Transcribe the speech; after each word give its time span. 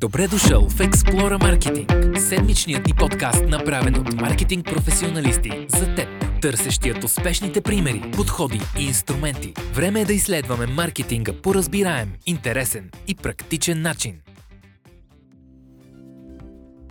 Добре 0.00 0.28
дошъл 0.28 0.68
в 0.68 0.78
Explora 0.78 1.38
Marketing, 1.38 2.18
седмичният 2.18 2.86
ни 2.86 2.94
подкаст, 2.98 3.44
направен 3.48 3.94
от 3.94 4.12
маркетинг 4.12 4.66
професионалисти 4.66 5.66
за 5.68 5.94
теб, 5.94 6.08
търсещият 6.42 7.04
успешните 7.04 7.60
примери, 7.60 8.10
подходи 8.16 8.60
и 8.78 8.84
инструменти. 8.84 9.52
Време 9.74 10.00
е 10.00 10.04
да 10.04 10.12
изследваме 10.12 10.66
маркетинга 10.66 11.32
по 11.42 11.54
разбираем, 11.54 12.12
интересен 12.26 12.90
и 13.08 13.14
практичен 13.14 13.82
начин. 13.82 14.20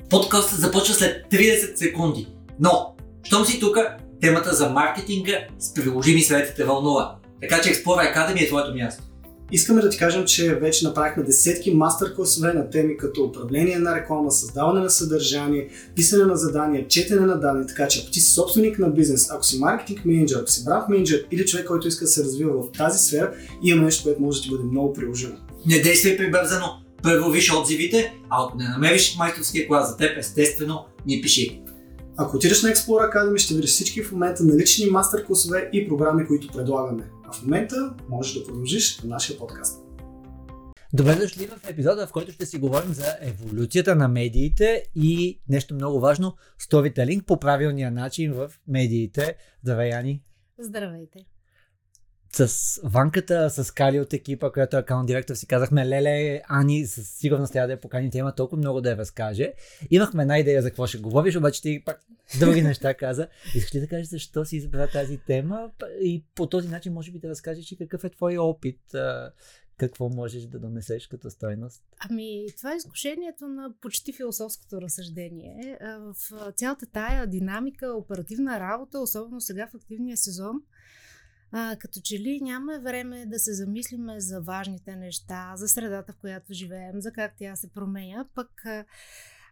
Подкастът 0.09 0.59
започва 0.59 0.93
след 0.93 1.31
30 1.31 1.75
секунди. 1.75 2.27
Но, 2.59 2.95
щом 3.23 3.45
си 3.45 3.59
тук, 3.59 3.77
темата 4.21 4.53
за 4.55 4.69
маркетинга 4.69 5.47
с 5.59 5.73
приложими 5.73 6.21
съветите 6.21 6.63
вълнува. 6.63 7.15
Така 7.41 7.61
че 7.61 7.69
Explora 7.69 8.15
Academy 8.15 8.43
е 8.43 8.47
твоето 8.47 8.75
място. 8.75 9.06
Искаме 9.51 9.81
да 9.81 9.89
ти 9.89 9.97
кажем, 9.97 10.25
че 10.25 10.55
вече 10.55 10.87
направихме 10.87 11.23
десетки 11.23 11.75
мастер-класове 11.75 12.53
на 12.53 12.69
теми 12.69 12.97
като 12.97 13.23
управление 13.23 13.79
на 13.79 13.95
реклама, 13.95 14.31
създаване 14.31 14.79
на 14.79 14.89
съдържание, 14.89 15.69
писане 15.95 16.25
на 16.25 16.35
задания, 16.35 16.87
четене 16.87 17.21
на 17.21 17.39
данни, 17.39 17.67
така 17.67 17.87
че 17.87 17.99
ако 17.99 18.11
ти 18.11 18.19
си 18.19 18.33
собственик 18.33 18.79
на 18.79 18.89
бизнес, 18.89 19.31
ако 19.31 19.43
си 19.43 19.59
маркетинг 19.59 20.05
менеджер, 20.05 20.37
ако 20.37 20.51
си 20.51 20.65
бранд 20.65 20.89
менеджер 20.89 21.25
или 21.31 21.45
човек, 21.45 21.67
който 21.67 21.87
иска 21.87 22.05
да 22.05 22.11
се 22.11 22.23
развива 22.23 22.61
в 22.61 22.71
тази 22.71 22.99
сфера, 23.05 23.33
има 23.63 23.83
нещо, 23.83 24.03
което 24.03 24.21
може 24.21 24.39
да 24.39 24.43
ти 24.43 24.49
бъде 24.49 24.63
много 24.63 24.93
приложимо. 24.93 25.35
Не 25.65 25.79
действай 25.79 26.17
прибързано, 26.17 26.65
първо 27.03 27.29
виж 27.31 27.53
отзивите, 27.53 28.13
а 28.29 28.43
ако 28.43 28.57
не 28.57 28.69
намериш 28.69 29.15
майсторския 29.17 29.67
клас 29.67 29.89
за 29.89 29.97
теб, 29.97 30.17
естествено, 30.17 30.85
ни 31.05 31.21
пиши. 31.21 31.61
Ако 32.17 32.37
отидеш 32.37 32.63
на 32.63 32.69
Explore 32.69 33.13
Academy, 33.13 33.37
ще 33.37 33.53
видиш 33.53 33.69
всички 33.69 34.03
в 34.03 34.11
момента 34.11 34.43
налични 34.43 34.85
мастер-класове 34.85 35.69
и 35.73 35.87
програми, 35.87 36.27
които 36.27 36.47
предлагаме. 36.47 37.03
А 37.27 37.31
в 37.33 37.43
момента 37.43 37.95
можеш 38.09 38.33
да 38.33 38.45
продължиш 38.45 39.01
на 39.01 39.09
нашия 39.09 39.37
подкаст. 39.37 39.83
Добре 40.93 41.15
дошли 41.15 41.47
в 41.47 41.69
епизода, 41.69 42.07
в 42.07 42.11
който 42.11 42.31
ще 42.31 42.45
си 42.45 42.59
говорим 42.59 42.93
за 42.93 43.17
еволюцията 43.21 43.95
на 43.95 44.07
медиите 44.07 44.83
и 44.95 45.41
нещо 45.49 45.73
много 45.73 45.99
важно 45.99 46.35
сторителинг 46.57 47.25
по 47.25 47.39
правилния 47.39 47.91
начин 47.91 48.33
в 48.33 48.51
медиите. 48.67 49.35
Здравей, 49.63 49.93
Ани! 49.93 50.23
Здравейте! 50.59 51.19
С 52.33 52.79
Ванката, 52.83 53.49
с 53.49 53.71
Кали 53.71 53.99
от 53.99 54.13
екипа, 54.13 54.51
която 54.51 54.77
е 54.77 54.79
аккаунт 54.79 55.07
директор, 55.07 55.35
си 55.35 55.47
казахме, 55.47 55.87
леле, 55.87 56.41
Ани, 56.49 56.87
със 56.87 57.09
сигурност 57.09 57.53
трябва 57.53 57.67
да 57.67 57.73
я 57.73 57.81
покани, 57.81 58.11
тя 58.11 58.17
има 58.17 58.35
толкова 58.35 58.57
много 58.57 58.81
да 58.81 58.89
я 58.89 58.97
разкаже. 58.97 59.53
Имахме 59.89 60.21
една 60.21 60.39
идея 60.39 60.61
за 60.61 60.69
какво 60.69 60.87
ще 60.87 60.97
говориш, 60.97 61.35
обаче 61.35 61.61
ти 61.61 61.83
пак 61.85 61.99
други 62.39 62.61
неща 62.61 62.93
каза. 62.93 63.27
Искаш 63.55 63.75
ли 63.75 63.79
да 63.79 63.87
кажеш 63.87 64.07
защо 64.07 64.45
си 64.45 64.57
избра 64.57 64.87
тази 64.87 65.17
тема 65.17 65.71
и 66.01 66.23
по 66.35 66.49
този 66.49 66.67
начин 66.67 66.93
може 66.93 67.11
би 67.11 67.19
да 67.19 67.29
разкажеш 67.29 67.71
и 67.71 67.77
какъв 67.77 68.03
е 68.03 68.09
твой 68.09 68.37
опит, 68.37 68.79
какво 69.77 70.09
можеш 70.09 70.43
да 70.43 70.59
донесеш 70.59 71.07
като 71.07 71.29
стойност? 71.29 71.83
Ами, 72.09 72.45
това 72.57 72.73
е 72.73 72.77
изкушението 72.77 73.47
на 73.47 73.73
почти 73.81 74.13
философското 74.13 74.81
разсъждение. 74.81 75.77
В 75.81 76.15
цялата 76.55 76.85
тая 76.85 77.27
динамика, 77.27 77.93
оперативна 77.93 78.59
работа, 78.59 78.99
особено 78.99 79.41
сега 79.41 79.67
в 79.67 79.75
активния 79.75 80.17
сезон, 80.17 80.61
а, 81.51 81.75
като 81.79 81.99
че 82.03 82.19
ли 82.19 82.39
нямаме 82.41 82.79
време 82.79 83.25
да 83.25 83.39
се 83.39 83.53
замислиме 83.53 84.19
за 84.19 84.41
важните 84.41 84.95
неща, 84.95 85.53
за 85.55 85.67
средата, 85.67 86.13
в 86.13 86.17
която 86.17 86.53
живеем, 86.53 87.01
за 87.01 87.11
как 87.11 87.33
тя 87.37 87.55
се 87.55 87.69
променя. 87.69 88.25
Пък 88.35 88.65
а, 88.65 88.85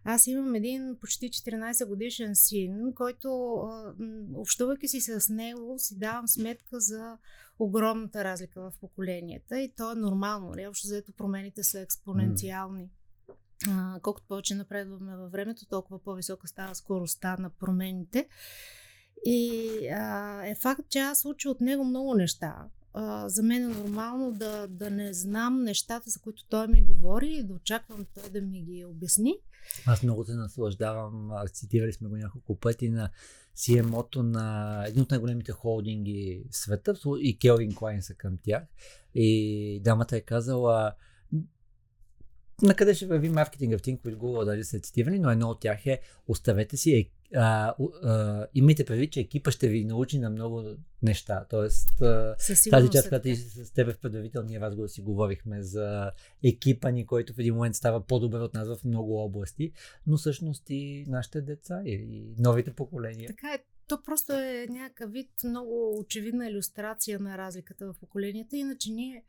аз 0.04 0.28
имам 0.28 0.56
един 0.56 0.98
почти 1.02 1.30
14 1.30 1.88
годишен 1.88 2.36
син, 2.36 2.94
който, 2.96 3.56
а, 3.56 3.94
общувайки 4.36 4.88
си 4.88 5.02
с 5.02 5.30
него, 5.30 5.76
си 5.78 6.00
давам 6.00 6.28
сметка 6.28 6.80
за 6.80 7.18
огромната 7.60 8.24
разлика 8.24 8.62
в 8.62 8.74
поколенията 8.80 9.60
и 9.60 9.74
то 9.78 9.92
е 9.92 9.96
нормално. 9.96 10.50
Нали? 10.50 10.68
Общо 10.68 10.88
заето 10.88 11.12
промените 11.12 11.64
са 11.64 11.80
експоненциални. 11.80 12.90
А, 13.70 14.00
колкото 14.02 14.28
повече 14.28 14.56
напредваме 14.56 15.18
във 15.18 15.32
времето, 15.32 15.66
толкова 15.66 16.00
по-висока 16.00 16.48
става 16.48 16.76
скоростта 16.76 17.38
на 17.40 17.50
промените. 17.50 18.28
И 19.26 19.70
а, 19.88 20.42
е 20.46 20.56
факт, 20.56 20.82
че 20.90 21.00
аз 21.00 21.26
уча 21.26 21.50
от 21.50 21.62
него 21.62 21.84
много 21.84 22.14
неща. 22.14 22.66
А, 22.94 23.30
за 23.30 23.44
мен 23.44 23.64
е 23.64 23.68
нормално 23.68 24.32
да, 24.32 24.68
да 24.68 24.90
не 24.90 25.14
знам 25.14 25.64
нещата, 25.64 26.10
за 26.10 26.20
които 26.20 26.46
той 26.50 26.68
ми 26.68 26.82
говори 26.82 27.34
и 27.34 27.44
да 27.44 27.54
очаквам 27.54 28.06
той 28.14 28.30
да 28.30 28.42
ми 28.42 28.62
ги 28.62 28.86
обясни. 28.86 29.36
Аз 29.86 30.04
много 30.04 30.26
се 30.26 30.34
наслаждавам, 30.34 31.32
цитирали 31.54 31.94
сме 31.94 32.10
го 32.10 32.16
няколко 32.16 32.56
пъти 32.56 32.90
на 32.90 33.10
CMO-то 33.58 34.24
на 34.24 34.84
един 34.88 35.04
от 35.04 35.12
най-големите 35.12 35.52
холдинги 35.52 36.44
в 36.52 36.58
света 36.58 36.96
и 37.20 37.40
Келвин 37.40 37.76
Клайн 37.76 38.02
са 38.02 38.14
към 38.14 38.38
тях. 38.44 38.64
И 39.16 39.82
дамата 39.84 40.18
е 40.18 40.22
казала, 40.22 40.94
на 42.62 42.76
къде 42.76 42.94
ще 42.94 43.06
върви 43.06 43.30
маркетинга 43.30 43.78
в 43.78 43.82
Think 43.82 44.02
with 44.02 44.16
Google, 44.16 44.46
дали 44.46 44.64
са 44.64 44.80
цитирани, 44.80 45.20
но 45.20 45.30
едно 45.30 45.50
от 45.50 45.60
тях 45.60 45.86
е 45.86 46.02
оставете 46.28 46.78
си 46.78 46.92
а, 47.36 47.76
а, 48.04 48.48
имайте 48.54 48.86
предвид, 48.86 49.12
че 49.12 49.20
екипа 49.20 49.52
ще 49.52 49.68
ви 49.68 49.86
научи 49.86 50.20
на 50.20 50.30
много 50.30 50.64
неща. 51.02 51.46
Тоест, 51.50 52.02
а, 52.02 52.36
тази 52.70 52.90
част, 52.90 53.10
която 53.10 53.28
и 53.28 53.36
с 53.36 53.74
теб 53.74 53.92
в 53.92 53.98
предварителния 53.98 54.62
разговор 54.62 54.88
си 54.88 55.02
говорихме 55.02 55.62
за 55.62 56.12
екипа 56.44 56.90
ни, 56.90 57.06
който 57.06 57.34
в 57.34 57.40
един 57.40 57.54
момент 57.54 57.76
става 57.76 58.06
по-добър 58.06 58.40
от 58.40 58.54
нас 58.54 58.68
в 58.68 58.84
много 58.86 59.18
области, 59.18 59.72
но 60.08 60.18
всъщност 60.18 60.70
и 60.70 61.06
нашите 61.08 61.42
деца 61.42 61.82
и 61.86 62.24
новите 62.40 62.74
поколения. 62.74 63.28
Така 63.28 63.54
е. 63.54 63.60
То 63.88 64.02
просто 64.04 64.34
е 64.34 64.66
някакъв 64.70 65.12
вид 65.12 65.30
много 65.44 66.00
очевидна 66.00 66.50
иллюстрация 66.50 67.20
на 67.20 67.38
разликата 67.38 67.88
в 67.88 67.96
поколенията. 68.00 68.58
Иначе 68.58 68.92
ние 68.92 69.24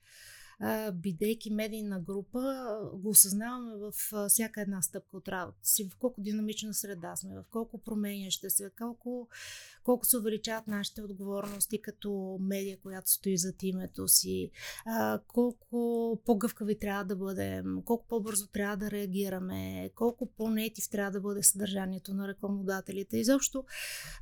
бидейки 0.92 1.50
медийна 1.50 2.00
група, 2.00 2.40
го 2.94 3.08
осъзнаваме 3.08 3.72
в 3.76 3.92
всяка 4.28 4.60
една 4.60 4.82
стъпка 4.82 5.16
от 5.16 5.28
работа 5.28 5.58
си, 5.62 5.88
в 5.88 5.96
колко 5.98 6.20
динамична 6.20 6.74
среда 6.74 7.16
сме, 7.16 7.36
в 7.36 7.44
колко 7.50 7.82
променяща 7.82 8.50
се, 8.50 8.70
колко, 8.78 9.28
колко 9.84 10.06
се 10.06 10.18
увеличават 10.18 10.66
нашите 10.66 11.02
отговорности 11.02 11.82
като 11.82 12.38
медия, 12.40 12.78
която 12.80 13.10
стои 13.10 13.38
зад 13.38 13.62
името 13.62 14.08
си, 14.08 14.50
колко 15.26 16.20
по-гъвкави 16.24 16.78
трябва 16.78 17.04
да 17.04 17.16
бъдем, 17.16 17.82
колко 17.84 18.06
по-бързо 18.08 18.46
трябва 18.46 18.76
да 18.76 18.90
реагираме, 18.90 19.90
колко 19.94 20.26
по-нетив 20.26 20.88
трябва 20.90 21.10
да 21.10 21.20
бъде 21.20 21.42
съдържанието 21.42 22.14
на 22.14 22.28
рекламодателите. 22.28 23.18
Изобщо, 23.18 23.64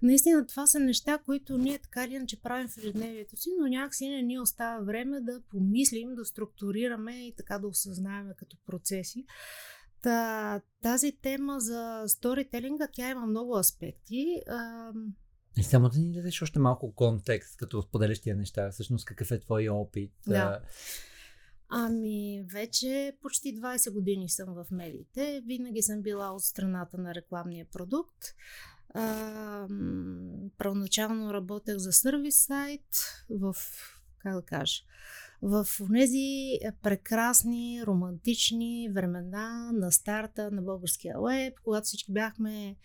наистина 0.03 0.47
това 0.47 0.67
са 0.67 0.81
неща, 0.81 1.19
които 1.19 1.59
ние 1.59 1.79
така 1.79 2.05
или 2.05 2.15
иначе 2.15 2.41
правим 2.41 2.69
в 2.69 2.79
ежедневието 2.79 3.37
си, 3.37 3.51
но 3.61 3.67
някакси 3.67 4.09
не 4.09 4.23
ни 4.23 4.39
остава 4.39 4.85
време 4.85 5.21
да 5.21 5.41
помислим, 5.51 6.15
да 6.15 6.24
структурираме 6.25 7.27
и 7.27 7.35
така 7.37 7.59
да 7.59 7.69
осъзнаем 7.69 8.31
като 8.37 8.57
процеси. 8.67 9.27
Та, 10.03 10.61
тази 10.83 11.13
тема 11.23 11.61
за 11.61 12.05
сторителинга, 12.07 12.89
тя 12.93 13.11
има 13.11 13.27
много 13.27 13.59
аспекти. 13.59 14.43
И 15.57 15.63
само 15.63 15.89
да 15.89 15.99
ни 15.99 16.13
дадеш 16.13 16.43
още 16.43 16.59
малко 16.59 16.95
контекст, 16.95 17.57
като 17.57 17.83
споделяш 17.83 18.21
тия 18.21 18.37
неща. 18.37 18.71
Всъщност 18.71 19.05
какъв 19.05 19.31
е 19.31 19.41
твой 19.41 19.69
опит? 19.69 20.13
Да. 20.27 20.61
Ами, 21.69 22.45
вече 22.53 23.17
почти 23.23 23.61
20 23.61 23.93
години 23.93 24.29
съм 24.29 24.55
в 24.55 24.67
медиите. 24.71 25.43
Винаги 25.47 25.83
съм 25.83 26.03
била 26.03 26.33
от 26.33 26.43
страната 26.43 26.99
на 26.99 27.15
рекламния 27.15 27.67
продукт. 27.73 28.25
А, 28.95 29.69
първоначално 30.59 31.35
работех 31.35 31.77
за 31.77 31.93
сервис 31.93 32.37
сайт 32.37 32.87
в, 33.31 33.57
как 34.19 34.35
да 34.35 34.43
кажа, 34.43 34.83
в 35.45 35.67
тези 35.95 36.59
прекрасни, 36.83 37.83
романтични 37.87 38.89
времена 38.93 39.71
на 39.73 39.93
старта 39.93 40.51
на 40.51 40.63
българския 40.63 41.17
веб, 41.21 41.55
когато 41.65 41.85
всички 41.85 42.13
бяхме 42.13 42.77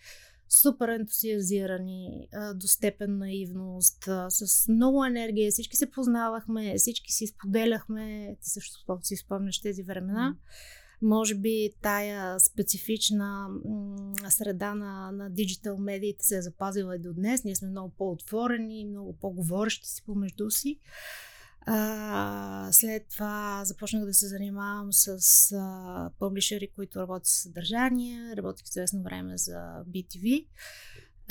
супер 0.48 0.88
ентусиазирани, 0.88 2.28
до 2.54 2.66
степен 2.66 3.18
наивност, 3.18 4.08
с 4.28 4.68
много 4.68 5.04
енергия, 5.04 5.50
всички 5.50 5.76
се 5.76 5.90
познавахме, 5.90 6.74
всички 6.76 7.12
си 7.12 7.26
споделяхме, 7.26 8.36
ти 8.42 8.50
също 8.50 8.98
си 9.02 9.16
спомняш 9.16 9.60
тези 9.60 9.82
времена. 9.82 10.36
Може 11.02 11.34
би 11.34 11.70
тая 11.82 12.40
специфична 12.40 13.48
среда 14.28 14.74
на, 14.74 15.12
на 15.12 15.30
диджитал 15.30 15.78
медиите 15.78 16.24
се 16.24 16.36
е 16.36 16.42
запазила 16.42 16.96
и 16.96 16.98
до 16.98 17.14
днес. 17.14 17.44
Ние 17.44 17.56
сме 17.56 17.68
много 17.68 17.94
по-отворени, 17.98 18.84
много 18.84 19.16
по-говорещи 19.20 19.88
си 19.88 20.02
помежду 20.06 20.50
си. 20.50 20.78
А, 21.66 22.68
след 22.72 23.06
това 23.08 23.62
започнах 23.64 24.04
да 24.04 24.14
се 24.14 24.28
занимавам 24.28 24.92
с 24.92 25.18
а, 25.52 26.10
публишери, 26.18 26.68
които 26.74 26.98
работят 26.98 27.26
с 27.26 27.42
съдържание. 27.42 28.36
Работих 28.36 28.66
известно 28.66 29.02
време 29.02 29.38
за 29.38 29.84
BTV. 29.88 30.46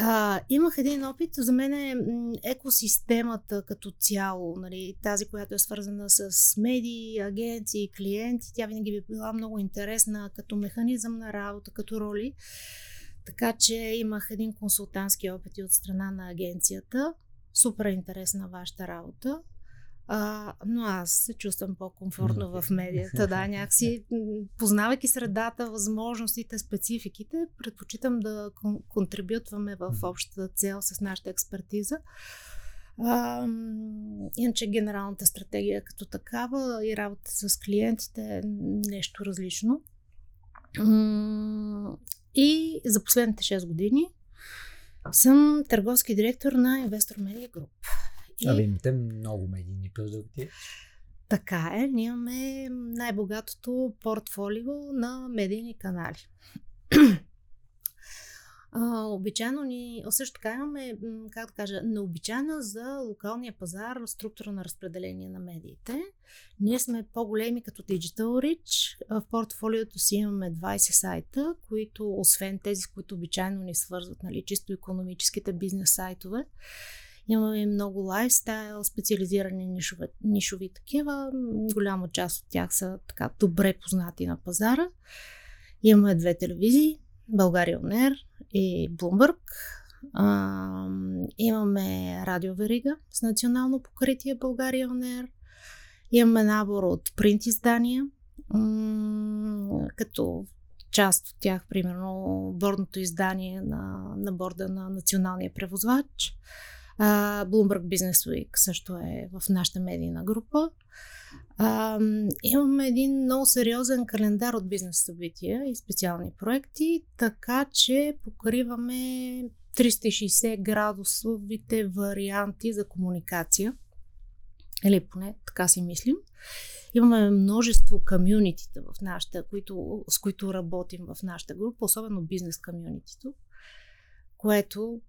А, 0.02 0.42
имах 0.50 0.78
един 0.78 1.06
опит, 1.06 1.30
за 1.34 1.52
мен 1.52 1.74
е 1.74 1.96
екосистемата 2.44 3.64
като 3.68 3.92
цяло, 3.92 4.56
нали, 4.60 4.96
тази, 5.04 5.26
която 5.26 5.56
е 5.56 5.60
свързана 5.60 6.10
с 6.10 6.58
медии, 6.58 7.20
агенции, 7.20 7.92
клиенти, 7.98 8.54
тя 8.54 8.66
винаги 8.66 8.92
би 8.92 9.14
била 9.14 9.34
много 9.34 9.60
интересна 9.60 10.30
като 10.36 10.56
механизъм 10.56 11.18
на 11.18 11.34
работа, 11.34 11.72
като 11.72 12.00
роли. 12.00 12.34
Така 13.26 13.54
че 13.54 13.76
имах 13.76 14.28
един 14.32 14.54
консултантски 14.54 15.32
опит 15.32 15.54
от 15.58 15.72
страна 15.72 16.12
на 16.12 16.30
агенцията. 16.30 17.14
Супер 17.54 17.86
интересна 17.86 18.48
вашата 18.48 18.88
работа 18.88 19.42
А, 20.12 20.54
но 20.66 20.84
аз 20.84 21.12
се 21.12 21.34
чувствам 21.34 21.76
по-комфортно 21.76 22.62
в 22.62 22.70
медията. 22.70 23.28
Да, 23.28 23.48
някакси, 23.48 24.06
познавайки 24.58 25.08
средата, 25.08 25.72
възможностите, 25.72 26.60
спецификите, 26.60 27.38
предпочитам 27.58 28.20
да 28.20 28.52
кон- 28.56 28.82
контрибютваме 28.88 29.76
в 29.76 29.96
общата 30.04 30.48
цел 30.48 30.82
с 30.82 31.02
нашата 31.02 31.30
експертиза. 31.30 31.98
А, 33.04 33.48
иначе 34.38 34.68
генералната 34.68 35.26
стратегия 35.26 35.84
като 35.84 36.06
такава 36.06 36.88
и 36.88 36.98
работа 36.98 37.32
с 37.32 37.60
клиентите 37.60 38.22
е 38.22 38.42
нещо 38.90 39.26
различно. 39.26 39.82
И 42.36 42.82
за 42.86 43.04
последните 43.04 43.44
6 43.44 43.68
години 43.68 44.06
съм 45.12 45.64
търговски 45.70 46.16
директор 46.16 46.52
на 46.52 46.88
Investor 46.90 47.18
Media 47.18 47.52
Group. 47.52 47.70
И... 48.42 48.48
А 48.48 48.54
ви 48.54 48.62
имате 48.62 48.92
много 48.92 49.48
медийни 49.48 49.92
продукти. 49.94 50.50
Така 51.30 51.72
е, 51.74 51.88
ние 51.88 52.06
имаме 52.06 52.70
най-богатото 52.72 53.94
портфолио 54.02 54.94
на 54.94 55.28
медийни 55.30 55.78
канали. 55.78 56.28
А, 58.72 59.04
обичайно 59.04 59.64
ни, 59.64 60.04
също 60.10 60.34
така 60.34 60.54
имаме, 60.54 60.98
как 61.32 61.48
да 61.48 61.54
кажа, 61.54 61.82
необичайна 61.84 62.62
за 62.62 62.98
локалния 63.08 63.54
пазар 63.54 63.98
структура 64.06 64.52
на 64.52 64.64
разпределение 64.64 65.30
на 65.30 65.40
медиите. 65.40 66.02
Ние 66.60 66.80
сме 66.80 67.08
по-големи 67.14 67.64
като 67.64 67.84
Digital 67.84 68.24
Reach. 68.24 68.98
В 69.10 69.24
портфолиото 69.32 70.00
си 70.00 70.16
имаме 70.16 70.52
20 70.54 70.78
сайта, 70.78 71.56
които, 71.68 72.14
освен 72.14 72.60
тези, 72.60 72.84
които 72.94 73.16
обичайно 73.16 73.64
ни 73.64 73.76
свързват, 73.76 74.24
нали, 74.24 74.44
чисто 74.46 74.74
економическите 74.74 75.54
бизнес 75.54 75.96
сайтове, 75.96 76.46
Имаме 77.30 77.66
много 77.66 78.00
лайфстайл, 78.00 78.84
специализирани 78.84 79.66
нишови, 79.66 80.08
нишови 80.24 80.70
такива. 80.76 81.32
Голяма 81.74 82.10
част 82.10 82.44
от 82.44 82.50
тях 82.50 82.76
са 82.76 83.00
така 83.08 83.30
добре 83.40 83.74
познати 83.84 84.28
на 84.28 84.38
пазара. 84.38 84.88
Имаме 85.84 86.16
две 86.16 86.38
телевизии, 86.38 87.00
България 87.28 87.80
Онер 87.80 88.14
и 88.54 88.90
Bloomberg. 88.96 89.38
А, 90.14 90.90
имаме 91.38 92.18
радиоверига 92.26 92.98
с 93.12 93.22
национално 93.22 93.82
покритие 93.82 94.36
България 94.36 94.90
Онер. 94.90 95.28
Имаме 96.12 96.44
набор 96.44 96.84
от 96.84 97.16
принт 97.16 97.46
издания, 97.46 98.08
като 99.96 100.46
част 100.92 101.28
от 101.28 101.36
тях, 101.40 101.66
примерно, 101.70 102.52
бордното 102.56 103.00
издание 103.00 103.62
на, 103.62 104.14
на 104.18 104.32
борда 104.32 104.70
на 104.70 104.90
националния 104.90 105.54
превозвач. 105.54 106.36
А, 107.02 107.46
Bloomberg 107.46 107.82
Business 107.82 108.30
Week 108.30 108.50
също 108.56 108.96
е 108.96 109.30
в 109.34 109.50
нашата 109.50 109.80
медийна 109.80 110.24
група. 110.24 110.70
А, 111.58 112.00
имаме 112.44 112.88
един 112.88 113.24
много 113.24 113.46
сериозен 113.46 114.06
календар 114.06 114.54
от 114.54 114.70
бизнес 114.70 115.06
събития 115.06 115.64
и 115.70 115.76
специални 115.76 116.32
проекти, 116.38 117.04
така 117.18 117.66
че 117.72 118.18
покриваме 118.24 118.94
360 119.76 120.62
градусовите 120.62 121.88
варианти 121.88 122.74
за 122.74 122.88
комуникация. 122.88 123.74
Или 124.86 125.00
поне 125.00 125.36
така 125.46 125.68
си 125.68 125.82
мислим. 125.82 126.16
Имаме 126.94 127.30
множество 127.30 128.02
комюнитита 128.08 128.82
в 128.82 129.02
нашата, 129.02 129.44
които, 129.44 130.06
с 130.10 130.20
които 130.20 130.54
работим 130.54 131.06
в 131.06 131.24
нашата 131.24 131.54
група, 131.54 131.86
особено 131.86 132.22
бизнес 132.22 132.58
комюнитито, 132.58 133.34
което 134.38 135.02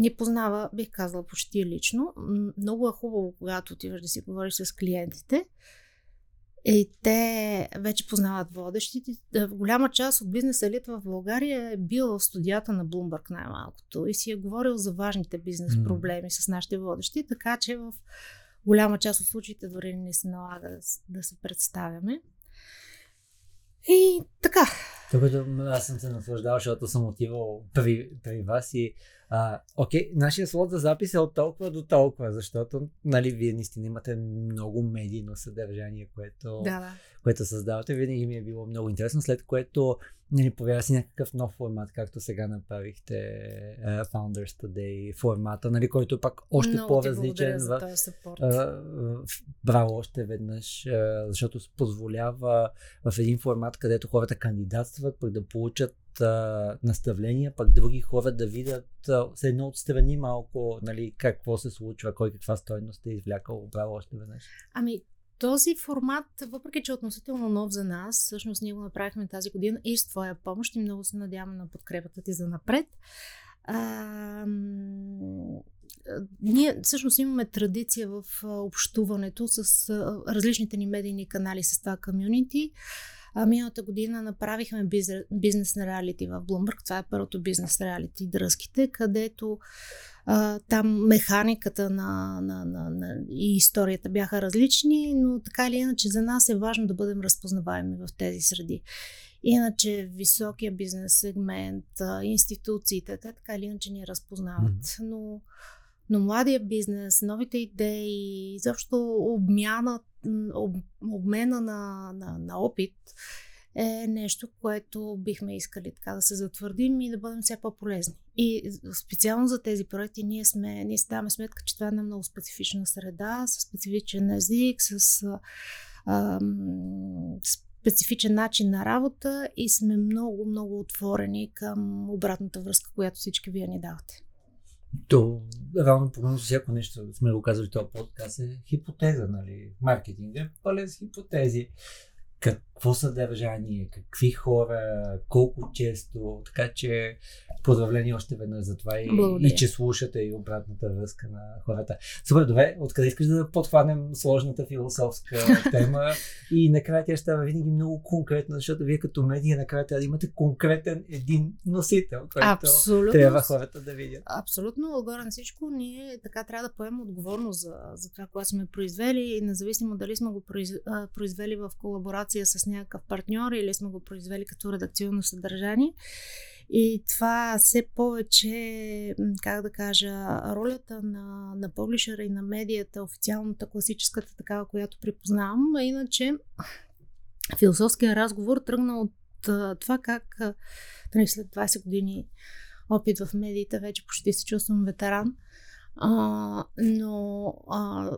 ни 0.00 0.14
познава, 0.14 0.70
бих 0.72 0.90
казала, 0.90 1.26
почти 1.26 1.66
лично. 1.66 2.14
Много 2.58 2.88
е 2.88 2.92
хубаво, 2.92 3.34
когато 3.38 3.72
отиваш 3.72 4.02
да 4.02 4.08
си 4.08 4.20
говориш 4.20 4.54
с 4.54 4.72
клиентите. 4.72 5.44
И 6.64 6.90
те 7.02 7.68
вече 7.78 8.06
познават 8.06 8.48
водещите. 8.54 9.12
В 9.34 9.48
голяма 9.48 9.90
част 9.90 10.20
от 10.20 10.32
бизнес 10.32 10.62
елит 10.62 10.86
в 10.86 11.00
България 11.04 11.70
е 11.72 11.76
бил 11.76 12.06
в 12.06 12.20
студията 12.20 12.72
на 12.72 12.86
Bloomberg 12.86 13.30
най-малкото 13.30 14.06
и 14.06 14.14
си 14.14 14.30
е 14.30 14.36
говорил 14.36 14.76
за 14.76 14.92
важните 14.92 15.38
бизнес 15.38 15.84
проблеми 15.84 16.30
с 16.30 16.48
нашите 16.48 16.78
водещи, 16.78 17.26
така 17.26 17.58
че 17.60 17.76
в 17.76 17.92
голяма 18.66 18.98
част 18.98 19.20
от 19.20 19.26
случаите 19.26 19.68
дори 19.68 19.96
не 19.96 20.12
се 20.12 20.28
налага 20.28 20.68
да, 20.68 20.78
да 21.08 21.22
се 21.22 21.36
представяме. 21.42 22.22
И 23.88 24.20
така. 24.42 24.66
Тук 25.10 25.22
аз 25.66 25.86
съм 25.86 25.98
се 25.98 26.08
наслаждавал, 26.08 26.58
защото 26.58 26.86
съм 26.86 27.06
отивал 27.06 27.64
при, 27.74 28.10
при 28.22 28.42
вас 28.42 28.74
и 28.74 28.94
а, 29.32 29.60
окей, 29.76 30.10
нашия 30.14 30.46
слот 30.46 30.70
за 30.70 30.78
запис 30.78 31.14
е 31.14 31.18
от 31.18 31.34
толкова 31.34 31.70
до 31.70 31.82
толкова, 31.82 32.32
защото 32.32 32.88
нали, 33.04 33.30
вие 33.30 33.52
наистина 33.52 33.86
имате 33.86 34.16
много 34.16 34.82
медийно 34.82 35.36
съдържание, 35.36 36.08
което, 36.14 36.60
да, 36.64 36.80
да. 36.80 36.92
което 37.22 37.44
създавате. 37.44 37.94
Винаги 37.94 38.26
ми 38.26 38.36
е 38.36 38.42
било 38.42 38.66
много 38.66 38.88
интересно, 38.88 39.22
след 39.22 39.42
което 39.42 39.96
нали, 40.32 40.50
появява 40.50 40.82
си 40.82 40.92
някакъв 40.92 41.34
нов 41.34 41.52
формат, 41.52 41.92
както 41.92 42.20
сега 42.20 42.48
направихте 42.48 43.14
uh, 43.86 44.04
Founders 44.04 44.62
Today 44.62 45.20
формата, 45.20 45.70
нали, 45.70 45.88
който 45.88 46.14
е 46.14 46.20
пак 46.20 46.40
още 46.50 46.72
много 46.72 46.88
по-различен. 46.88 47.58
В, 47.58 47.80
uh, 48.24 49.42
браво 49.64 49.94
още 49.94 50.24
веднъж, 50.24 50.66
uh, 50.66 51.28
защото 51.28 51.58
позволява 51.76 52.70
в 53.04 53.18
един 53.18 53.38
формат, 53.38 53.76
където 53.76 54.08
хората 54.08 54.36
кандидатстват, 54.36 55.16
пък 55.20 55.30
да 55.30 55.46
получат 55.46 55.96
а, 56.20 56.78
наставления, 56.82 57.54
пък 57.56 57.70
други 57.70 58.00
хора 58.00 58.32
да 58.32 58.46
видят 58.46 59.08
а, 59.08 59.26
с 59.34 59.44
едно 59.44 59.68
отстрани 59.68 60.16
малко 60.16 60.78
нали, 60.82 61.14
какво 61.16 61.58
се 61.58 61.70
случва, 61.70 62.14
кой 62.14 62.32
каква 62.32 62.56
стойност 62.56 63.06
е 63.06 63.10
извлякал 63.10 63.68
браво 63.72 63.94
още 63.94 64.16
веднъж. 64.16 64.44
Ами, 64.74 65.02
този 65.38 65.76
формат, 65.76 66.26
въпреки 66.48 66.82
че 66.82 66.92
е 66.92 66.94
относително 66.94 67.48
нов 67.48 67.70
за 67.70 67.84
нас, 67.84 68.16
всъщност 68.16 68.62
ние 68.62 68.72
го 68.72 68.80
направихме 68.80 69.28
тази 69.28 69.50
година 69.50 69.80
и 69.84 69.96
с 69.96 70.08
твоя 70.08 70.34
помощ 70.34 70.76
и 70.76 70.80
много 70.80 71.04
се 71.04 71.16
надяваме 71.16 71.56
на 71.56 71.68
подкрепата 71.68 72.22
ти 72.22 72.32
за 72.32 72.48
напред. 72.48 72.86
А, 73.64 74.46
ние 76.42 76.80
всъщност 76.82 77.18
имаме 77.18 77.44
традиция 77.44 78.08
в 78.08 78.24
общуването 78.42 79.48
с 79.48 79.90
различните 80.28 80.76
ни 80.76 80.86
медийни 80.86 81.28
канали 81.28 81.62
с 81.62 81.80
това 81.80 81.96
комюнити. 81.96 82.72
А, 83.34 83.46
миналата 83.46 83.82
година 83.82 84.22
направихме 84.22 84.88
бизнес 85.30 85.76
на 85.76 85.86
реалити 85.86 86.26
в 86.26 86.42
Bloomberg. 86.48 86.84
Това 86.84 86.98
е 86.98 87.04
първото 87.10 87.42
бизнес 87.42 87.80
реалити 87.80 88.26
дръзките, 88.26 88.88
където 88.88 89.58
а, 90.26 90.58
там 90.68 91.06
механиката 91.06 91.90
на, 91.90 92.40
на, 92.42 92.64
на, 92.64 92.90
на, 92.90 93.16
и 93.30 93.56
историята 93.56 94.08
бяха 94.08 94.42
различни, 94.42 95.14
но 95.14 95.40
така 95.40 95.68
или 95.68 95.76
иначе 95.76 96.08
за 96.08 96.22
нас 96.22 96.48
е 96.48 96.58
важно 96.58 96.86
да 96.86 96.94
бъдем 96.94 97.20
разпознаваеми 97.20 97.96
в 97.96 98.06
тези 98.18 98.40
среди. 98.40 98.82
Иначе 99.42 100.10
високия 100.16 100.72
бизнес 100.72 101.14
сегмент, 101.14 101.84
институциите, 102.22 103.16
те 103.16 103.32
така 103.32 103.54
или 103.54 103.64
иначе 103.64 103.92
ни 103.92 104.06
разпознават. 104.06 104.72
Mm-hmm. 104.72 105.04
Но, 105.04 105.40
но 106.10 106.20
младия 106.20 106.60
бизнес, 106.60 107.22
новите 107.22 107.58
идеи, 107.58 108.58
защо 108.58 109.16
обмяна, 109.18 109.94
об, 109.94 110.02
обмена 111.02 111.60
на, 111.60 112.12
на, 112.14 112.38
на 112.38 112.58
опит 112.58 112.94
е 113.74 114.06
нещо, 114.08 114.48
което 114.60 115.16
бихме 115.18 115.56
искали 115.56 115.92
така 115.94 116.14
да 116.14 116.22
се 116.22 116.34
затвърдим 116.34 117.00
и 117.00 117.10
да 117.10 117.18
бъдем 117.18 117.42
все 117.42 117.56
по-полезни. 117.56 118.14
И 118.36 118.78
специално 119.04 119.46
за 119.46 119.62
тези 119.62 119.84
проекти 119.84 120.24
ние, 120.24 120.44
сме, 120.44 120.84
ние 120.84 120.98
си 120.98 121.06
даваме 121.10 121.30
сметка, 121.30 121.62
че 121.66 121.74
това 121.74 121.86
е 121.86 121.88
една 121.88 122.02
много 122.02 122.24
специфична 122.24 122.86
среда, 122.86 123.44
с 123.46 123.60
специфичен 123.60 124.30
език, 124.30 124.82
с 124.82 125.22
а, 126.06 126.40
специфичен 127.80 128.34
начин 128.34 128.70
на 128.70 128.84
работа 128.84 129.48
и 129.56 129.68
сме 129.68 129.96
много, 129.96 130.44
много 130.44 130.80
отворени 130.80 131.50
към 131.54 132.10
обратната 132.10 132.60
връзка, 132.60 132.90
която 132.94 133.18
всички 133.18 133.50
вие 133.50 133.66
ни 133.66 133.80
давате. 133.80 134.14
То, 135.08 135.42
равно 135.76 136.12
погледнато 136.12 136.42
всяко 136.42 136.72
нещо, 136.72 137.06
сме 137.12 137.32
го 137.32 137.42
казали, 137.42 137.70
този 137.70 137.86
подкаст 137.92 138.38
е 138.38 138.60
хипотеза, 138.66 139.26
нали? 139.26 139.72
Маркетинг 139.80 140.36
е 140.36 140.50
пълен 140.62 140.88
с 140.88 140.98
хипотези 140.98 141.68
какво 142.40 142.94
съдържание, 142.94 143.88
какви 143.92 144.30
хора, 144.30 144.80
колко 145.28 145.70
често, 145.74 146.42
така 146.44 146.72
че 146.74 147.18
поздравления 147.62 148.16
още 148.16 148.36
веднъж 148.36 148.64
за 148.64 148.76
това 148.76 149.00
и, 149.00 149.08
и 149.40 149.54
че 149.54 149.68
слушате 149.68 150.18
и 150.20 150.32
обратната 150.32 150.88
връзка 150.88 151.28
на 151.32 151.40
хората. 151.64 151.96
Супер, 152.28 152.44
добре, 152.44 152.76
откъде 152.80 153.08
искаш 153.08 153.26
да 153.26 153.50
подхванем 153.50 154.14
сложната 154.14 154.66
философска 154.66 155.36
тема 155.70 156.10
и 156.50 156.70
накрая 156.70 157.04
тя 157.04 157.16
става 157.16 157.44
винаги 157.44 157.70
много 157.70 158.02
конкретна, 158.02 158.54
защото 158.54 158.84
вие 158.84 158.98
като 158.98 159.22
медия 159.22 159.56
накрая 159.56 159.86
трябва 159.86 160.00
да 160.00 160.06
имате 160.06 160.32
конкретен 160.34 161.04
един 161.08 161.52
носител, 161.66 162.18
който 162.18 162.48
Абсолютно. 162.48 163.12
трябва 163.12 163.42
хората 163.42 163.80
да 163.80 163.94
видят. 163.94 164.22
Абсолютно, 164.26 164.98
отгоре 164.98 165.24
на 165.24 165.30
всичко, 165.30 165.70
ние 165.70 166.18
така 166.22 166.44
трябва 166.44 166.68
да 166.68 166.74
поемем 166.74 167.00
отговорност 167.00 167.60
за, 167.60 167.74
за 167.94 168.10
това, 168.12 168.26
което 168.32 168.48
сме 168.48 168.66
произвели 168.66 169.36
и 169.36 169.40
независимо 169.40 169.96
дали 169.96 170.16
сме 170.16 170.30
го 170.30 170.42
произвели 171.14 171.56
в 171.56 171.70
колаборация 171.80 172.29
с 172.32 172.66
някакъв 172.66 173.02
партньор 173.08 173.52
или 173.52 173.74
сме 173.74 173.88
го 173.88 174.00
произвели 174.00 174.44
като 174.44 174.72
редакционно 174.72 175.22
съдържание. 175.22 175.94
И 176.72 177.04
това 177.08 177.56
все 177.58 177.86
повече, 177.94 179.14
как 179.42 179.62
да 179.62 179.70
кажа, 179.70 180.40
ролята 180.56 181.02
на, 181.02 181.54
на 181.56 181.68
публишера 181.68 182.22
и 182.22 182.28
на 182.28 182.42
медията, 182.42 183.02
официалната, 183.02 183.66
класическата 183.66 184.36
такава, 184.36 184.68
която 184.68 184.98
припознавам, 185.00 185.76
а 185.76 185.82
иначе 185.82 186.32
философския 187.58 188.16
разговор 188.16 188.56
тръгна 188.66 189.00
от 189.00 189.12
това 189.80 189.98
как 190.02 190.36
нали, 191.14 191.26
след 191.26 191.46
20 191.46 191.84
години 191.84 192.26
опит 192.90 193.18
в 193.18 193.34
медиите, 193.34 193.80
вече 193.80 194.06
почти 194.06 194.32
се 194.32 194.44
чувствам 194.44 194.84
ветеран. 194.84 195.36
А, 195.96 196.64
но 196.78 197.46
а, 197.70 198.10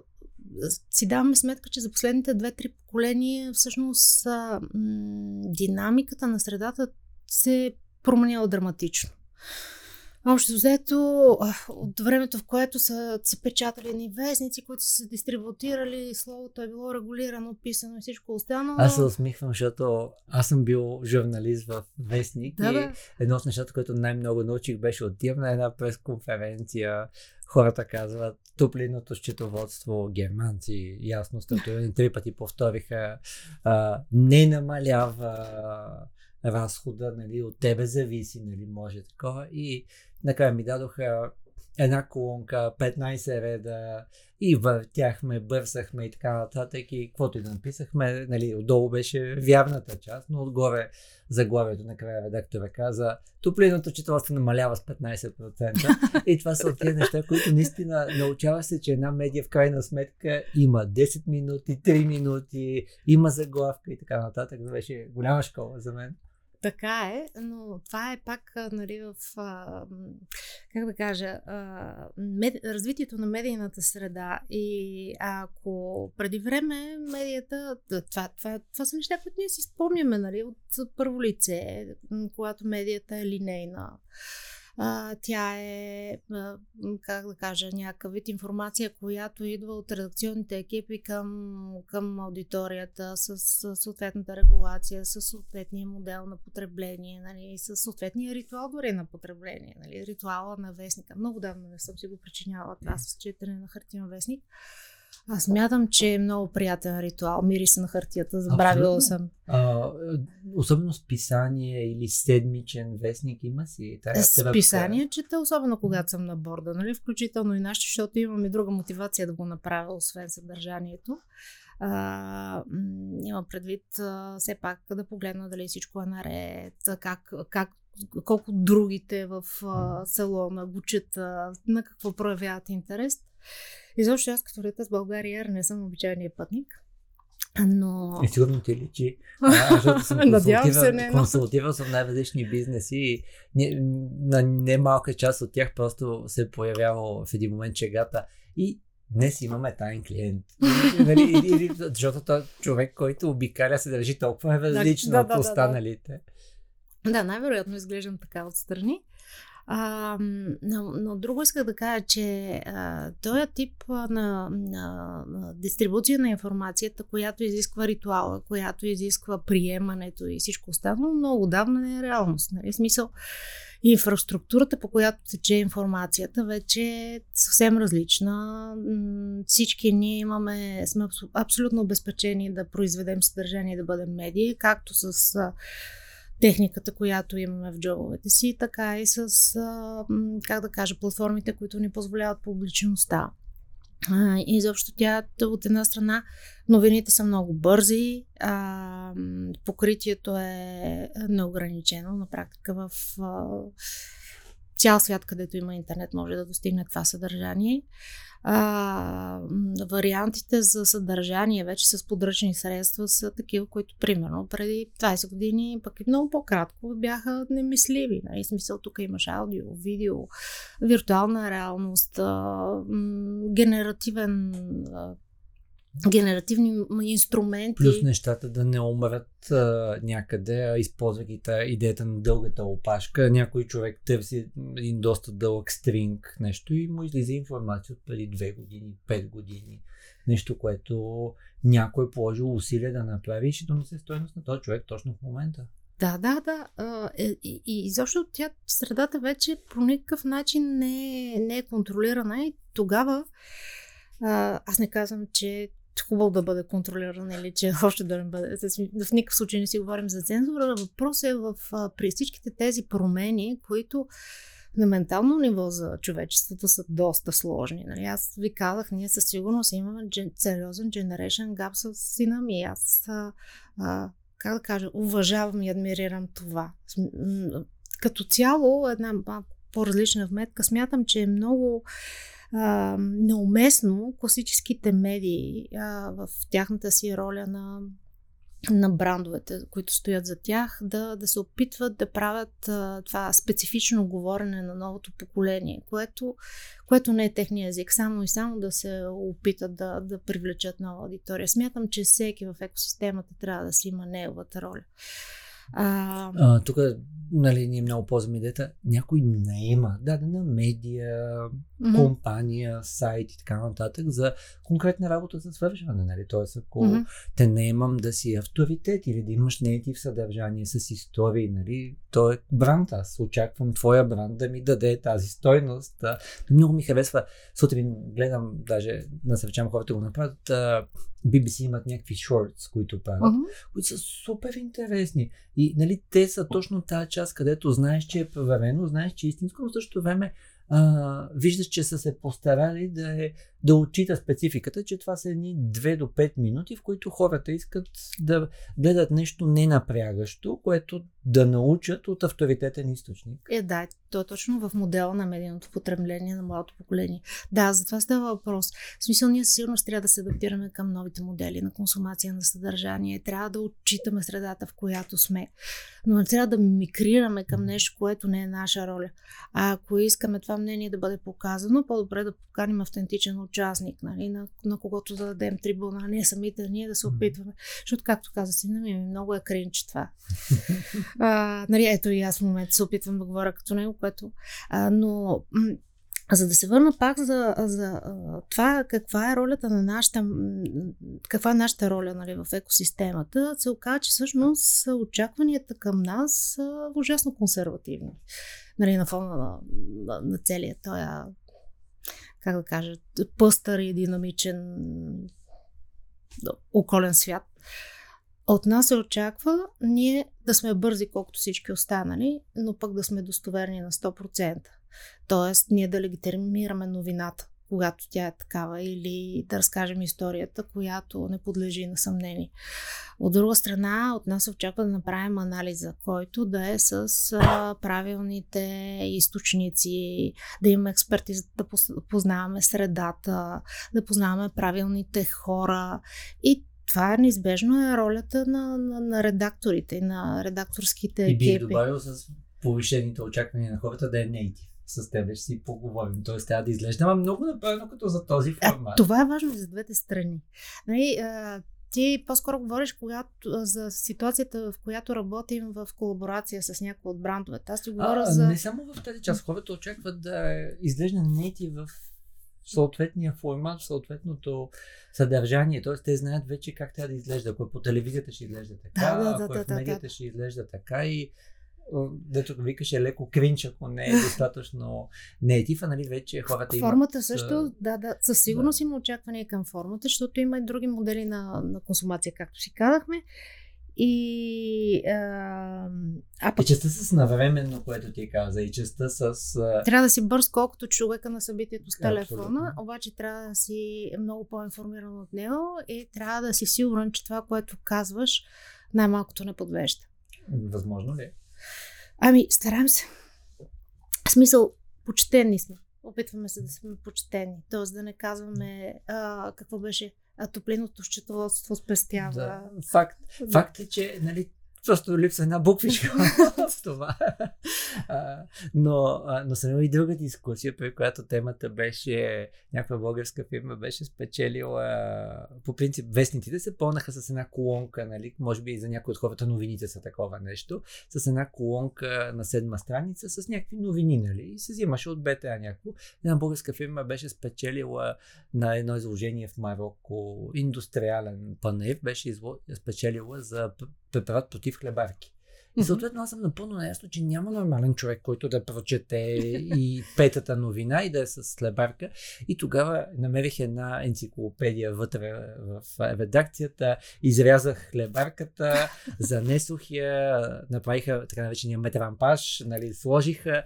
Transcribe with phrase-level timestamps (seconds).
[0.91, 4.61] си даваме сметка, че за последните 2-3 поколения всъщност а,
[5.45, 6.87] динамиката на средата
[7.27, 7.73] се е
[8.03, 9.11] променяла драматично.
[10.27, 11.39] Общо взето,
[11.69, 16.69] от времето, в което са се печатали ни вестници, които са се дистрибутирали, словото е
[16.69, 18.77] било регулирано, писано и всичко останало.
[18.79, 22.89] Аз се усмихвам, защото аз съм бил журналист в вестник Да, и
[23.21, 27.07] едно от нещата, което най-много научих беше отивам на една пресконференция,
[27.47, 33.19] хората казват топлинното счетоводство, германци, ясно структурирани, три пъти повториха,
[33.65, 35.49] а, не намалява
[36.45, 39.49] разхода, нали, от тебе зависи, нали, може такова.
[39.53, 39.85] И
[40.25, 41.31] накрая ми дадоха
[41.79, 44.05] една колонка, 15 реда
[44.41, 49.99] и въртяхме, бърсахме и така нататък и каквото и да написахме, нали, отдолу беше вярната
[49.99, 50.91] част, но отгоре
[51.29, 57.23] заглавието накрая редактора каза топлинното четвърство намалява с 15% и това са от тези неща,
[57.23, 62.87] които наистина научава се, че една медия в крайна сметка има 10 минути, 3 минути,
[63.07, 64.59] има заглавка и така нататък.
[64.59, 66.17] Това беше голяма школа за мен.
[66.63, 69.85] Така е, но това е пак нали, в, а,
[70.73, 72.65] как да кажа, а, мед...
[72.65, 74.41] развитието на медийната среда.
[74.51, 80.43] И ако преди време медията, това, това, това са неща, които ние си спомняме нали,
[80.43, 80.57] от
[80.97, 81.87] първо лице,
[82.37, 83.99] когато медията е линейна.
[84.79, 86.57] А, тя е, а,
[87.01, 93.39] как да кажа, някакъв вид информация, която идва от редакционните екипи към, към аудиторията с,
[93.39, 99.77] с съответната регулация, с съответния модел на потребление, нали, с съответния ритуал дори на потребление,
[99.79, 101.15] нали, ритуала на вестника.
[101.17, 104.45] Много давно не съм си го причинявала това с четене на хартиен вестник.
[105.29, 107.43] Аз мятам, че е много приятен ритуал.
[107.43, 109.29] Мириса на хартията, забравила съм.
[109.47, 109.91] А,
[110.55, 114.01] особено с писание или седмичен вестник има си.
[114.03, 114.53] Тая С тръпка.
[114.53, 116.95] писание чета, особено когато съм на борда, нали?
[116.95, 121.19] включително и нашите, защото имам и друга мотивация да го направя, освен съдържанието.
[121.81, 127.71] А, м, има предвид а, все пак да погледна дали всичко е наред, как, как
[128.25, 133.19] колко другите в а, салона го четат, на какво проявяват интерес.
[133.97, 136.67] И защо аз като лета с България не съм обичайният пътник.
[137.61, 138.21] Но...
[138.25, 139.19] И сигурно ти личи.
[139.43, 143.23] А, защото съм Надявам се, не, но- консултирал съм най-различни бизнеси и
[143.55, 143.81] не,
[144.21, 148.81] на немалка част от тях просто се е появявал в един момент чегата и
[149.11, 150.45] днес имаме тайн клиент.
[151.07, 155.29] нали, или, или, защото той е човек, който обикаля се държи толкова различно да, от
[155.29, 155.41] да, да, да.
[155.41, 156.21] останалите.
[157.05, 159.03] Да, най-вероятно изглеждам така отстрани.
[159.67, 160.17] А,
[160.63, 162.61] но, но друго исках да кажа, че
[163.23, 170.39] този тип на, на, на дистрибуция на информацията, която изисква ритуала, която изисква приемането и
[170.39, 172.53] всичко останало, много отдавна не е реалност.
[172.53, 172.73] Нали?
[172.73, 173.11] Смисъл,
[173.83, 178.75] инфраструктурата, по която тече информацията, вече е съвсем различна.
[179.47, 185.35] Всички ние имаме, сме абсо- абсолютно обезпечени да произведем съдържание да бъдем медии, както с
[186.43, 189.29] техниката, която имаме в джобовете си, така и с,
[190.45, 193.31] как да кажа, платформите, които ни позволяват публичността.
[194.47, 196.23] И изобщо тя от една страна
[196.69, 199.15] новините са много бързи, а,
[199.65, 203.47] покритието е неограничено на практика в а,
[204.79, 207.83] цял свят, където има интернет, може да достигне това съдържание.
[208.45, 209.41] А,
[209.91, 216.01] вариантите за съдържание вече с подръчни средства са такива, които примерно преди 20 години, пък
[216.01, 218.23] и много по-кратко, бяха немисливи.
[218.25, 218.45] Нали?
[218.45, 220.17] Смисъл, тук имаш аудио, видео,
[220.81, 222.25] виртуална реалност, а,
[222.89, 224.55] м, генеративен
[224.95, 225.15] а,
[226.09, 227.85] генеративни инструменти.
[227.85, 233.31] Плюс нещата да не умрат а, някъде, а използвайки та идеята на дългата опашка.
[233.31, 238.57] Някой човек търси един доста дълъг стринг, нещо и му излиза информация от преди 2
[238.57, 239.81] години, 5 години.
[240.27, 241.35] Нещо, което
[241.65, 245.23] някой е положил усилия да направи и ще донесе стойност на този човек точно в
[245.23, 245.67] момента.
[246.01, 246.69] Да, да, да.
[247.19, 251.63] Е, И, и, и защо тя средата вече по никакъв начин не е, не е
[251.63, 253.25] контролирана и тогава
[254.67, 255.69] аз не казвам, че
[256.09, 258.57] хубаво да бъде контролирана или че още да не бъде.
[259.05, 260.75] В никакъв случай не си говорим за цензура.
[260.79, 261.55] Въпросът е в,
[261.97, 264.07] при всичките тези промени, които
[264.77, 267.85] на ментално ниво за човечеството са доста сложни.
[267.89, 268.05] Нали?
[268.05, 272.63] Аз ви казах, ние със сигурност имаме сериозен generation gap с сина ми.
[272.63, 273.33] Аз а,
[273.81, 276.73] а, как да кажа, уважавам и адмирирам това.
[278.01, 281.85] Като цяло, една малко по-различна вметка, смятам, че е много
[282.99, 287.81] неуместно класическите медии а, в тяхната си роля на
[288.71, 294.07] на брандовете, които стоят за тях, да, да се опитват да правят а, това специфично
[294.07, 296.37] говорене на новото поколение, което,
[296.87, 301.05] което не е техния език, само и само да се опитат да, да привлечат нова
[301.05, 301.49] аудитория.
[301.49, 304.85] Смятам, че всеки в екосистемата трябва да си има неговата роля.
[305.73, 306.33] А...
[306.37, 306.77] А, тук,
[307.33, 311.37] нали, ние много ползваме идеята, някой наема дадена медия,
[311.83, 311.97] mm-hmm.
[311.97, 314.35] компания, сайт и така нататък за
[314.65, 316.27] конкретна работа за свършване, нали?
[316.29, 317.07] Тоест, ако mm-hmm.
[317.37, 321.97] те наемам да си авторитет или да имаш нейтив съдържание с истории, нали?
[322.11, 322.93] То е бранд.
[322.93, 326.05] Аз очаквам твоя бранд да ми даде тази стойност.
[326.51, 327.25] Много ми харесва.
[327.55, 330.51] Сутрин гледам, даже насърчавам хората да го направят.
[331.27, 333.73] BBC имат някакви шортс, които правят, uh-huh.
[333.73, 335.31] които са супер интересни.
[335.57, 339.29] И нали, те са точно тази част, където знаеш, че е проверено, знаеш, че е
[339.29, 340.33] истинско, но в същото време
[340.75, 343.33] а, виждаш, че са се постарали да, е,
[343.65, 347.89] да отчита спецификата, че това са едни 2 до 5 минути, в които хората искат
[348.21, 348.49] да
[348.79, 353.41] гледат нещо ненапрягащо, което да научат от авторитетен източник.
[353.51, 357.23] Е, да, то е точно в модела на медийното потребление на младото поколение.
[357.53, 358.71] Да, за това става въпрос.
[359.01, 363.23] В смисъл, ние сигурно трябва да се адаптираме към новите модели на консумация на съдържание.
[363.23, 365.51] Трябва да отчитаме средата, в която сме.
[366.07, 369.11] Но не трябва да микрираме към нещо, което не е наша роля.
[369.53, 374.49] А ако искаме това мнение да бъде показано, по-добре да поканим автентичен участник, нали, на,
[374.65, 377.53] на когото да дадем трибуна, а не самите ние да се опитваме.
[377.83, 380.11] Защото, както каза сина ми, много е кринч това.
[381.19, 384.33] а, нали, ето и аз в момента се опитвам да говоря като него, което...
[384.71, 385.43] А, но
[386.33, 388.01] за да се върна пак за, за
[388.51, 390.27] това каква е ролята на нашата,
[391.29, 396.91] каква е нашата роля нали, в екосистемата, се оказа, че всъщност очакванията към нас са
[396.95, 398.13] ужасно консервативни.
[398.79, 399.59] Нали, на фона на,
[400.05, 401.03] на, на целия този,
[402.41, 402.93] как да кажа,
[403.39, 404.77] пъстър и динамичен
[406.73, 407.43] околен свят.
[408.47, 413.23] От нас се очаква ние да сме бързи колкото всички останали, но пък да сме
[413.23, 414.59] достоверни на 100%.
[415.29, 421.39] Тоест, ние да легитимираме новината, когато тя е такава, или да разкажем историята, която не
[421.39, 422.51] подлежи на съмнение.
[423.19, 427.09] От друга страна, от нас се очаква да направим анализа, който да е с
[427.81, 428.61] правилните
[429.05, 431.65] източници, да имаме експертиза, да
[432.09, 433.63] познаваме средата,
[433.95, 436.01] да познаваме правилните хора
[436.43, 441.45] и това неизбежно е ролята на, на, на редакторите, на редакторските екипи.
[441.45, 442.27] И бих добавил с
[442.63, 446.23] повишените очаквания на хората да е нейтив с теб ще си поговорим.
[446.25, 448.93] Тоест, трябва да изглежда много направено като за този формат.
[448.93, 450.41] А, това е важно за двете страни.
[450.89, 457.11] Нали, а, ти по-скоро говориш когато, за ситуацията, в която работим в колаборация с някои
[457.11, 457.73] от брандовете.
[457.73, 458.49] Аз ти говоря а, за...
[458.49, 459.45] Не само в тази част.
[459.45, 461.87] Хората очакват да изглежда нети в
[462.65, 464.71] съответния формат, съответното
[465.13, 465.83] съдържание.
[465.83, 467.51] Тоест, те знаят вече как трябва да изглежда.
[467.51, 470.09] Ако е по телевизията ще изглежда така, да, да, ако е да, в медията да,
[470.09, 471.33] ще изглежда така и
[472.11, 475.09] дето викаше леко кринч, ако не е достатъчно
[475.43, 476.91] нейтив, а нали вече хората имат...
[476.91, 478.83] Формата също, да, да, със сигурност да.
[478.85, 483.23] има очаквания към формата, защото има и други модели на, на консумация, както си казахме.
[483.97, 485.89] И, а,
[486.43, 486.65] а пък...
[486.65, 489.23] и частта с навременно, което ти каза, и частта с...
[489.57, 489.83] А...
[489.85, 492.83] Трябва да си бърз колкото човека на събитието с телефона, Абсолютно.
[492.83, 497.43] обаче трябва да си много по-информиран от него и трябва да си сигурен, че това,
[497.43, 498.43] което казваш,
[498.95, 500.01] най-малкото не подвежда.
[500.49, 501.31] Възможно ли?
[502.19, 503.05] Ами, стараем се.
[504.29, 504.73] В смисъл,
[505.05, 505.77] почтени сме.
[506.03, 507.57] Опитваме се да сме почтени.
[507.71, 512.33] Тоест да не казваме а, какво беше а топлинното счетоводство спестява.
[512.33, 513.19] Да, факт.
[513.53, 514.51] Факт е, че нали,
[514.87, 516.13] Просто липсва една буквичка
[516.69, 517.17] в това.
[518.09, 518.43] А,
[518.75, 523.77] но, а, но съм имал и друга дискусия, при която темата беше, някаква българска фирма
[523.77, 528.89] беше спечелила, по принцип вестниците се пълнаха с една колонка, нали, може би и за
[528.89, 533.77] някои от хората новините са такова нещо, с една колонка на седма страница с някакви
[533.77, 535.91] новини, нали, и се взимаше от БТА някакво.
[536.25, 538.17] Една българска фирма беше спечелила
[538.55, 542.59] на едно изложение в Марокко, индустриален панев, беше изло...
[542.75, 543.73] спечелила за
[544.12, 545.32] препарат против хлебарки.
[545.77, 550.57] И съответно аз съм напълно наясно, че няма нормален човек, който да прочете и петата
[550.57, 552.09] новина и да е с хлебарка.
[552.49, 561.79] И тогава намерих една енциклопедия вътре в редакцията, изрязах хлебарката, занесох я, направиха така наречения
[561.79, 563.63] метрампаж, нали, сложиха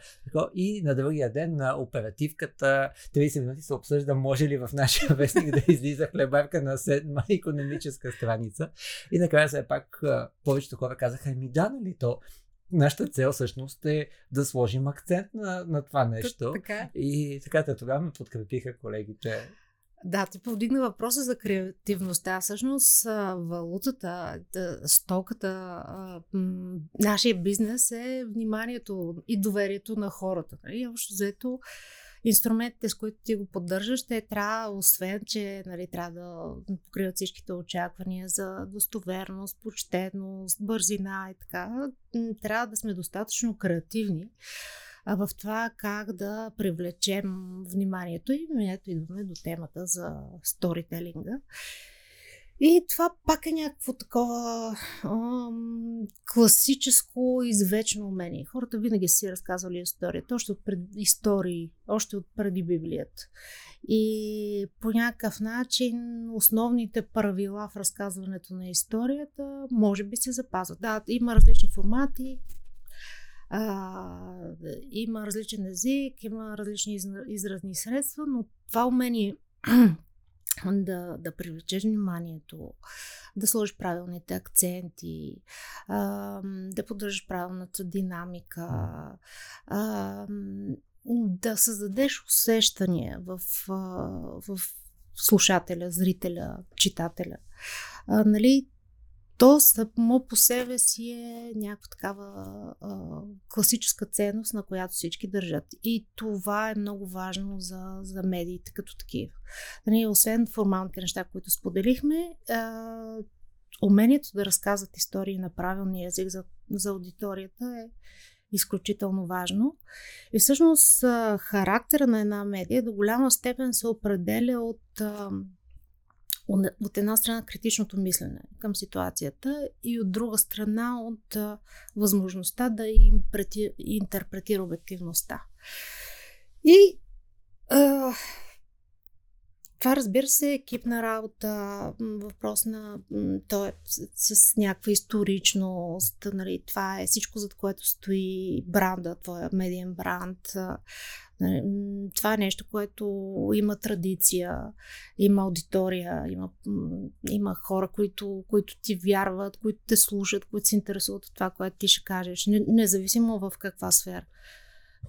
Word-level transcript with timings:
и 0.54 0.82
на 0.82 0.94
другия 0.94 1.32
ден 1.32 1.56
на 1.56 1.76
оперативката 1.76 2.90
30 3.14 3.40
минути 3.40 3.62
се 3.62 3.74
обсъжда 3.74 4.14
може 4.14 4.48
ли 4.48 4.58
в 4.58 4.68
нашия 4.72 5.14
вестник 5.14 5.50
да 5.50 5.72
излиза 5.72 6.06
хлебарка 6.06 6.62
на 6.62 6.78
седма 6.78 7.24
економическа 7.30 8.12
страница. 8.12 8.68
И 9.12 9.18
накрая 9.18 9.48
все 9.48 9.66
пак 9.68 10.00
повечето 10.44 10.76
хора 10.76 10.96
казаха, 10.96 11.30
ми 11.30 11.48
да, 11.48 11.70
нали, 11.70 11.95
то 11.98 12.20
нашата 12.72 13.06
цел 13.06 13.32
всъщност 13.32 13.84
е 13.84 14.08
да 14.32 14.44
сложим 14.44 14.88
акцент 14.88 15.26
на, 15.34 15.64
на 15.64 15.84
това 15.84 16.04
нещо. 16.04 16.52
Така. 16.52 16.90
И 16.94 17.40
така, 17.44 17.64
те 17.64 17.76
тогава 17.76 18.00
ме 18.00 18.10
подкрепиха 18.10 18.78
колегите. 18.78 19.50
Да, 20.04 20.26
ти 20.26 20.38
повдигна 20.38 20.80
въпроса 20.80 21.22
за 21.22 21.38
креативността. 21.38 22.40
Всъщност, 22.40 23.04
валутата, 23.36 24.40
стоката, 24.84 25.82
нашия 27.00 27.42
бизнес 27.42 27.90
е 27.90 28.24
вниманието 28.34 29.14
и 29.28 29.40
доверието 29.40 29.96
на 29.96 30.10
хората. 30.10 30.58
Нали? 30.64 30.86
Общо 30.86 31.14
взето, 31.14 31.58
инструментите, 32.28 32.88
с 32.88 32.94
които 32.94 33.18
ти 33.24 33.34
го 33.34 33.46
поддържаш, 33.46 34.06
те 34.06 34.20
трябва, 34.20 34.76
освен, 34.78 35.20
че 35.26 35.62
нали, 35.66 35.86
трябва 35.92 36.10
да 36.10 36.76
покриват 36.84 37.16
всичките 37.16 37.52
очаквания 37.52 38.28
за 38.28 38.66
достоверност, 38.66 39.58
почтеност, 39.62 40.58
бързина 40.60 41.28
и 41.30 41.34
така, 41.40 41.88
трябва 42.42 42.66
да 42.66 42.76
сме 42.76 42.94
достатъчно 42.94 43.56
креативни 43.56 44.28
в 45.06 45.28
това 45.38 45.70
как 45.76 46.12
да 46.12 46.50
привлечем 46.56 47.34
вниманието 47.72 48.32
им. 48.32 48.60
И 48.60 48.72
ето 48.72 48.90
идваме 48.90 49.24
до 49.24 49.34
темата 49.44 49.86
за 49.86 50.16
сторителинга. 50.42 51.40
И 52.60 52.84
това 52.90 53.10
пак 53.26 53.46
е 53.46 53.52
някакво 53.52 53.92
такова 53.92 54.76
ам, 55.04 56.00
класическо, 56.34 57.42
извечно 57.44 58.06
умение. 58.06 58.44
Хората 58.44 58.78
винаги 58.78 59.08
си 59.08 59.30
разказвали 59.30 59.78
историята, 59.78 60.34
още 60.34 60.52
от 60.52 60.64
пред, 60.64 60.78
истории, 60.96 61.70
още 61.88 62.16
от 62.16 62.26
преди 62.36 62.62
Библията. 62.62 63.22
И 63.88 64.66
по 64.80 64.90
някакъв 64.90 65.40
начин 65.40 66.26
основните 66.34 67.02
правила 67.02 67.68
в 67.72 67.76
разказването 67.76 68.54
на 68.54 68.68
историята 68.68 69.66
може 69.70 70.04
би 70.04 70.16
се 70.16 70.32
запазват. 70.32 70.80
Да, 70.80 71.00
има 71.08 71.34
различни 71.34 71.70
формати, 71.74 72.38
а, 73.50 74.18
има 74.90 75.26
различен 75.26 75.66
език, 75.66 76.24
има 76.24 76.58
различни 76.58 76.98
изразни 77.28 77.74
средства, 77.74 78.24
но 78.28 78.44
това 78.68 78.86
умение 78.86 79.36
да, 80.64 81.16
да 81.18 81.36
привлечеш 81.36 81.82
вниманието, 81.82 82.72
да 83.36 83.46
сложиш 83.46 83.76
правилните 83.76 84.34
акценти, 84.34 85.42
а, 85.88 86.40
да 86.72 86.86
поддържаш 86.86 87.26
правилната 87.26 87.84
динамика, 87.84 88.68
а, 89.66 90.26
да 91.08 91.56
създадеш 91.56 92.24
усещания 92.24 93.20
в, 93.20 93.40
в 94.48 94.60
слушателя, 95.14 95.90
зрителя, 95.90 96.58
читателя. 96.76 97.36
А, 98.06 98.24
нали, 98.24 98.66
то 99.38 99.60
само 99.60 100.26
по 100.26 100.36
себе 100.36 100.78
си 100.78 101.10
е 101.10 101.52
някаква 101.56 101.88
такава 101.90 102.24
а, 102.80 103.20
класическа 103.48 104.06
ценност, 104.06 104.54
на 104.54 104.62
която 104.62 104.92
всички 104.92 105.30
държат. 105.30 105.64
И 105.82 106.06
това 106.14 106.70
е 106.70 106.78
много 106.78 107.08
важно 107.08 107.60
за, 107.60 107.98
за 108.02 108.22
медиите 108.22 108.72
като 108.74 108.96
такива. 108.96 109.32
Нали, 109.86 110.06
освен 110.06 110.46
формалните 110.54 111.00
неща, 111.00 111.24
които 111.24 111.50
споделихме, 111.50 112.36
а, 112.50 113.18
умението 113.82 114.28
да 114.34 114.44
разказват 114.44 114.96
истории 114.96 115.38
на 115.38 115.54
правилния 115.54 116.08
език 116.08 116.28
за, 116.28 116.44
за 116.70 116.90
аудиторията 116.90 117.64
е 117.64 117.90
изключително 118.52 119.26
важно. 119.26 119.76
И 120.32 120.38
всъщност 120.38 121.00
характера 121.38 122.06
на 122.06 122.20
една 122.20 122.44
медия 122.44 122.82
до 122.82 122.92
голяма 122.92 123.30
степен 123.30 123.74
се 123.74 123.86
определя 123.86 124.60
от 124.60 124.80
от 126.48 126.98
една 126.98 127.16
страна 127.16 127.42
критичното 127.46 128.00
мислене 128.00 128.40
към 128.58 128.76
ситуацията 128.76 129.68
и 129.84 130.00
от 130.00 130.12
друга 130.12 130.38
страна 130.38 131.00
от 131.02 131.36
възможността 131.96 132.68
да 132.68 132.86
им 132.88 133.22
прети, 133.32 133.70
интерпретира 133.78 134.62
обективността. 134.62 135.42
И 136.64 136.98
а, 137.70 138.12
това 139.78 139.96
разбира 139.96 140.26
се 140.26 140.50
е 140.50 140.54
екипна 140.54 141.02
работа, 141.02 141.92
въпрос 142.00 142.64
на 142.64 142.98
то 143.48 143.66
е 143.66 143.72
с, 144.14 144.36
с 144.36 144.56
някаква 144.56 144.92
историчност, 144.92 146.26
нали, 146.32 146.62
това 146.66 147.00
е 147.00 147.06
всичко, 147.06 147.38
зад 147.38 147.54
което 147.54 147.88
стои 147.88 148.64
бранда, 148.66 149.16
твоя 149.22 149.50
медиен 149.52 149.94
бранд, 149.94 150.38
това 152.14 152.34
е 152.34 152.36
нещо, 152.36 152.64
което 152.70 153.04
има 153.54 153.76
традиция, 153.76 154.58
има 155.18 155.42
аудитория, 155.42 156.24
има, 156.28 156.50
има 157.30 157.54
хора, 157.54 157.88
които, 157.88 158.44
които 158.48 158.76
ти 158.82 158.96
вярват, 158.96 159.56
които 159.56 159.78
те 159.86 159.96
слушат, 159.96 160.44
които 160.44 160.66
се 160.66 160.76
интересуват 160.76 161.24
от 161.24 161.34
това, 161.34 161.50
което 161.50 161.76
ти 161.76 161.88
ще 161.88 162.04
кажеш, 162.04 162.48
независимо 162.68 163.38
в 163.38 163.52
каква 163.58 163.90
сфера. 163.90 164.24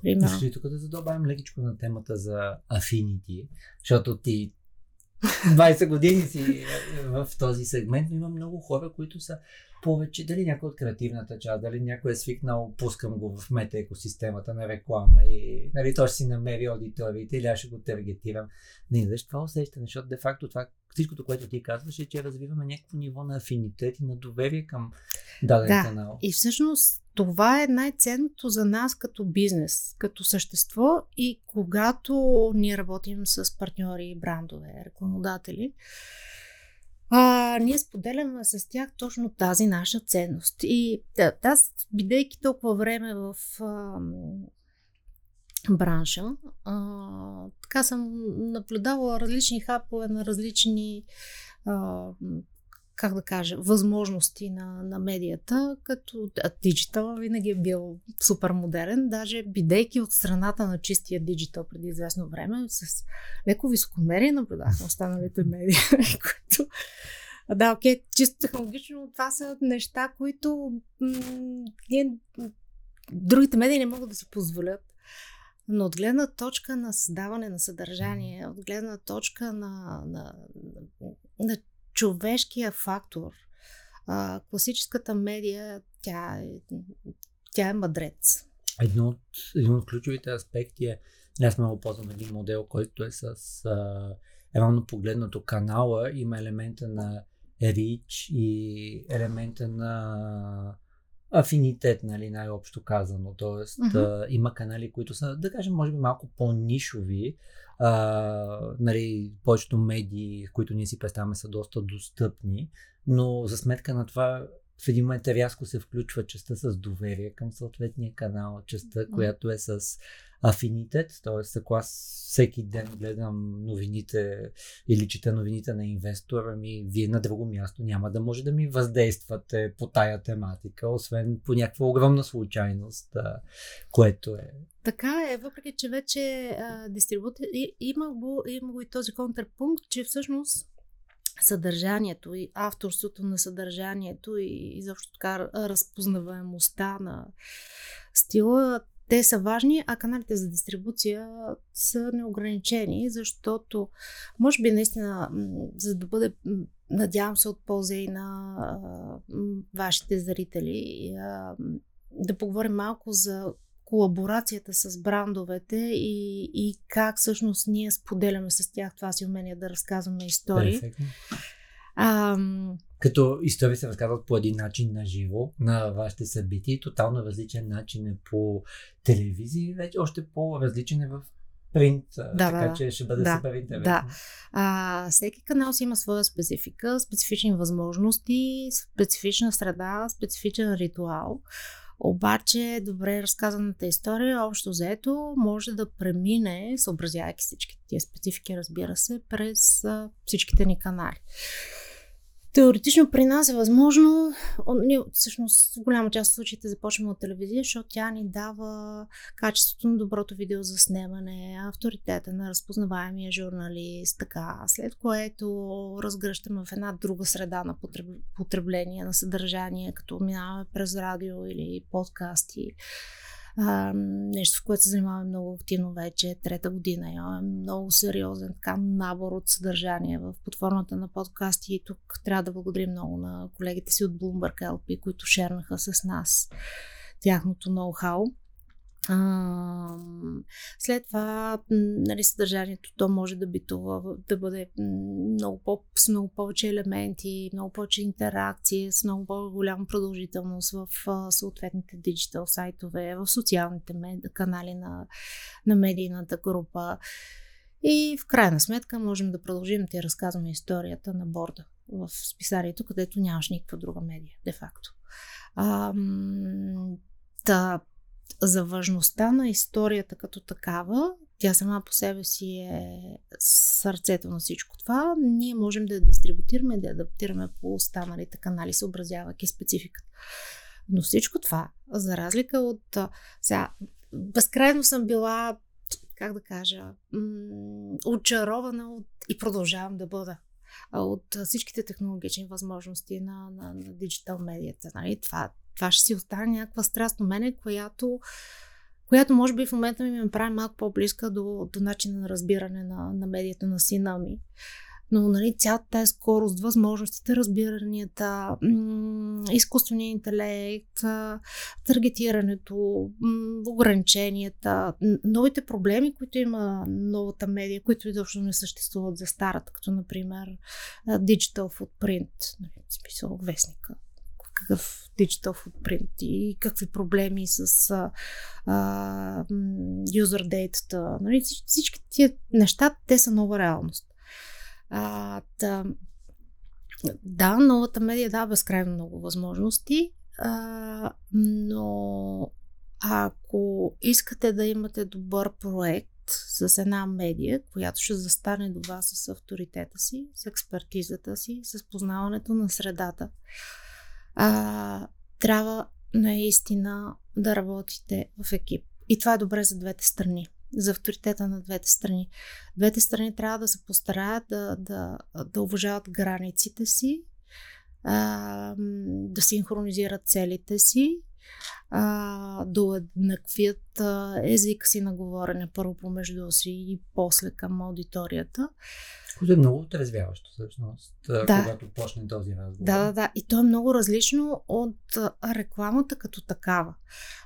Примерно. 0.01 0.37
Ще 0.37 0.51
тук 0.51 0.69
да 0.69 0.77
задобавим 0.77 1.25
лекичко 1.25 1.61
на 1.61 1.77
темата 1.77 2.15
за 2.15 2.57
Affinity, 2.71 3.47
защото 3.79 4.17
ти 4.17 4.53
20 5.23 5.87
години 5.87 6.21
си 6.21 6.65
в 7.05 7.27
този 7.39 7.65
сегмент, 7.65 8.07
но 8.11 8.17
има 8.17 8.29
много 8.29 8.59
хора, 8.59 8.91
които 8.95 9.19
са 9.19 9.37
повече, 9.83 10.25
дали 10.25 10.45
някой 10.45 10.69
от 10.69 10.75
креативната 10.75 11.39
част, 11.39 11.61
дали 11.61 11.79
някой 11.79 12.11
е 12.11 12.15
свикнал, 12.15 12.73
пускам 12.77 13.13
го 13.13 13.37
в 13.37 13.51
мета 13.51 13.77
екосистемата 13.77 14.53
на 14.53 14.67
реклама 14.67 15.23
и 15.25 15.71
нали, 15.73 15.93
той 15.93 16.07
ще 16.07 16.17
си 16.17 16.27
намери 16.27 16.65
аудиториите 16.65 17.37
или 17.37 17.45
аз 17.45 17.59
ще 17.59 17.67
го 17.67 17.79
таргетирам. 17.79 18.47
Не 18.91 18.99
идваш 19.01 19.27
това 19.27 19.43
усещане, 19.43 19.85
защото 19.85 20.07
де 20.07 20.17
факто 20.17 20.49
това, 20.49 20.67
всичкото, 20.89 21.25
което 21.25 21.49
ти 21.49 21.63
казваш 21.63 21.99
е, 21.99 22.05
че 22.05 22.23
развиваме 22.23 22.65
някакво 22.65 22.97
ниво 22.97 23.23
на 23.23 23.35
афинитет 23.37 23.99
и 23.99 24.05
на 24.05 24.15
доверие 24.15 24.65
към 24.65 24.91
даден 25.43 25.67
да, 25.67 25.83
канал. 25.89 26.19
И 26.21 26.31
всъщност 26.31 27.03
това 27.17 27.63
е 27.63 27.67
най-ценното 27.67 28.49
за 28.49 28.65
нас 28.65 28.95
като 28.95 29.25
бизнес, 29.25 29.95
като 29.97 30.23
същество 30.23 31.01
и 31.17 31.41
когато 31.47 32.13
ние 32.55 32.77
работим 32.77 33.25
с 33.25 33.57
партньори, 33.57 34.17
брандове, 34.21 34.83
рекламодатели, 34.85 35.73
а, 37.09 37.57
ние 37.61 37.77
споделяме 37.77 38.43
с 38.43 38.69
тях 38.69 38.89
точно 38.97 39.29
тази 39.29 39.67
наша 39.67 39.99
ценност. 39.99 40.55
И 40.63 41.03
да, 41.15 41.33
аз, 41.43 41.73
бидейки 41.93 42.39
толкова 42.41 42.75
време 42.75 43.15
в 43.15 43.35
а, 43.61 43.99
бранша, 45.69 46.25
а, 46.65 47.45
така 47.61 47.83
съм 47.83 48.11
наблюдавала 48.51 49.19
различни 49.19 49.59
хапове 49.59 50.07
на 50.07 50.25
различни 50.25 51.03
как 52.97 53.13
да 53.13 53.21
кажа, 53.21 53.57
възможности 53.59 54.49
на, 54.49 54.83
на 54.83 54.99
медията, 54.99 55.77
като 55.83 56.29
диджитал 56.63 57.15
винаги 57.15 57.49
е 57.49 57.55
бил 57.55 57.99
супер 58.21 58.51
модерен, 58.51 59.09
даже 59.09 59.43
бидейки 59.43 60.01
от 60.01 60.11
страната 60.11 60.67
на 60.67 60.77
чистия 60.77 61.25
диджитал 61.25 61.63
преди 61.63 61.87
известно 61.87 62.29
време, 62.29 62.65
с 62.67 63.03
леко 63.47 63.69
високомерие 63.69 64.31
наблюдахме 64.31 64.85
останалите 64.85 65.43
медии, 65.43 65.75
които 65.89 66.69
да, 67.55 67.71
окей, 67.71 68.01
чисто 68.15 68.37
технологично 68.39 69.09
това 69.11 69.31
са 69.31 69.57
неща, 69.61 70.13
които 70.17 70.71
м- 70.99 71.65
ние, 71.89 72.17
другите 73.11 73.57
медии 73.57 73.79
не 73.79 73.85
могат 73.85 74.09
да 74.09 74.15
си 74.15 74.29
позволят. 74.29 74.81
Но 75.67 75.85
от 75.85 75.95
гледна 75.95 76.27
точка 76.27 76.75
на 76.75 76.93
създаване 76.93 77.49
на 77.49 77.59
съдържание, 77.59 78.47
от 78.47 78.65
гледна 78.65 78.97
точка 78.97 79.53
на, 79.53 80.03
на, 80.05 80.33
на, 81.01 81.11
на 81.39 81.57
човешкия 81.97 82.71
фактор. 82.71 83.31
А, 84.07 84.41
класическата 84.49 85.15
медия, 85.15 85.81
тя 86.01 86.35
е, 86.35 86.75
тя 87.53 87.69
е 87.69 87.73
мъдрец. 87.73 88.45
Едно 88.81 89.07
от, 89.07 89.19
един 89.55 89.73
от 89.73 89.85
ключовите 89.85 90.31
аспекти 90.31 90.85
е, 90.85 90.99
аз 91.43 91.57
много 91.57 91.79
ползвам 91.79 92.09
един 92.09 92.33
модел, 92.33 92.65
който 92.65 93.03
е 93.03 93.11
с 93.11 93.25
а, 93.65 94.15
равно 94.55 94.85
погледнато 94.85 95.43
канала, 95.43 96.11
има 96.13 96.39
елемента 96.39 96.87
на 96.87 97.23
рич 97.61 98.29
и 98.33 99.05
елемента 99.09 99.67
на 99.67 100.75
афинитет, 101.31 102.03
нали, 102.03 102.29
най-общо 102.29 102.83
казано. 102.83 103.33
Тоест, 103.37 103.77
uh-huh. 103.77 104.23
а, 104.23 104.25
има 104.29 104.53
канали, 104.53 104.91
които 104.91 105.13
са, 105.13 105.35
да 105.35 105.51
кажем, 105.51 105.73
може 105.73 105.91
би 105.91 105.97
малко 105.97 106.29
по-нишови, 106.37 107.37
а, 107.79 108.75
нали, 108.79 109.31
повечето 109.43 109.77
медии, 109.77 110.47
които 110.53 110.73
ние 110.73 110.85
си 110.85 110.99
представяме, 110.99 111.35
са 111.35 111.47
доста 111.47 111.81
достъпни, 111.81 112.69
но 113.07 113.47
за 113.47 113.57
сметка 113.57 113.93
на 113.93 114.05
това 114.05 114.47
в 114.85 114.87
един 114.87 115.03
момент 115.03 115.27
рязко 115.27 115.65
се 115.65 115.79
включва 115.79 116.25
частта 116.25 116.55
с 116.55 116.77
доверие 116.77 117.29
към 117.29 117.51
съответния 117.51 118.13
канал, 118.15 118.61
частта, 118.65 119.05
която 119.13 119.49
е 119.49 119.57
с 119.57 119.79
афинитет, 120.41 121.11
т.е. 121.23 121.59
ако 121.59 121.75
аз 121.75 122.17
всеки 122.27 122.63
ден 122.63 122.87
гледам 122.97 123.65
новините 123.65 124.51
или 124.87 125.07
чета 125.07 125.33
новините 125.33 125.73
на 125.73 125.85
инвестора 125.85 126.55
ми, 126.55 126.85
вие 126.89 127.07
на 127.07 127.21
друго 127.21 127.45
място 127.45 127.83
няма 127.83 128.11
да 128.11 128.19
може 128.19 128.43
да 128.43 128.51
ми 128.51 128.67
въздействате 128.67 129.73
по 129.77 129.87
тая 129.87 130.23
тематика, 130.23 130.89
освен 130.89 131.39
по 131.45 131.53
някаква 131.53 131.85
огромна 131.85 132.23
случайност, 132.23 133.17
което 133.91 134.35
е. 134.35 134.51
Така 134.87 135.29
е, 135.31 135.37
въпреки 135.37 135.73
че 135.77 135.89
вече 135.89 136.57
дистрибутор 136.89 137.43
има 137.79 138.09
го, 138.13 138.43
има 138.47 138.71
го 138.71 138.81
и 138.81 138.89
този 138.89 139.11
контрпункт, 139.11 139.83
че 139.89 140.03
всъщност 140.03 140.69
съдържанието 141.41 142.33
и 142.33 142.51
авторството 142.53 143.23
на 143.23 143.37
съдържанието 143.37 144.37
и 144.37 144.71
изобщо 144.75 145.13
така 145.13 145.49
разпознаваемостта 145.55 146.97
на 147.01 147.27
стила, 148.13 148.81
те 149.09 149.23
са 149.23 149.39
важни, 149.39 149.83
а 149.87 149.95
каналите 149.95 150.35
за 150.35 150.49
дистрибуция 150.49 151.29
са 151.73 152.11
неограничени, 152.13 153.09
защото 153.09 153.89
може 154.39 154.61
би 154.61 154.71
наистина, 154.71 155.29
за 155.77 155.95
да 155.95 156.07
бъде, 156.07 156.33
надявам 156.89 157.37
се, 157.37 157.49
от 157.49 157.65
полза 157.65 157.95
и 157.95 158.07
на 158.07 158.55
а, 158.59 159.19
вашите 159.75 160.19
зрители, 160.19 161.09
а, 161.19 161.55
да 162.11 162.37
поговорим 162.37 162.73
малко 162.73 163.11
за 163.11 163.53
колаборацията 163.87 164.73
с 164.73 165.01
брандовете 165.01 165.91
и, 165.93 166.49
и 166.53 166.75
как 166.87 167.17
всъщност 167.17 167.67
ние 167.67 167.91
споделяме 167.91 168.51
с 168.51 168.71
тях 168.71 168.95
това 168.95 169.11
си 169.11 169.25
умение 169.25 169.55
да 169.55 169.69
разказваме 169.69 170.25
истории. 170.25 170.73
Перфектно. 170.73 171.05
А, 171.95 172.37
като 172.99 173.39
истории 173.41 173.75
се 173.75 173.87
разказват 173.87 174.25
по 174.25 174.37
един 174.37 174.55
начин 174.55 174.93
на 174.93 175.05
живо 175.05 175.51
на 175.59 175.89
вашите 175.89 176.25
събития, 176.25 176.79
тотално 176.79 177.25
различен 177.25 177.67
начин 177.67 178.07
е 178.07 178.15
по 178.29 178.63
телевизия, 179.03 179.75
вече 179.75 179.99
още 179.99 180.25
по-различен 180.25 181.01
е 181.01 181.07
в 181.07 181.21
принт, 181.73 182.05
да, 182.17 182.33
така 182.37 182.67
да, 182.67 182.73
че 182.73 182.91
ще 182.91 183.05
бъде 183.05 183.23
да, 183.23 183.35
супер 183.35 183.53
интересно. 183.53 183.83
Да. 183.83 184.05
А, 184.51 185.09
всеки 185.09 185.43
канал 185.43 185.73
си 185.73 185.83
има 185.83 185.95
своя 185.95 186.23
специфика, 186.23 186.99
специфични 186.99 187.53
възможности, 187.53 188.69
специфична 188.71 189.51
среда, 189.51 190.07
специфичен 190.09 190.73
ритуал. 190.73 191.41
Обаче, 191.99 192.79
добре 192.85 193.21
разказаната 193.21 193.85
история, 193.85 194.45
общо 194.45 194.73
заето, 194.73 195.33
може 195.37 195.71
да 195.71 195.91
премине, 195.91 196.73
съобразявайки 196.77 197.41
всички 197.41 197.79
тия 197.87 198.01
специфики, 198.01 198.57
разбира 198.57 198.95
се, 198.95 199.21
през 199.29 199.83
а, 199.83 200.09
всичките 200.25 200.65
ни 200.65 200.79
канали. 200.79 201.19
Теоретично 202.57 203.11
при 203.11 203.25
нас 203.25 203.49
е 203.49 203.55
възможно, 203.55 204.33
ние 204.85 204.99
всъщност 205.13 205.75
в 205.75 205.83
голяма 205.83 206.09
част 206.09 206.31
от 206.31 206.35
случаите 206.35 206.67
започваме 206.67 207.11
от 207.11 207.19
телевизия, 207.19 207.63
защото 207.63 207.89
тя 207.89 208.11
ни 208.11 208.29
дава 208.29 209.05
качеството 209.35 209.87
на 209.87 209.97
доброто 209.97 210.35
видео 210.35 210.63
за 210.63 210.77
снимане, 210.77 211.59
авторитета 211.67 212.33
на 212.33 212.49
разпознаваемия 212.49 213.31
журналист, 213.31 214.19
така, 214.19 214.63
след 214.67 214.95
което 214.95 215.47
разгръщаме 216.03 216.61
в 216.65 216.71
една 216.71 216.93
друга 217.01 217.25
среда 217.25 217.63
на 217.63 217.75
потребление 218.35 219.03
на 219.03 219.13
съдържание, 219.13 219.91
като 219.91 220.19
минаваме 220.19 220.65
през 220.73 220.95
радио 220.95 221.45
или 221.45 221.83
подкасти 221.91 222.71
а, 223.57 223.93
нещо, 223.95 224.57
с 224.57 224.61
което 224.61 224.83
се 224.83 224.89
занимаваме 224.89 225.29
много 225.29 225.53
активно 225.53 225.93
вече, 225.93 226.35
трета 226.43 226.69
година. 226.69 227.11
Имаме 227.11 227.41
много 227.41 227.91
сериозен 227.91 228.53
така, 228.53 228.77
набор 228.77 229.31
от 229.31 229.49
съдържание 229.49 230.17
в 230.17 230.33
подформата 230.45 230.95
на 230.95 231.07
подкасти 231.07 231.75
и 231.75 231.83
тук 231.85 231.99
трябва 232.23 232.43
да 232.43 232.51
благодарим 232.51 232.91
много 232.91 233.17
на 233.17 233.49
колегите 233.57 233.91
си 233.91 234.05
от 234.05 234.11
Bloomberg 234.11 234.55
LP, 234.61 234.99
които 234.99 235.25
шернаха 235.25 235.77
с 235.77 236.03
нас 236.03 236.49
тяхното 237.21 237.69
ноу-хау. 237.69 238.33
А, 239.09 239.97
след 240.79 241.07
това, 241.07 241.59
нали, 241.69 242.23
съдържанието 242.23 242.93
то 242.97 243.09
може 243.09 243.35
да 243.35 243.47
битува, 243.47 244.15
да 244.27 244.37
бъде 244.37 244.69
много 244.77 245.61
по, 245.65 245.83
с 245.95 246.09
много 246.09 246.27
повече 246.35 246.67
елементи, 246.67 247.49
много 247.53 247.71
повече 247.71 248.01
интеракции, 248.01 248.91
с 248.91 249.03
много 249.03 249.25
по-голяма 249.25 249.85
продължителност 249.85 250.71
в 250.71 250.87
съответните 251.31 251.97
диджитал 251.97 252.47
сайтове, 252.47 253.15
в 253.15 253.27
социалните 253.27 253.93
мед, 253.93 254.19
канали 254.33 254.75
на, 254.75 255.07
на 255.65 255.75
медийната 255.75 256.37
група. 256.37 256.97
И 257.83 258.17
в 258.21 258.27
крайна 258.27 258.59
сметка 258.59 258.99
можем 258.99 259.31
да 259.31 259.41
продължим 259.41 259.81
да 259.81 259.87
ти 259.87 260.03
разказваме 260.03 260.51
историята 260.51 261.13
на 261.13 261.25
борда 261.25 261.65
в 261.89 262.09
списанието, 262.09 262.83
където 262.83 263.19
нямаш 263.19 263.49
никаква 263.49 263.77
друга 263.77 264.01
медия, 264.01 264.37
де-факто. 264.45 264.93
Та, 267.45 267.81
за 268.41 268.65
важността 268.65 269.31
на 269.31 269.49
историята 269.49 270.15
като 270.15 270.39
такава, 270.39 271.11
тя 271.39 271.53
сама 271.53 271.81
по 271.85 271.93
себе 271.93 272.23
си 272.23 272.57
е 272.57 273.17
сърцето 273.39 274.29
на 274.29 274.39
всичко 274.39 274.77
това, 274.77 275.15
ние 275.17 275.55
можем 275.55 275.85
да 275.85 275.93
я 275.93 276.01
дистрибутираме, 276.01 276.77
да 276.77 276.87
я 276.87 276.93
адаптираме 276.93 277.47
по 277.61 277.73
останалите 277.73 278.37
канали, 278.37 278.73
съобразявайки 278.73 279.47
спецификата. 279.47 280.09
Но 280.89 281.01
всичко 281.01 281.39
това, 281.39 281.71
за 281.91 282.17
разлика 282.17 282.59
от... 282.59 282.97
Сега, 283.41 283.71
безкрайно 284.13 284.83
съм 284.83 285.05
била, 285.05 285.57
как 286.15 286.33
да 286.33 286.41
кажа, 286.41 286.93
м- 287.11 287.97
очарована 288.05 288.93
от, 288.93 289.07
и 289.29 289.37
продължавам 289.37 289.97
да 289.97 290.07
бъда 290.07 290.37
от 290.93 291.37
всичките 291.45 291.85
технологични 291.85 292.47
възможности 292.47 293.19
на, 293.19 293.49
на, 293.49 293.73
на 293.73 293.93
диджитал 293.93 294.39
медията. 294.39 294.91
Нали? 294.95 295.19
Това, 295.21 295.51
това 295.77 295.91
ще 295.91 296.05
си 296.05 296.15
остане 296.15 296.59
някаква 296.59 296.83
страст 296.83 297.21
у 297.21 297.23
мене, 297.23 297.55
която, 297.55 298.19
която 299.07 299.33
може 299.33 299.53
би 299.53 299.65
в 299.65 299.71
момента 299.71 300.03
ми 300.03 300.11
ме 300.11 300.31
прави 300.31 300.53
малко 300.53 300.75
по-близка 300.75 301.31
до, 301.31 301.69
до 301.73 301.79
начина 301.79 302.19
на 302.19 302.29
разбиране 302.29 302.83
на, 302.83 303.13
на 303.13 303.27
медията 303.27 303.67
на 303.67 303.79
сина 303.79 304.17
ми. 304.17 304.39
Но 305.11 305.29
нали, 305.29 305.55
цялата 305.57 305.85
тази 305.89 306.07
скорост, 306.07 306.59
възможностите, 306.59 307.35
разбиранията, 307.35 308.57
изкуственият 309.51 310.15
интелект, 310.15 311.01
таргетирането, 311.85 313.09
ограниченията, 313.67 314.93
новите 315.23 315.65
проблеми, 315.65 316.13
които 316.13 316.37
има 316.37 316.85
новата 316.87 317.47
медия, 317.47 317.83
които 317.83 318.09
изобщо 318.09 318.39
не 318.39 318.53
съществуват 318.53 319.17
за 319.17 319.25
старата, 319.25 319.71
като 319.71 319.91
например 319.91 320.47
digital 321.07 321.79
footprint, 321.79 322.59
нали, 322.59 322.85
смисъл 322.89 323.39
вестника, 323.43 323.95
какъв 324.57 325.09
digital 325.19 325.53
footprint 325.53 326.09
и 326.21 326.57
какви 326.59 326.85
проблеми 326.91 327.47
с 327.47 327.89
а, 327.89 328.11
а, 328.65 329.45
user 330.07 330.47
data. 330.47 331.17
Нали? 331.21 331.41
Всички 331.65 332.03
тия 332.09 332.33
неща, 332.53 332.95
те 333.07 333.19
са 333.19 333.31
нова 333.31 333.59
реалност. 333.59 334.07
А, 334.89 335.41
да, 335.59 335.85
да, 337.23 337.57
новата 337.57 337.99
медия 337.99 338.29
дава 338.29 338.47
безкрайно 338.47 338.93
много 338.93 339.19
възможности, 339.21 340.13
а, 340.39 341.11
но 341.33 342.51
ако 343.03 343.93
искате 344.01 344.53
да 344.53 344.65
имате 344.65 345.05
добър 345.05 345.53
проект 345.59 346.09
с 346.27 346.77
една 346.77 347.05
медия, 347.05 347.61
която 347.73 348.01
ще 348.01 348.13
застане 348.13 348.69
до 348.69 348.81
вас 348.87 349.09
с 349.13 349.27
авторитета 349.27 349.99
си, 349.99 350.27
с 350.35 350.45
експертизата 350.45 351.37
си, 351.37 351.61
с 351.63 351.89
познаването 351.89 352.53
на 352.53 352.69
средата, 352.69 353.29
а, 354.39 355.07
трябва 355.39 355.87
наистина 356.13 357.15
да 357.37 357.55
работите 357.55 358.29
в 358.43 358.53
екип. 358.53 358.85
И 359.09 359.19
това 359.19 359.33
е 359.33 359.37
добре 359.37 359.63
за 359.63 359.77
двете 359.77 360.05
страни 360.05 360.47
за 360.73 360.91
авторитета 360.91 361.47
на 361.47 361.61
двете 361.61 361.91
страни. 361.91 362.29
Двете 362.77 363.01
страни 363.01 363.35
трябва 363.35 363.59
да 363.59 363.67
се 363.67 363.83
постараят 363.85 364.43
да, 364.49 364.75
да, 364.79 365.17
да 365.45 365.61
уважават 365.61 366.09
границите 366.09 366.85
си, 366.85 367.23
а, 368.03 368.75
да 369.07 369.41
синхронизират 369.41 370.21
целите 370.25 370.79
си, 370.79 371.21
а, 371.89 372.65
да 372.65 372.83
уеднаквят 372.83 373.81
езика 374.43 374.87
си 374.87 375.01
на 375.01 375.13
говорене 375.13 375.69
първо 375.73 375.93
помежду 375.93 376.51
си 376.51 376.69
и 376.69 377.01
после 377.15 377.51
към 377.51 377.81
аудиторията. 377.81 378.69
Което 379.39 379.53
е 379.53 379.55
много 379.55 379.79
отрезвяващо, 379.79 380.49
всъщност, 380.51 381.15
да. 381.27 381.45
когато 381.45 381.89
почне 381.95 382.27
този 382.27 382.51
разговор. 382.55 382.85
Да, 382.85 383.05
да, 383.05 383.13
да. 383.13 383.31
И 383.35 383.47
то 383.47 383.59
е 383.59 383.63
много 383.63 383.93
различно 383.93 384.63
от 384.67 384.97
рекламата 385.55 386.15
като 386.15 386.41
такава. 386.41 386.93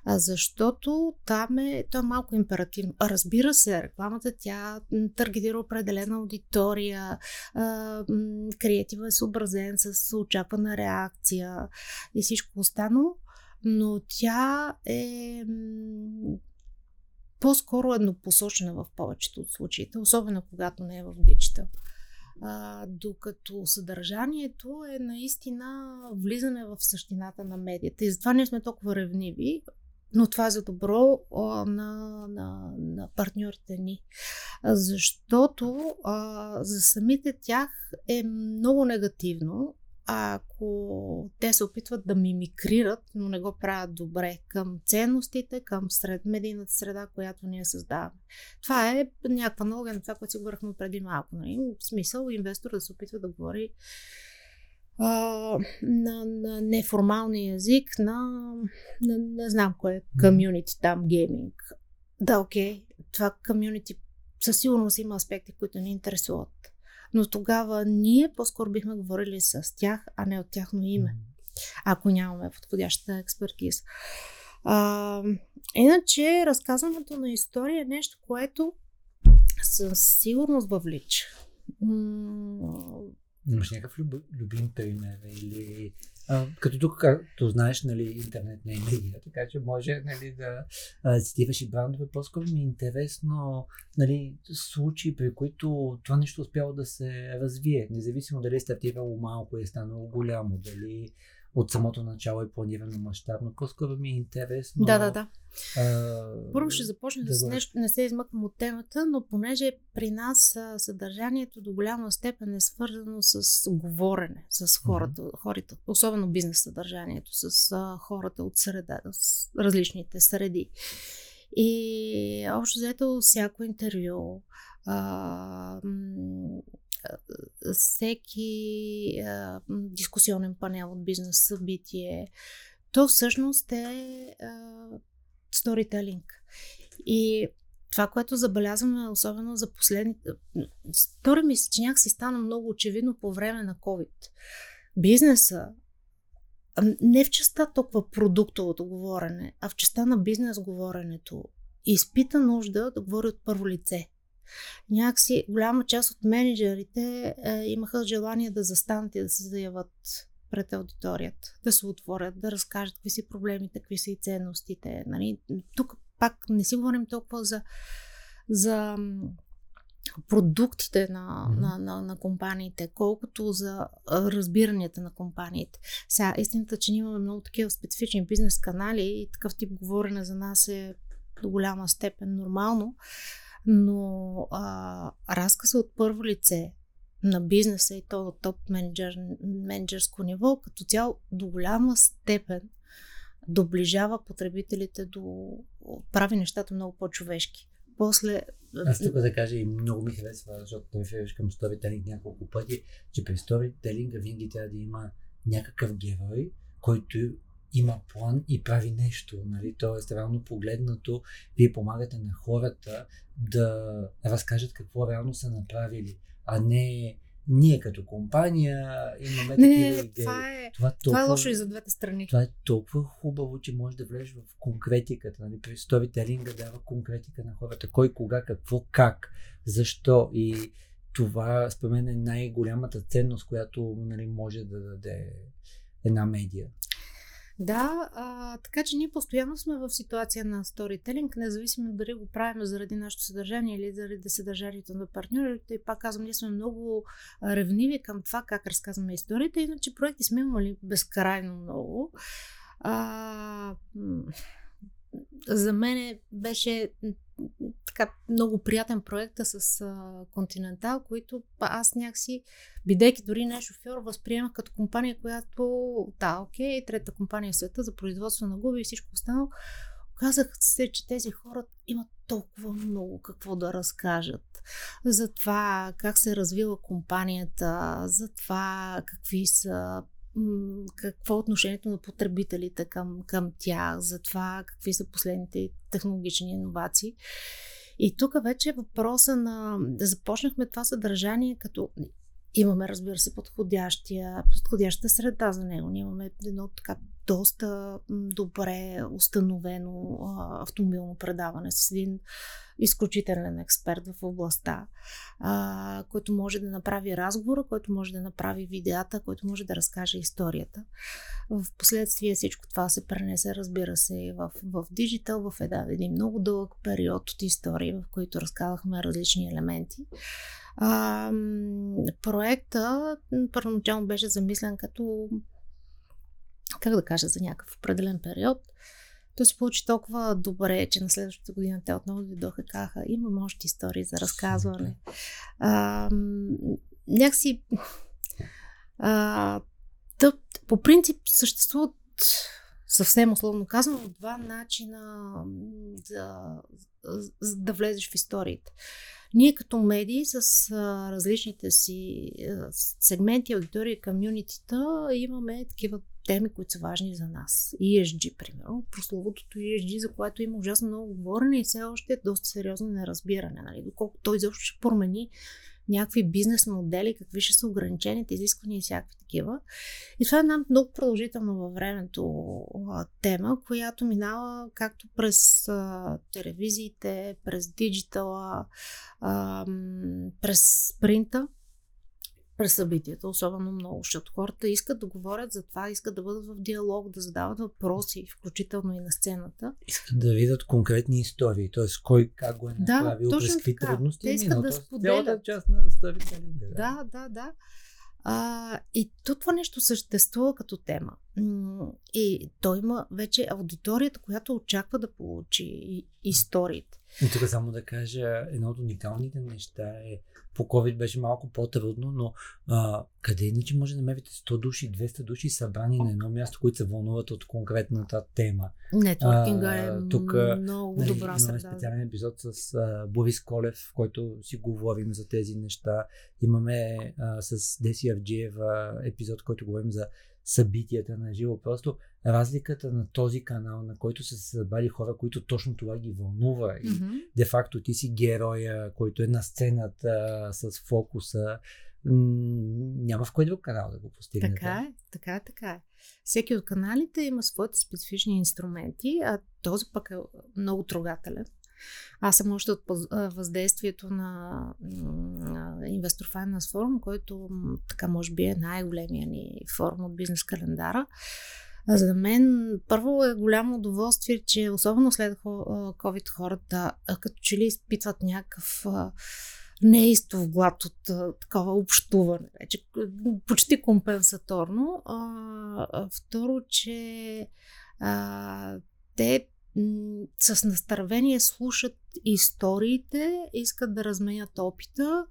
Защото 0.07 1.13
там 1.25 1.57
е, 1.57 1.83
то 1.91 1.99
е 1.99 2.01
малко 2.01 2.35
императивно. 2.35 2.93
Разбира 3.01 3.53
се, 3.53 3.83
рекламата 3.83 4.31
тя 4.39 4.79
таргетира 5.15 5.59
определена 5.59 6.15
аудитория, 6.15 7.17
креатива 8.59 9.07
е 9.07 9.11
съобразен 9.11 9.73
с 9.77 10.17
очаквана 10.17 10.77
реакция 10.77 11.67
и 12.15 12.21
всичко 12.21 12.59
останало, 12.59 13.15
но 13.63 14.01
тя 14.07 14.75
е 14.85 15.43
по-скоро 17.39 17.93
еднопосочна 17.93 18.73
в 18.73 18.85
повечето 18.95 19.41
от 19.41 19.51
случаите, 19.51 19.99
особено 19.99 20.41
когато 20.49 20.83
не 20.83 20.97
е 20.97 21.03
в 21.03 21.13
диджитал. 21.17 21.65
А, 22.41 22.85
докато 22.87 23.65
съдържанието 23.65 24.83
е 24.95 24.99
наистина 24.99 25.99
влизане 26.15 26.65
в 26.65 26.75
същината 26.79 27.43
на 27.43 27.57
медията. 27.57 28.05
И 28.05 28.11
затова 28.11 28.33
ние 28.33 28.45
сме 28.45 28.61
толкова 28.61 28.95
ревниви, 28.95 29.61
но 30.13 30.27
това 30.27 30.47
е 30.47 30.51
за 30.51 30.63
добро 30.63 31.19
а, 31.35 31.65
на, 31.65 32.27
на, 32.27 32.73
на 32.77 33.09
партньорите 33.15 33.77
ни. 33.77 34.03
Защото 34.63 35.95
а, 36.03 36.63
за 36.63 36.81
самите 36.81 37.33
тях 37.41 37.69
е 38.07 38.23
много 38.23 38.85
негативно 38.85 39.75
ако 40.13 41.29
те 41.39 41.53
се 41.53 41.63
опитват 41.63 42.07
да 42.07 42.15
мимикрират, 42.15 43.03
но 43.15 43.29
не 43.29 43.39
го 43.39 43.57
правят 43.59 43.95
добре 43.95 44.37
към 44.47 44.79
ценностите, 44.85 45.59
към 45.59 45.91
сред, 45.91 46.25
медийната 46.25 46.71
среда, 46.71 47.07
която 47.15 47.47
ние 47.47 47.65
създаваме. 47.65 48.19
Това 48.63 48.91
е 48.91 49.07
някаква 49.29 49.65
аналогия 49.65 49.93
на 49.93 50.01
това, 50.01 50.15
което 50.15 50.31
си 50.31 50.37
говорихме 50.37 50.73
преди 50.73 51.01
малко. 51.01 51.29
Нали? 51.35 51.59
В 51.79 51.85
смисъл 51.85 52.29
инвестор 52.29 52.69
да 52.71 52.81
се 52.81 52.93
опитва 52.93 53.19
да 53.19 53.27
говори 53.27 53.69
а, 54.97 55.09
на, 55.81 56.25
на 56.25 56.61
неформалния 56.61 57.55
език, 57.55 57.89
на, 57.99 58.13
на 59.01 59.17
не 59.17 59.49
знам 59.49 59.75
кое 59.77 59.95
е, 59.95 60.01
комьюнити 60.21 60.79
там, 60.81 61.07
гейминг. 61.07 61.53
Да, 62.21 62.39
окей, 62.39 62.85
това 63.11 63.35
комьюнити 63.47 63.99
със 64.39 64.59
сигурност 64.59 64.97
има 64.97 65.15
аспекти, 65.15 65.51
които 65.51 65.79
ни 65.79 65.91
интересуват 65.91 66.70
но 67.13 67.29
тогава 67.29 67.85
ние 67.85 68.33
по-скоро 68.35 68.71
бихме 68.71 68.95
говорили 68.95 69.41
с 69.41 69.75
тях, 69.75 70.05
а 70.15 70.25
не 70.25 70.39
от 70.39 70.47
тяхно 70.51 70.83
име, 70.83 71.15
ако 71.85 72.09
нямаме 72.09 72.49
подходящата 72.49 73.17
експертиза. 73.17 73.83
А, 74.63 75.23
иначе, 75.75 76.43
разказването 76.45 77.17
на 77.17 77.31
история 77.31 77.81
е 77.81 77.85
нещо, 77.85 78.17
което 78.27 78.73
със 79.63 80.05
сигурност 80.05 80.69
въвлича. 80.69 81.25
Имаш 83.47 83.71
някакъв 83.71 83.99
люб, 83.99 84.13
любим 84.39 84.71
пример 84.75 85.17
или 85.25 85.93
като 86.59 86.79
тук, 86.79 86.97
както 86.99 87.49
знаеш, 87.49 87.83
нали, 87.83 88.03
интернет 88.03 88.65
не 88.65 88.73
е 88.73 88.79
медия, 88.79 89.21
така 89.23 89.47
че 89.49 89.59
може 89.59 90.03
нали, 90.05 90.35
да 90.37 90.65
а, 91.03 91.19
цитираш 91.19 91.61
и 91.61 91.69
брандове. 91.69 92.05
По-скоро 92.13 92.43
ми 92.53 92.59
е 92.59 92.63
интересно 92.63 93.67
нали, 93.97 94.35
случаи, 94.53 95.15
при 95.15 95.33
които 95.33 95.99
това 96.03 96.17
нещо 96.17 96.41
успяло 96.41 96.73
да 96.73 96.85
се 96.85 97.39
развие, 97.41 97.87
независимо 97.91 98.41
дали 98.41 98.55
е 98.55 98.59
стартирало 98.59 99.17
малко 99.17 99.57
и 99.57 99.61
е 99.61 99.65
станало 99.65 100.07
голямо, 100.07 100.57
дали 100.57 101.09
от 101.55 101.71
самото 101.71 102.03
начало 102.03 102.41
е 102.41 102.51
планирано 102.51 102.99
мащабно. 102.99 103.53
По-скоро 103.55 103.97
ми 103.97 104.09
е 104.09 104.15
интересно. 104.15 104.85
Да, 104.85 104.97
да, 104.97 105.11
да. 105.11 105.27
А, 105.77 106.51
Първо 106.53 106.69
ще 106.69 106.83
започна 106.83 107.23
да 107.23 107.33
с 107.33 107.47
нещо, 107.47 107.79
не 107.79 107.89
се 107.89 108.01
измъквам 108.01 108.43
от 108.43 108.55
темата, 108.57 109.05
но 109.05 109.27
понеже 109.27 109.71
при 109.93 110.11
нас 110.11 110.57
съдържанието 110.77 111.61
до 111.61 111.73
голяма 111.73 112.11
степен 112.11 112.55
е 112.55 112.61
свързано 112.61 113.21
с 113.21 113.69
говорене 113.69 114.45
с 114.49 114.77
хората, 114.77 115.21
mm-hmm. 115.21 115.37
хората 115.37 115.77
особено 115.87 116.27
бизнес 116.27 116.63
съдържанието, 116.63 117.29
с 117.33 117.75
хората 117.99 118.43
от 118.43 118.57
среда, 118.57 118.99
с 119.11 119.49
различните 119.59 120.19
среди. 120.19 120.69
И 121.55 122.49
общо 122.51 122.79
взето 122.79 123.17
всяко 123.21 123.63
интервю, 123.63 124.41
а, 124.85 125.81
всеки 127.73 129.19
а, 129.19 129.61
дискусионен 129.69 130.55
панел 130.59 130.91
от 130.91 131.05
бизнес 131.05 131.47
събитие, 131.47 132.27
то 132.91 133.07
всъщност 133.07 133.71
е 133.71 134.35
сторителинг. 135.51 136.25
И 137.05 137.47
това, 137.91 138.07
което 138.07 138.35
забелязваме, 138.35 139.09
особено 139.09 139.55
за 139.55 139.73
последните... 139.73 140.29
Стори 140.93 141.43
ми 141.43 141.57
се, 141.57 141.69
че 141.69 141.81
някакси 141.81 142.09
стана 142.09 142.39
много 142.39 142.69
очевидно 142.69 143.17
по 143.21 143.33
време 143.33 143.63
на 143.63 143.75
COVID. 143.75 144.29
Бизнеса, 144.97 145.67
не 147.01 147.25
в 147.25 147.29
частта 147.29 147.65
толкова 147.65 148.11
продуктовото 148.11 148.85
говорене, 148.85 149.53
а 149.61 149.69
в 149.69 149.75
частта 149.75 150.05
на 150.05 150.17
бизнес 150.17 150.59
говоренето, 150.59 151.43
изпита 151.85 152.39
нужда 152.39 152.91
да 152.91 153.01
говори 153.01 153.27
от 153.27 153.39
първо 153.45 153.67
лице. 153.67 154.09
Някакси 154.89 155.45
голяма 155.49 155.85
част 155.85 156.11
от 156.11 156.23
менеджерите 156.23 157.35
е, 157.43 157.63
имаха 157.65 158.03
желание 158.07 158.51
да 158.51 158.63
застанат 158.63 159.15
и 159.15 159.21
да 159.21 159.29
се 159.29 159.43
заяват 159.43 159.91
пред 160.51 160.73
аудиторията, 160.73 161.47
да 161.63 161.71
се 161.71 161.87
отворят, 161.87 162.39
да 162.39 162.51
разкажат 162.51 162.95
какви 162.95 163.09
си 163.09 163.27
проблемите, 163.29 163.79
какви 163.79 163.97
са 163.97 164.11
и 164.11 164.19
ценностите. 164.21 165.03
Нали? 165.07 165.39
Тук 165.75 165.93
пак 166.19 166.37
не 166.49 166.63
си 166.63 166.75
говорим 166.75 167.05
толкова 167.05 167.43
за, 167.43 167.61
за 168.49 168.97
продуктите 170.27 171.07
на, 171.07 171.47
mm-hmm. 171.49 171.59
на, 171.59 171.77
на, 171.77 172.01
на 172.01 172.15
компаниите, 172.15 172.89
колкото 172.93 173.51
за 173.51 173.87
разбиранията 174.11 175.01
на 175.01 175.13
компаниите. 175.13 175.79
Сега, 176.09 176.33
истината, 176.37 176.77
че 176.77 176.91
ние 176.91 176.99
имаме 176.99 177.19
много 177.19 177.41
такива 177.41 177.69
специфични 177.69 178.25
бизнес 178.25 178.59
канали 178.59 179.01
и 179.01 179.29
такъв 179.33 179.55
тип 179.55 179.71
говорене 179.71 180.23
за 180.23 180.35
нас 180.35 180.67
е 180.67 180.95
до 181.41 181.49
голяма 181.49 181.87
степен 181.87 182.35
нормално, 182.35 182.95
но 183.65 184.47
а, 184.51 185.11
разказа 185.29 185.77
от 185.77 185.91
първо 185.95 186.25
лице 186.25 186.73
на 187.23 187.41
бизнеса 187.41 187.95
и 187.95 188.03
то 188.09 188.27
от 188.27 188.41
топ 188.41 188.69
менеджер, 188.69 189.15
менеджерско 189.43 190.23
ниво, 190.23 190.59
като 190.61 190.83
цяло 190.83 191.17
до 191.31 191.47
голяма 191.47 191.97
степен 191.97 192.61
доближава 193.47 194.23
потребителите 194.25 195.05
до... 195.05 195.57
прави 196.11 196.35
нещата 196.35 196.73
много 196.73 196.97
по-човешки. 196.97 197.69
После... 197.97 198.41
Аз 198.85 198.99
тук 198.99 199.13
да 199.13 199.33
кажа 199.33 199.55
и 199.55 199.65
много 199.65 200.05
ми 200.05 200.11
харесва, 200.11 200.53
защото 200.59 200.85
той 200.91 201.01
реферираш 201.01 201.33
към 201.33 201.51
сторителинг 201.51 202.05
няколко 202.05 202.49
пъти, 202.49 202.83
че 203.11 203.23
при 203.23 203.37
сторителинга 203.37 204.19
винаги 204.19 204.49
трябва 204.49 204.69
да 204.69 204.77
има 204.77 205.11
някакъв 205.45 205.93
герой, 205.93 206.51
който 206.81 207.17
има 207.73 207.99
план 208.13 208.43
и 208.47 208.63
прави 208.63 208.91
нещо. 208.91 209.43
Нали? 209.45 209.75
Тоест, 209.77 210.11
реално 210.11 210.43
погледнато, 210.43 211.21
вие 211.57 211.73
помагате 211.73 212.17
на 212.17 212.33
хората 212.33 213.05
да 213.37 213.91
разкажат 214.25 214.73
какво 214.73 215.11
реално 215.11 215.33
са 215.33 215.51
направили, 215.51 216.17
а 216.45 216.59
не 216.59 217.17
ние 217.47 217.79
като 217.79 218.05
компания 218.05 219.11
имаме 219.19 219.57
не, 219.57 219.89
такива 219.89 220.05
идеи. 220.05 220.25
Това 220.25 220.51
е, 220.51 220.71
това, 220.73 220.91
толкова, 220.91 221.01
това 221.03 221.21
е 221.21 221.29
лошо 221.29 221.49
и 221.49 221.55
за 221.55 221.67
двете 221.67 221.89
страни. 221.89 222.27
Това 222.27 222.43
е 222.43 222.49
толкова 222.63 223.03
хубаво, 223.03 223.59
че 223.59 223.75
може 223.75 223.97
да 223.97 224.05
влезеш 224.05 224.33
в 224.33 224.55
конкретиката. 224.59 225.43
Нали? 225.43 225.59
При 225.61 225.77
сторителинга 225.77 226.53
дава 226.53 226.79
конкретика 226.85 227.43
на 227.43 227.53
хората. 227.55 227.87
Кой, 227.87 228.13
кога, 228.13 228.41
какво, 228.41 228.85
как, 228.91 229.31
защо. 229.65 230.29
И 230.33 230.71
това, 231.13 231.69
според 231.69 231.91
мен, 231.91 232.07
е 232.07 232.13
най-голямата 232.13 233.01
ценност, 233.01 233.47
която 233.47 233.95
нали, 233.99 234.27
може 234.27 234.63
да 234.63 234.79
даде 234.79 235.33
една 236.03 236.25
медия. 236.25 236.67
Да, 237.63 238.09
а, 238.13 238.57
така 238.57 238.83
че 238.83 238.97
ние 238.97 239.09
постоянно 239.09 239.57
сме 239.57 239.77
в 239.77 239.89
ситуация 239.89 240.45
на 240.45 240.65
сторителинг, 240.65 241.35
независимо 241.35 241.93
дали 241.93 242.13
го 242.13 242.27
правим 242.27 242.65
заради 242.65 242.95
нашето 242.95 243.23
съдържание 243.23 243.77
или 243.77 243.93
заради 243.93 244.29
съдържанието 244.29 244.93
на 244.93 245.07
партньорите. 245.07 245.73
И 245.73 245.83
пак 245.85 245.99
казвам, 245.99 246.23
ние 246.23 246.33
сме 246.33 246.49
много 246.49 247.03
ревниви 247.43 248.01
към 248.01 248.21
това 248.21 248.43
как 248.47 248.67
разказваме 248.67 249.13
историите, 249.13 249.61
иначе 249.61 249.95
проекти 249.95 250.23
сме 250.23 250.41
имали 250.41 250.77
безкрайно 250.83 251.55
много. 251.55 252.11
А, 252.79 253.75
за 255.47 255.73
мен 255.73 256.19
беше 256.31 256.91
така 258.01 258.13
много 258.29 258.63
приятен 258.63 259.01
проект 259.01 259.33
с 259.43 259.85
Континентал, 260.33 261.03
които 261.03 261.43
аз 261.59 261.95
някакси, 261.95 262.43
бидейки 262.85 263.23
дори 263.23 263.45
не 263.45 263.61
шофьор, 263.61 263.97
възприемах 263.97 264.51
като 264.53 264.71
компания, 264.75 265.17
която, 265.21 266.13
да, 266.19 266.39
окей, 266.39 266.85
трета 266.85 267.11
компания 267.11 267.53
в 267.53 267.55
света 267.55 267.83
за 267.83 267.95
производство 267.95 268.47
на 268.47 268.57
губи 268.57 268.81
и 268.81 268.83
всичко 268.83 269.09
останало. 269.13 269.49
Казах 270.15 270.51
се, 270.59 270.91
че 270.91 271.07
тези 271.07 271.31
хора 271.31 271.63
имат 271.87 272.07
толкова 272.27 272.73
много 272.73 273.21
какво 273.21 273.55
да 273.55 273.73
разкажат 273.73 274.61
за 275.05 275.33
това 275.33 275.93
как 275.97 276.17
се 276.17 276.31
е 276.31 276.35
развила 276.35 276.81
компанията, 276.81 278.03
за 278.05 278.29
това 278.33 279.01
какви 279.05 279.47
са 279.47 280.03
какво 280.95 281.35
е 281.35 281.37
отношението 281.37 281.89
на 281.89 281.97
потребителите 281.97 282.85
към, 282.85 283.23
към 283.27 283.51
тях, 283.59 283.99
за 283.99 284.21
това 284.21 284.63
какви 284.67 284.93
са 284.93 285.05
последните 285.05 285.69
технологични 285.91 286.51
иновации. 286.51 287.15
И 288.03 288.15
тук 288.15 288.33
вече 288.43 288.69
е 288.69 288.73
въпроса 288.73 289.35
на 289.35 289.77
да 289.81 290.05
започнахме 290.05 290.65
това 290.65 290.83
съдържание, 290.83 291.55
като 291.59 291.89
имаме, 292.53 292.87
разбира 292.87 293.17
се, 293.17 293.35
подходящия, 293.35 294.43
подходяща 294.51 295.09
среда 295.09 295.51
за 295.51 295.63
него. 295.63 295.89
Ние 295.89 296.01
имаме 296.01 296.31
едно 296.45 296.67
така 296.67 296.95
доста 297.27 297.99
добре 298.09 299.03
установено 299.11 300.17
автомобилно 300.61 301.15
предаване 301.15 301.71
с 301.71 301.91
един 301.91 302.19
изключителен 302.79 303.59
експерт 303.59 304.07
в 304.07 304.13
областта, 304.23 304.87
който 306.09 306.33
може 306.33 306.59
да 306.59 306.71
направи 306.71 307.17
разговора, 307.17 307.63
който 307.69 307.91
може 307.91 308.13
да 308.13 308.21
направи 308.21 308.65
видеята, 308.65 309.19
който 309.19 309.47
може 309.47 309.63
да 309.63 309.75
разкаже 309.75 310.17
историята. 310.17 310.83
В 311.49 311.65
последствие 311.77 312.35
всичко 312.35 312.67
това 312.67 312.89
се 312.89 313.07
пренесе, 313.07 313.55
разбира 313.55 313.97
се, 313.97 314.33
в, 314.37 314.51
в 314.63 314.85
диджитал, 314.91 315.51
в 315.51 315.61
един, 315.61 315.89
един 315.89 316.11
много 316.11 316.39
дълъг 316.39 316.71
период 316.83 317.29
от 317.29 317.41
истории, 317.41 317.93
в 317.93 318.03
които 318.11 318.41
разказахме 318.41 319.03
различни 319.03 319.49
елементи. 319.49 320.05
А, 320.77 321.31
проекта 322.21 323.17
първоначално 323.51 324.07
беше 324.07 324.29
замислен 324.29 324.77
като 324.77 325.29
как 326.79 326.95
да 326.95 327.05
кажа, 327.05 327.27
за 327.27 327.39
някакъв 327.43 327.75
определен 327.77 328.19
период. 328.19 328.57
Той 329.35 329.45
се 329.45 329.57
получи 329.57 329.85
толкова 329.85 330.35
добре, 330.35 330.89
че 330.89 331.03
на 331.03 331.09
следващата 331.09 331.53
година 331.53 331.81
те 331.85 331.93
отново 331.93 332.21
дойдоха 332.21 332.61
и 332.61 332.65
казаха, 332.65 333.03
имам 333.07 333.43
още 333.43 333.67
истории 333.67 334.03
за 334.03 334.17
разказване. 334.17 334.95
А, 335.59 336.09
някакси 337.07 337.61
а, 338.97 339.61
по 340.67 340.81
принцип 340.81 341.21
съществуват 341.25 341.95
съвсем 342.87 343.31
условно 343.31 343.65
казано, 343.65 343.99
два 344.19 344.37
начина 344.37 345.33
да, 346.09 346.55
да 347.43 347.73
влезеш 347.73 348.11
в 348.11 348.15
историите. 348.15 348.71
Ние 349.33 349.55
като 349.55 349.79
медии 349.79 350.25
с 350.25 350.35
а, 350.71 351.11
различните 351.11 351.71
си 351.71 352.31
а, 352.41 352.67
сегменти, 352.99 353.53
аудитории, 353.53 354.01
комюнитита 354.01 355.09
имаме 355.13 355.65
такива 355.69 355.99
теми, 356.25 356.49
които 356.49 356.71
са 356.71 356.79
важни 356.79 357.15
за 357.15 357.27
нас. 357.27 357.75
ESG, 357.81 358.35
примерно. 358.35 358.85
Прословутото 358.91 359.57
ESG, 359.57 359.97
за 359.97 360.13
което 360.13 360.43
има 360.43 360.57
ужасно 360.57 360.87
много 360.87 361.13
говорене 361.13 361.59
и 361.59 361.63
все 361.63 361.83
още 361.83 362.13
е 362.13 362.21
доста 362.25 362.49
сериозно 362.49 362.87
неразбиране. 362.87 363.61
Нали? 363.61 363.81
Доколко 363.81 364.17
той 364.23 364.37
изобщо 364.37 364.63
ще 364.63 364.79
промени 364.81 365.29
някакви 365.89 366.29
бизнес 366.29 366.67
модели, 366.67 367.15
какви 367.17 367.41
ще 367.41 367.53
са 367.53 367.67
ограничените 367.67 368.33
изисквания 368.33 368.77
и 368.77 368.81
всякакви 368.81 369.17
такива. 369.19 369.59
И 370.19 370.25
това 370.25 370.37
е 370.37 370.39
една 370.39 370.57
много 370.69 370.91
продължителна 370.91 371.53
във 371.53 371.73
времето 371.73 372.23
тема, 373.21 373.57
която 373.67 374.05
минава 374.05 374.69
както 374.73 375.07
през 375.15 375.67
а, 375.67 376.17
телевизиите, 376.33 377.35
през 377.45 377.67
диджитала, 377.67 378.65
а, 379.21 379.65
през 380.41 380.93
принта, 381.01 381.47
през 382.61 382.73
събитията, 382.73 383.27
особено 383.27 383.71
много, 383.71 383.99
защото 384.03 384.31
хората 384.35 384.67
искат 384.67 384.99
да 384.99 385.05
говорят 385.05 385.51
за 385.51 385.63
това, 385.63 385.89
искат 385.89 386.15
да 386.15 386.21
бъдат 386.21 386.45
в 386.45 386.55
диалог, 386.55 387.09
да 387.09 387.21
задават 387.21 387.59
въпроси, 387.59 388.25
включително 388.37 388.93
и 388.93 388.99
на 388.99 389.11
сцената. 389.11 389.73
Искат 389.87 390.19
да 390.19 390.33
видят 390.33 390.63
конкретни 390.63 391.19
истории, 391.19 391.69
т.е. 391.73 391.85
кой 392.03 392.31
как 392.35 392.57
го 392.57 392.69
е 392.69 392.75
направил, 392.79 393.29
да, 393.29 393.37
през 393.37 393.55
какви 393.55 393.75
трудности 393.75 394.21
Те 394.21 394.31
е 394.31 394.33
искат 394.33 394.49
минал. 394.49 394.61
да 394.61 394.71
споделят. 394.71 395.43
част 395.43 395.69
на 395.69 395.91
старителите. 395.91 396.65
Да, 396.75 397.05
да, 397.11 397.29
да. 397.29 397.51
А, 398.23 398.79
и 398.93 399.11
то 399.23 399.35
това 399.35 399.53
нещо 399.53 399.81
съществува 399.81 400.55
като 400.55 400.77
тема. 400.77 401.13
И 402.13 402.51
той 402.61 402.79
има 402.79 403.05
вече 403.11 403.47
аудиторията, 403.51 404.19
която 404.19 404.55
очаква 404.55 404.99
да 404.99 405.11
получи 405.11 406.03
историите. 406.23 406.99
И 407.21 407.29
тук 407.31 407.49
само 407.49 407.71
да 407.71 407.85
кажа, 407.85 408.47
едно 408.51 408.69
от 408.69 408.79
уникалните 408.79 409.39
неща 409.39 409.83
е, 409.83 410.21
по 410.55 410.63
COVID 410.63 410.97
беше 410.97 411.19
малко 411.19 411.49
по-трудно, 411.49 412.11
но 412.11 412.33
а, 412.67 413.03
къде 413.21 413.45
иначе 413.45 413.77
може 413.77 413.93
да 413.93 414.01
намерите 414.01 414.31
100 414.31 414.59
души, 414.59 414.91
200 414.91 415.23
души 415.23 415.49
събрани 415.49 415.97
на 415.97 416.11
едно 416.11 416.29
място, 416.29 416.59
които 416.61 416.77
се 416.77 416.83
вълнуват 416.83 417.31
от 417.31 417.45
конкретната 417.45 418.25
тема. 418.35 418.69
Нетворкинга 418.93 419.75
е 419.75 420.09
тук, 420.09 420.33
много 420.59 420.95
нали, 420.99 421.13
добра 421.13 421.39
среда. 421.39 421.49
Имаме 421.49 421.59
специален 421.59 422.01
епизод 422.01 422.33
с 422.37 422.73
а, 422.73 423.07
Борис 423.07 423.43
Колев, 423.43 423.75
в 423.75 423.93
който 423.93 424.37
си 424.41 424.57
говорим 424.57 425.13
за 425.13 425.27
тези 425.27 425.55
неща. 425.55 426.05
Имаме 426.41 426.97
а, 427.19 427.41
с 427.41 427.81
Деси 427.81 428.09
Авджиева 428.09 429.01
епизод, 429.03 429.43
който 429.43 429.65
говорим 429.65 429.91
за 429.91 430.07
събитията 430.45 431.17
на 431.17 431.33
живо. 431.33 431.61
Просто 431.61 431.97
разликата 432.25 432.91
на 432.91 433.07
този 433.07 433.43
канал, 433.43 433.83
на 433.83 433.97
който 433.97 434.23
са 434.23 434.35
се 434.35 434.49
събрали 434.49 434.87
хора, 434.87 435.17
които 435.17 435.45
точно 435.45 435.75
това 435.75 435.97
ги 435.97 436.11
вълнува 436.11 436.77
и 436.83 436.87
mm-hmm. 436.87 437.23
де-факто 437.35 437.83
ти 437.83 437.93
си 437.93 438.13
героя, 438.17 438.93
който 438.93 439.23
е 439.23 439.27
на 439.27 439.41
сцената 439.41 440.49
с 440.51 440.79
фокуса, 440.87 441.59
няма 442.05 443.25
в 443.25 443.33
кой 443.33 443.45
друг 443.45 443.61
канал 443.61 443.89
да 443.91 443.99
го 443.99 444.09
постигнете. 444.09 444.53
Така 444.53 444.87
е, 444.89 444.93
така 445.11 445.35
е, 445.35 445.39
така 445.39 445.69
е. 445.69 445.81
Всеки 446.23 446.55
от 446.55 446.65
каналите 446.65 447.21
има 447.21 447.43
своите 447.43 447.79
специфични 447.79 448.37
инструменти, 448.37 449.19
а 449.23 449.39
този 449.61 449.85
пък 449.93 450.09
е 450.11 450.15
много 450.57 450.83
трогателен. 450.83 451.45
Аз 452.21 452.37
съм 452.37 452.51
още 452.51 452.71
от 452.71 452.83
въздействието 453.35 454.09
на, 454.09 454.73
Investor 455.81 456.33
Finance 456.33 456.73
Forum, 456.73 456.99
който 456.99 457.49
така 457.87 458.07
може 458.07 458.33
би 458.33 458.43
е 458.43 458.55
най-големия 458.55 459.27
ни 459.27 459.61
форум 459.77 460.05
от 460.05 460.15
бизнес 460.15 460.43
календара. 460.43 461.07
За 461.87 462.13
мен 462.13 462.73
първо 462.87 463.23
е 463.23 463.33
голямо 463.33 463.75
удоволствие, 463.75 464.43
че 464.45 464.69
особено 464.69 465.11
след 465.11 465.37
COVID 465.43 466.29
хората 466.29 466.91
като 467.21 467.35
че 467.41 467.57
ли 467.57 467.63
изпитват 467.63 468.17
някакъв 468.21 468.85
неистов 469.81 470.47
глад 470.47 470.85
от 470.85 470.95
такова 471.41 471.73
общуване, 471.73 472.49
вече 472.59 472.85
почти 473.47 473.81
компенсаторно. 473.81 475.03
Второ, 476.11 476.61
че 476.69 477.47
те 479.15 479.47
с 480.39 480.63
настървение 480.63 481.39
слушат 481.39 481.97
историите, 482.25 483.39
искат 483.53 483.93
да 483.95 484.03
разменят 484.03 484.59
опита. 484.59 485.25